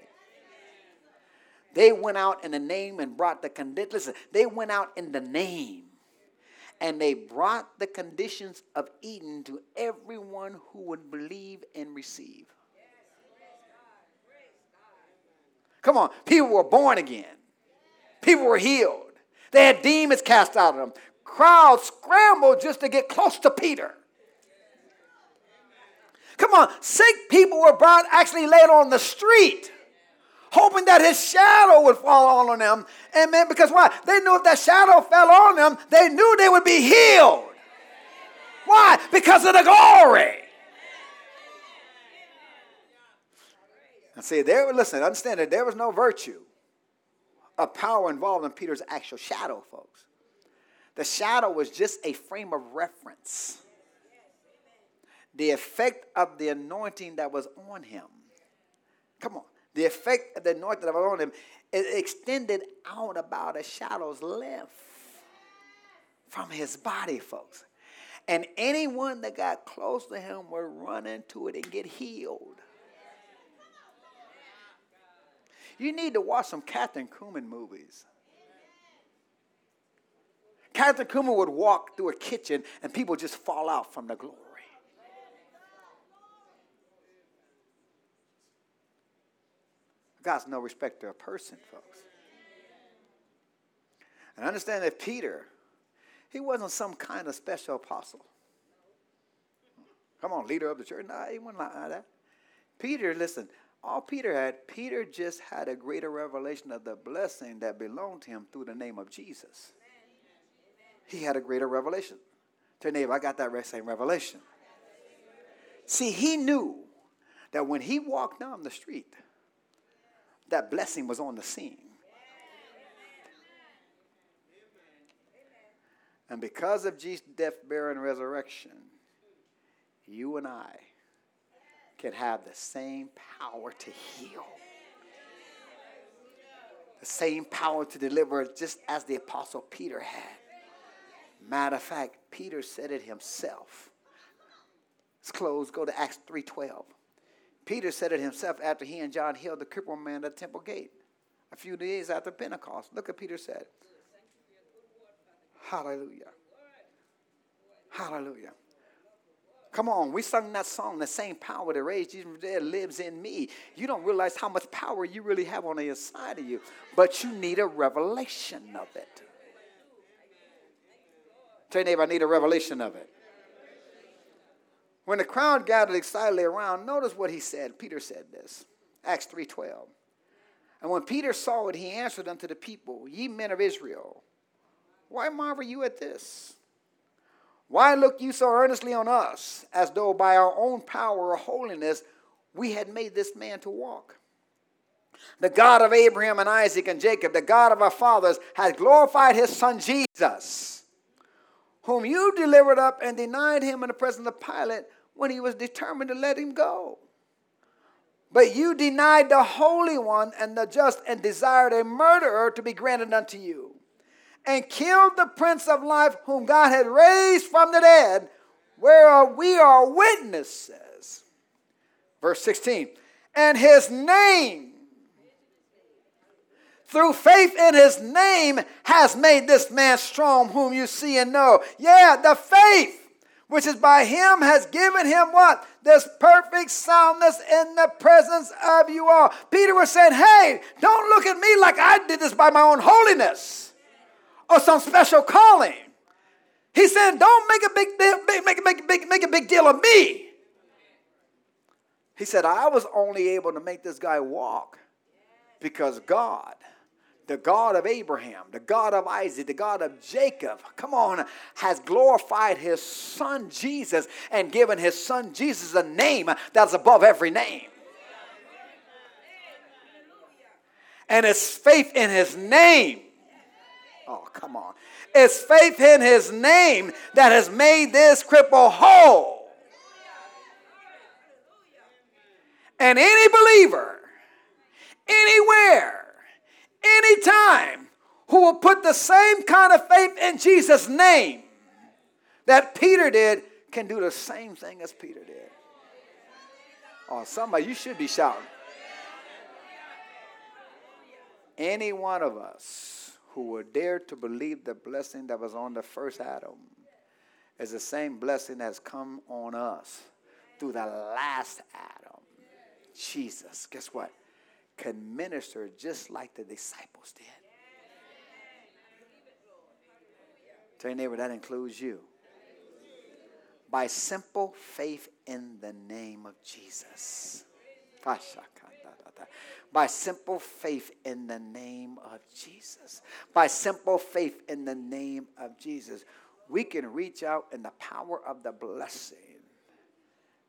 They 1.72 1.92
went 1.92 2.18
out 2.18 2.44
in 2.44 2.50
the 2.50 2.58
name 2.58 2.98
and 2.98 3.16
brought 3.16 3.42
the 3.42 3.48
condition. 3.48 3.90
Listen, 3.92 4.14
they 4.32 4.44
went 4.44 4.72
out 4.72 4.90
in 4.96 5.12
the 5.12 5.20
name 5.20 5.84
and 6.80 7.00
they 7.00 7.14
brought 7.14 7.78
the 7.78 7.86
conditions 7.86 8.62
of 8.74 8.90
Eden 9.02 9.44
to 9.44 9.60
everyone 9.76 10.56
who 10.72 10.80
would 10.80 11.10
believe 11.10 11.62
and 11.74 11.94
receive. 11.94 12.46
Come 15.82 15.96
on, 15.96 16.10
people 16.24 16.48
were 16.48 16.64
born 16.64 16.98
again, 16.98 17.36
people 18.20 18.44
were 18.44 18.58
healed, 18.58 19.12
they 19.50 19.64
had 19.66 19.82
demons 19.82 20.22
cast 20.22 20.56
out 20.56 20.74
of 20.74 20.80
them. 20.80 20.92
Crowds 21.24 21.84
scrambled 21.84 22.60
just 22.60 22.80
to 22.80 22.88
get 22.88 23.08
close 23.08 23.38
to 23.38 23.50
Peter. 23.50 23.94
Come 26.36 26.52
on, 26.54 26.68
sick 26.80 27.14
people 27.30 27.60
were 27.60 27.76
brought 27.76 28.04
actually 28.10 28.46
laid 28.46 28.68
on 28.68 28.90
the 28.90 28.98
street 28.98 29.70
hoping 30.50 30.84
that 30.84 31.00
his 31.00 31.28
shadow 31.28 31.82
would 31.82 31.96
fall 31.96 32.50
on 32.50 32.58
them. 32.58 32.84
Amen. 33.16 33.46
Because 33.48 33.70
why? 33.70 33.92
They 34.06 34.18
knew 34.20 34.36
if 34.36 34.44
that 34.44 34.58
shadow 34.58 35.00
fell 35.00 35.30
on 35.30 35.56
them, 35.56 35.78
they 35.90 36.08
knew 36.08 36.36
they 36.36 36.48
would 36.48 36.64
be 36.64 36.80
healed. 36.80 37.44
Why? 38.66 38.98
Because 39.12 39.44
of 39.44 39.54
the 39.54 39.62
glory. 39.62 40.36
And 44.14 44.24
see, 44.24 44.42
there, 44.42 44.72
listen, 44.72 45.02
understand 45.02 45.40
that 45.40 45.50
there 45.50 45.64
was 45.64 45.76
no 45.76 45.90
virtue 45.90 46.40
of 47.58 47.74
power 47.74 48.10
involved 48.10 48.44
in 48.44 48.50
Peter's 48.50 48.82
actual 48.88 49.18
shadow, 49.18 49.62
folks. 49.70 50.04
The 50.96 51.04
shadow 51.04 51.50
was 51.50 51.70
just 51.70 52.00
a 52.04 52.12
frame 52.12 52.52
of 52.52 52.60
reference. 52.72 53.58
The 55.34 55.50
effect 55.50 56.06
of 56.16 56.38
the 56.38 56.48
anointing 56.48 57.16
that 57.16 57.32
was 57.32 57.46
on 57.70 57.82
him. 57.82 58.04
Come 59.20 59.36
on 59.36 59.42
the 59.74 59.84
effect 59.84 60.36
of 60.36 60.44
the 60.44 60.50
anointing 60.50 60.84
that 60.84 60.94
was 60.94 61.12
on 61.12 61.20
him, 61.20 61.32
it 61.72 61.98
extended 61.98 62.62
out 62.86 63.16
about 63.16 63.58
a 63.58 63.62
shadow's 63.62 64.22
length 64.22 65.18
from 66.28 66.50
his 66.50 66.76
body, 66.76 67.18
folks. 67.18 67.64
And 68.28 68.46
anyone 68.56 69.20
that 69.22 69.36
got 69.36 69.64
close 69.64 70.06
to 70.06 70.20
him 70.20 70.50
would 70.50 70.60
run 70.60 71.06
into 71.06 71.48
it 71.48 71.54
and 71.54 71.70
get 71.70 71.86
healed. 71.86 72.60
You 75.80 75.92
need 75.92 76.12
to 76.12 76.20
watch 76.20 76.46
some 76.46 76.60
Kathryn 76.60 77.08
Kuhlman 77.08 77.48
movies. 77.48 78.04
Kathryn 80.74 81.06
Kuhlman 81.06 81.34
would 81.36 81.48
walk 81.48 81.96
through 81.96 82.10
a 82.10 82.14
kitchen 82.14 82.62
and 82.82 82.92
people 82.92 83.16
just 83.16 83.36
fall 83.36 83.70
out 83.70 83.92
from 83.92 84.06
the 84.06 84.14
glory. 84.14 84.36
God's 90.22 90.46
no 90.46 90.60
respecter 90.60 91.08
of 91.08 91.18
person, 91.18 91.56
folks. 91.70 91.98
And 94.36 94.46
understand 94.46 94.84
that 94.84 94.98
Peter, 94.98 95.46
he 96.28 96.40
wasn't 96.40 96.72
some 96.72 96.94
kind 96.94 97.26
of 97.26 97.34
special 97.34 97.76
apostle. 97.76 98.24
Come 100.20 100.32
on, 100.32 100.46
leader 100.46 100.70
of 100.70 100.76
the 100.76 100.84
church. 100.84 101.06
No, 101.08 101.24
he 101.30 101.38
wasn't 101.38 101.60
like 101.60 101.72
that. 101.72 102.04
Peter, 102.78 103.14
listen, 103.14 103.48
all 103.82 104.00
Peter 104.00 104.34
had, 104.34 104.66
Peter 104.66 105.04
just 105.04 105.40
had 105.40 105.68
a 105.68 105.74
greater 105.74 106.10
revelation 106.10 106.70
of 106.70 106.84
the 106.84 106.96
blessing 106.96 107.60
that 107.60 107.78
belonged 107.78 108.22
to 108.22 108.30
him 108.30 108.46
through 108.52 108.66
the 108.66 108.74
name 108.74 108.98
of 108.98 109.10
Jesus. 109.10 109.72
he 111.06 111.22
had 111.22 111.36
a 111.36 111.40
greater 111.40 111.66
revelation. 111.66 112.18
Your 112.82 112.92
neighbor, 112.92 113.12
I 113.12 113.18
got 113.18 113.36
that 113.38 113.66
same 113.66 113.86
revelation. 113.86 114.40
See, 115.86 116.10
he 116.10 116.36
knew 116.36 116.84
that 117.52 117.66
when 117.66 117.80
he 117.80 117.98
walked 117.98 118.40
down 118.40 118.62
the 118.62 118.70
street, 118.70 119.12
that 120.48 120.70
blessing 120.70 121.06
was 121.06 121.18
on 121.18 121.34
the 121.34 121.42
scene. 121.42 121.78
And 126.28 126.40
because 126.40 126.84
of 126.84 126.96
Jesus' 126.96 127.26
death, 127.36 127.54
burial, 127.68 127.96
and 127.96 128.02
resurrection, 128.02 128.70
you 130.06 130.36
and 130.36 130.46
I 130.46 130.76
can 132.00 132.12
have 132.12 132.44
the 132.44 132.54
same 132.54 133.10
power 133.38 133.72
to 133.78 133.90
heal, 133.90 134.46
the 136.98 137.06
same 137.06 137.44
power 137.44 137.84
to 137.84 137.98
deliver, 137.98 138.46
just 138.56 138.78
as 138.88 139.04
the 139.04 139.16
Apostle 139.16 139.60
Peter 139.60 140.00
had. 140.00 140.38
Matter 141.46 141.76
of 141.76 141.82
fact, 141.82 142.16
Peter 142.30 142.62
said 142.62 142.90
it 142.90 143.02
himself. 143.02 143.90
Let's 145.20 145.32
close, 145.32 145.70
go 145.70 145.84
to 145.84 145.98
Acts 145.98 146.18
3.12. 146.26 146.84
Peter 147.66 147.90
said 147.90 148.12
it 148.12 148.20
himself 148.20 148.56
after 148.62 148.84
he 148.84 149.00
and 149.00 149.12
John 149.12 149.34
healed 149.34 149.60
the 149.60 149.66
crippled 149.66 150.00
man 150.00 150.24
at 150.24 150.34
the 150.34 150.40
temple 150.40 150.60
gate 150.60 150.92
a 151.52 151.56
few 151.56 151.76
days 151.76 152.08
after 152.08 152.30
Pentecost. 152.30 152.94
Look 152.94 153.08
at 153.10 153.16
Peter 153.16 153.36
said. 153.36 153.66
Hallelujah. 155.62 156.32
Hallelujah. 157.90 158.52
Come 159.72 159.88
on, 159.88 160.12
we 160.12 160.22
sung 160.22 160.52
that 160.52 160.66
song, 160.66 160.98
the 160.98 161.06
same 161.06 161.36
power 161.36 161.72
that 161.72 161.82
raised 161.82 162.10
Jesus 162.10 162.24
from 162.24 162.34
the 162.34 162.40
dead 162.40 162.64
lives 162.64 162.98
in 162.98 163.22
me. 163.22 163.48
You 163.76 163.86
don't 163.86 164.04
realize 164.04 164.36
how 164.36 164.48
much 164.48 164.68
power 164.72 165.04
you 165.04 165.22
really 165.22 165.44
have 165.44 165.64
on 165.64 165.76
the 165.76 165.88
inside 165.88 166.38
of 166.40 166.48
you, 166.48 166.60
but 166.96 167.22
you 167.22 167.32
need 167.32 167.60
a 167.60 167.66
revelation 167.66 168.74
of 168.74 168.88
it. 168.96 169.22
Tell 171.70 171.80
your 171.80 171.84
neighbor, 171.84 172.02
I 172.02 172.06
need 172.06 172.22
a 172.22 172.26
revelation 172.26 172.80
of 172.80 172.96
it. 172.96 173.08
When 175.04 175.18
the 175.18 175.24
crowd 175.24 175.66
gathered 175.66 175.94
excitedly 175.94 176.44
around, 176.44 176.84
notice 176.84 177.16
what 177.16 177.30
he 177.30 177.40
said. 177.40 177.78
Peter 177.78 178.00
said 178.00 178.26
this. 178.32 178.64
Acts 179.04 179.26
3:12. 179.26 179.88
And 180.82 180.90
when 180.90 181.02
Peter 181.02 181.32
saw 181.32 181.68
it, 181.68 181.74
he 181.74 181.90
answered 181.90 182.28
unto 182.28 182.46
the 182.46 182.54
people, 182.54 183.06
Ye 183.08 183.28
men 183.28 183.50
of 183.50 183.60
Israel, 183.60 184.24
why 185.08 185.28
marvel 185.28 185.64
you 185.64 185.82
at 185.82 185.98
this? 185.98 186.54
Why 187.70 187.94
look 187.94 188.20
you 188.20 188.32
so 188.32 188.50
earnestly 188.50 188.92
on 188.92 189.06
us, 189.06 189.64
as 189.72 189.92
though 189.92 190.12
by 190.12 190.36
our 190.36 190.52
own 190.58 190.80
power 190.80 191.30
or 191.30 191.36
holiness 191.36 192.02
we 192.52 192.72
had 192.72 192.92
made 192.92 193.14
this 193.14 193.36
man 193.36 193.60
to 193.60 193.70
walk? 193.70 194.18
The 195.38 195.50
God 195.50 195.80
of 195.80 195.92
Abraham 195.92 196.40
and 196.40 196.48
Isaac 196.48 196.88
and 196.88 197.00
Jacob, 197.00 197.32
the 197.32 197.40
God 197.40 197.70
of 197.70 197.80
our 197.80 197.92
fathers, 197.92 198.40
has 198.54 198.72
glorified 198.72 199.36
his 199.36 199.56
son 199.56 199.78
Jesus, 199.78 200.82
whom 201.82 202.04
you 202.04 202.32
delivered 202.36 202.80
up 202.80 202.98
and 203.04 203.16
denied 203.16 203.62
him 203.62 203.84
in 203.84 203.88
the 203.88 203.94
presence 203.94 204.26
of 204.26 204.40
Pilate 204.40 204.86
when 205.14 205.30
he 205.30 205.38
was 205.38 205.54
determined 205.54 206.08
to 206.08 206.16
let 206.16 206.38
him 206.38 206.54
go. 206.54 206.98
But 208.32 208.56
you 208.56 208.74
denied 208.74 209.28
the 209.28 209.44
Holy 209.44 209.96
One 209.96 210.32
and 210.40 210.58
the 210.58 210.66
just 210.66 211.02
and 211.06 211.22
desired 211.22 211.72
a 211.72 211.84
murderer 211.84 212.50
to 212.50 212.62
be 212.62 212.72
granted 212.72 213.14
unto 213.14 213.38
you 213.38 213.76
and 214.46 214.68
killed 214.68 215.12
the 215.16 215.26
Prince 215.26 215.68
of 215.68 215.82
Life, 215.82 216.16
whom 216.24 216.44
God 216.44 216.70
had 216.70 216.86
raised 216.86 217.46
from 217.46 217.72
the 217.72 217.80
dead, 217.80 218.28
whereof 218.78 219.36
we 219.36 219.56
are 219.56 219.90
witnesses. 219.90 221.24
Verse 222.20 222.40
16, 222.42 222.88
and 223.34 223.56
his 223.56 223.90
name, 223.90 224.72
through 226.86 227.12
faith 227.12 227.54
in 227.56 227.74
his 227.74 228.00
name, 228.00 228.60
has 228.84 229.14
made 229.16 229.46
this 229.46 229.70
man 229.70 229.96
strong, 229.96 230.48
whom 230.48 230.72
you 230.72 230.86
see 230.86 231.18
and 231.18 231.32
know. 231.32 231.62
Yeah, 231.78 232.16
the 232.20 232.34
faith 232.34 232.96
which 233.46 233.66
is 233.66 233.76
by 233.76 234.04
him 234.04 234.42
has 234.42 234.66
given 234.66 235.06
him 235.06 235.28
what? 235.32 235.66
This 235.82 236.08
perfect 236.18 236.70
soundness 236.70 237.40
in 237.40 237.74
the 237.74 237.90
presence 237.98 238.52
of 238.64 238.90
you 238.90 239.08
all. 239.08 239.32
Peter 239.50 239.74
was 239.74 239.90
saying, 239.90 240.12
Hey, 240.12 240.60
don't 240.80 241.08
look 241.10 241.26
at 241.26 241.38
me 241.38 241.56
like 241.60 241.78
I 241.78 242.06
did 242.06 242.20
this 242.20 242.34
by 242.34 242.50
my 242.50 242.60
own 242.60 242.80
holiness 242.80 243.69
or 244.50 244.60
some 244.60 244.80
special 244.80 245.22
calling. 245.22 245.74
He 246.74 246.88
said, 246.88 247.18
don't 247.18 247.48
make 247.48 247.70
a 247.70 247.74
big 247.74 247.98
deal, 247.98 248.24
make, 248.24 248.44
make, 248.44 248.64
make, 248.64 248.88
make, 248.88 249.08
make 249.08 249.22
a 249.22 249.28
big 249.28 249.48
deal 249.48 249.66
of 249.66 249.80
me. 249.82 250.26
He 252.16 252.24
said, 252.24 252.44
I 252.44 252.68
was 252.68 252.86
only 252.94 253.28
able 253.30 253.52
to 253.52 253.60
make 253.60 253.82
this 253.82 253.98
guy 253.98 254.20
walk 254.20 254.78
because 255.58 256.00
God, 256.00 256.54
the 257.26 257.36
God 257.36 257.76
of 257.76 257.86
Abraham, 257.86 258.44
the 258.52 258.60
God 258.60 258.92
of 258.92 259.06
Isaac, 259.06 259.46
the 259.46 259.54
God 259.54 259.82
of 259.82 260.00
Jacob, 260.02 260.60
come 260.76 260.92
on, 260.92 261.24
has 261.54 261.80
glorified 261.80 262.58
his 262.58 262.82
son 262.82 263.48
Jesus 263.50 264.06
and 264.30 264.52
given 264.52 264.78
his 264.78 265.02
son 265.02 265.32
Jesus 265.32 265.74
a 265.74 265.82
name 265.82 266.30
that's 266.52 266.74
above 266.74 267.02
every 267.02 267.30
name. 267.30 267.68
And 271.08 271.26
it's 271.26 271.56
faith 271.56 271.92
in 271.96 272.10
his 272.10 272.36
name 272.36 273.00
Oh, 274.12 274.26
come 274.32 274.56
on. 274.56 274.74
It's 275.14 275.40
faith 275.40 275.78
in 275.78 276.00
his 276.00 276.32
name 276.32 276.90
that 277.14 277.30
has 277.30 277.48
made 277.48 277.92
this 277.92 278.24
cripple 278.24 278.68
whole. 278.68 279.48
And 282.80 282.98
any 282.98 283.28
believer, 283.28 284.00
anywhere, 285.06 286.06
anytime, 286.82 287.86
who 288.30 288.40
will 288.40 288.54
put 288.54 288.82
the 288.82 288.94
same 288.94 289.44
kind 289.44 289.72
of 289.72 289.86
faith 289.86 290.18
in 290.20 290.38
Jesus' 290.38 290.88
name 290.88 291.42
that 292.46 292.74
Peter 292.74 293.10
did 293.10 293.44
can 293.70 293.86
do 293.86 294.00
the 294.00 294.10
same 294.10 294.56
thing 294.56 294.82
as 294.82 294.92
Peter 294.92 295.20
did. 295.24 295.50
Oh, 297.08 297.22
somebody, 297.22 297.64
you 297.64 297.74
should 297.74 297.96
be 297.96 298.08
shouting. 298.08 298.42
Any 301.56 301.92
one 301.92 302.22
of 302.22 302.36
us 302.36 303.09
who 303.40 303.52
will 303.52 303.64
dare 303.72 303.98
to 303.98 304.16
believe 304.16 304.64
the 304.64 304.74
blessing 304.74 305.26
that 305.28 305.40
was 305.40 305.54
on 305.54 305.72
the 305.72 305.82
first 305.82 306.20
Adam 306.20 306.58
is 307.58 307.72
the 307.72 307.80
same 307.80 308.18
blessing 308.18 308.58
that 308.58 308.64
has 308.64 308.78
come 308.78 309.22
on 309.28 309.54
us 309.54 310.02
through 310.58 310.72
the 310.72 310.84
last 310.84 311.62
Adam. 311.74 312.20
Jesus, 312.94 313.64
guess 313.64 313.86
what? 313.94 314.10
Can 314.76 315.16
minister 315.16 315.70
just 315.78 316.10
like 316.10 316.34
the 316.34 316.44
disciples 316.44 317.14
did. 317.16 317.24
Tell 320.78 320.90
your 320.90 320.96
neighbor 320.96 321.16
that 321.16 321.30
includes 321.30 321.80
you. 321.80 322.00
By 323.70 323.86
simple 323.86 324.52
faith 324.54 325.08
in 325.26 325.56
the 325.62 325.72
name 325.72 326.26
of 326.26 326.34
Jesus 326.42 327.44
by 329.72 329.86
simple 329.86 330.38
faith 330.38 330.90
in 331.04 331.26
the 331.26 331.38
name 331.38 331.98
of 332.12 332.20
Jesus. 332.34 333.02
By 333.32 333.46
simple 333.46 333.98
faith 333.98 334.42
in 334.48 334.64
the 334.64 334.74
name 334.74 335.28
of 335.38 335.58
Jesus, 335.58 336.04
we 336.48 336.64
can 336.64 336.92
reach 336.92 337.22
out 337.22 337.46
in 337.52 337.62
the 337.62 337.72
power 337.78 338.20
of 338.26 338.42
the 338.42 338.52
blessing, 338.52 339.18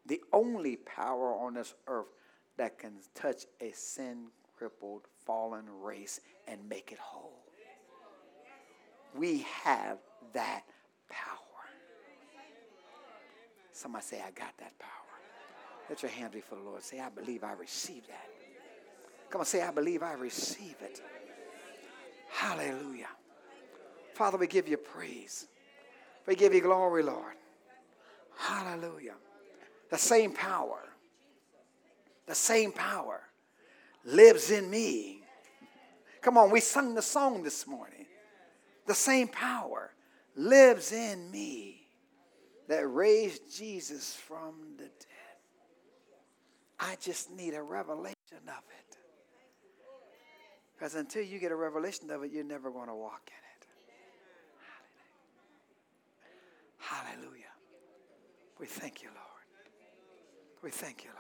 the 0.06 0.22
only 0.34 0.78
power 0.78 1.34
on 1.36 1.54
this 1.54 1.74
earth 1.88 2.08
that 2.58 2.80
can 2.80 2.94
touch 3.14 3.46
a 3.60 3.72
sin 3.72 4.28
crippled, 4.58 5.04
fallen 5.26 5.66
race 5.82 6.20
and 6.48 6.60
make 6.68 6.92
it 6.92 7.00
whole. 7.00 7.44
We 9.16 9.46
have 9.64 9.98
that 10.34 10.64
power. 11.10 11.38
Somebody 13.72 14.06
say, 14.06 14.18
I 14.18 14.32
got 14.32 14.58
that 14.60 14.78
power. 14.80 14.90
Let 15.90 16.02
your 16.02 16.12
hand 16.12 16.32
be 16.32 16.42
for 16.42 16.56
the 16.56 16.62
Lord. 16.62 16.84
Say, 16.84 17.00
I 17.00 17.10
believe 17.10 17.44
I 17.44 17.54
receive 17.54 18.08
that. 18.08 18.41
Come 19.32 19.42
on, 19.42 19.46
say, 19.46 19.62
I 19.62 19.72
believe 19.72 20.04
I 20.04 20.14
receive 20.14 20.76
it. 20.82 21.02
Hallelujah. 22.30 23.08
Father, 24.14 24.38
we 24.38 24.46
give 24.46 24.68
you 24.68 24.78
praise. 24.78 25.48
We 26.28 26.36
give 26.36 26.54
you 26.54 26.62
glory, 26.62 27.02
Lord. 27.02 27.36
Hallelujah. 28.38 29.16
The 29.90 29.98
same 29.98 30.34
power, 30.34 30.80
the 32.28 32.36
same 32.36 32.72
power 32.72 33.22
lives 34.04 34.52
in 34.52 34.70
me. 34.70 35.24
Come 36.22 36.38
on, 36.38 36.52
we 36.52 36.60
sung 36.60 36.94
the 36.94 37.02
song 37.02 37.44
this 37.44 37.66
morning. 37.66 38.06
The 38.88 38.94
same 38.94 39.28
power 39.28 39.94
lives 40.36 40.92
in 40.92 41.32
me 41.32 41.88
that 42.68 42.88
raised 42.88 43.56
Jesus 43.56 44.16
from 44.16 44.76
the 44.78 44.84
dead. 44.84 44.92
I 46.80 46.98
just 47.02 47.32
need 47.32 47.54
a 47.54 47.62
revelation 47.62 48.16
of 48.48 48.64
it. 48.80 48.91
Because 50.82 50.96
until 50.96 51.22
you 51.22 51.38
get 51.38 51.52
a 51.52 51.56
revelation 51.56 52.10
of 52.10 52.24
it, 52.24 52.32
you're 52.32 52.44
never 52.44 52.72
going 52.72 52.88
to 52.88 52.96
walk 52.96 53.22
in 53.28 53.34
it. 53.36 53.68
Hallelujah. 56.80 57.54
We 58.60 58.66
thank 58.66 59.04
you, 59.04 59.10
Lord. 59.10 59.46
We 60.64 60.72
thank 60.72 61.04
you, 61.04 61.12
Lord. 61.12 61.20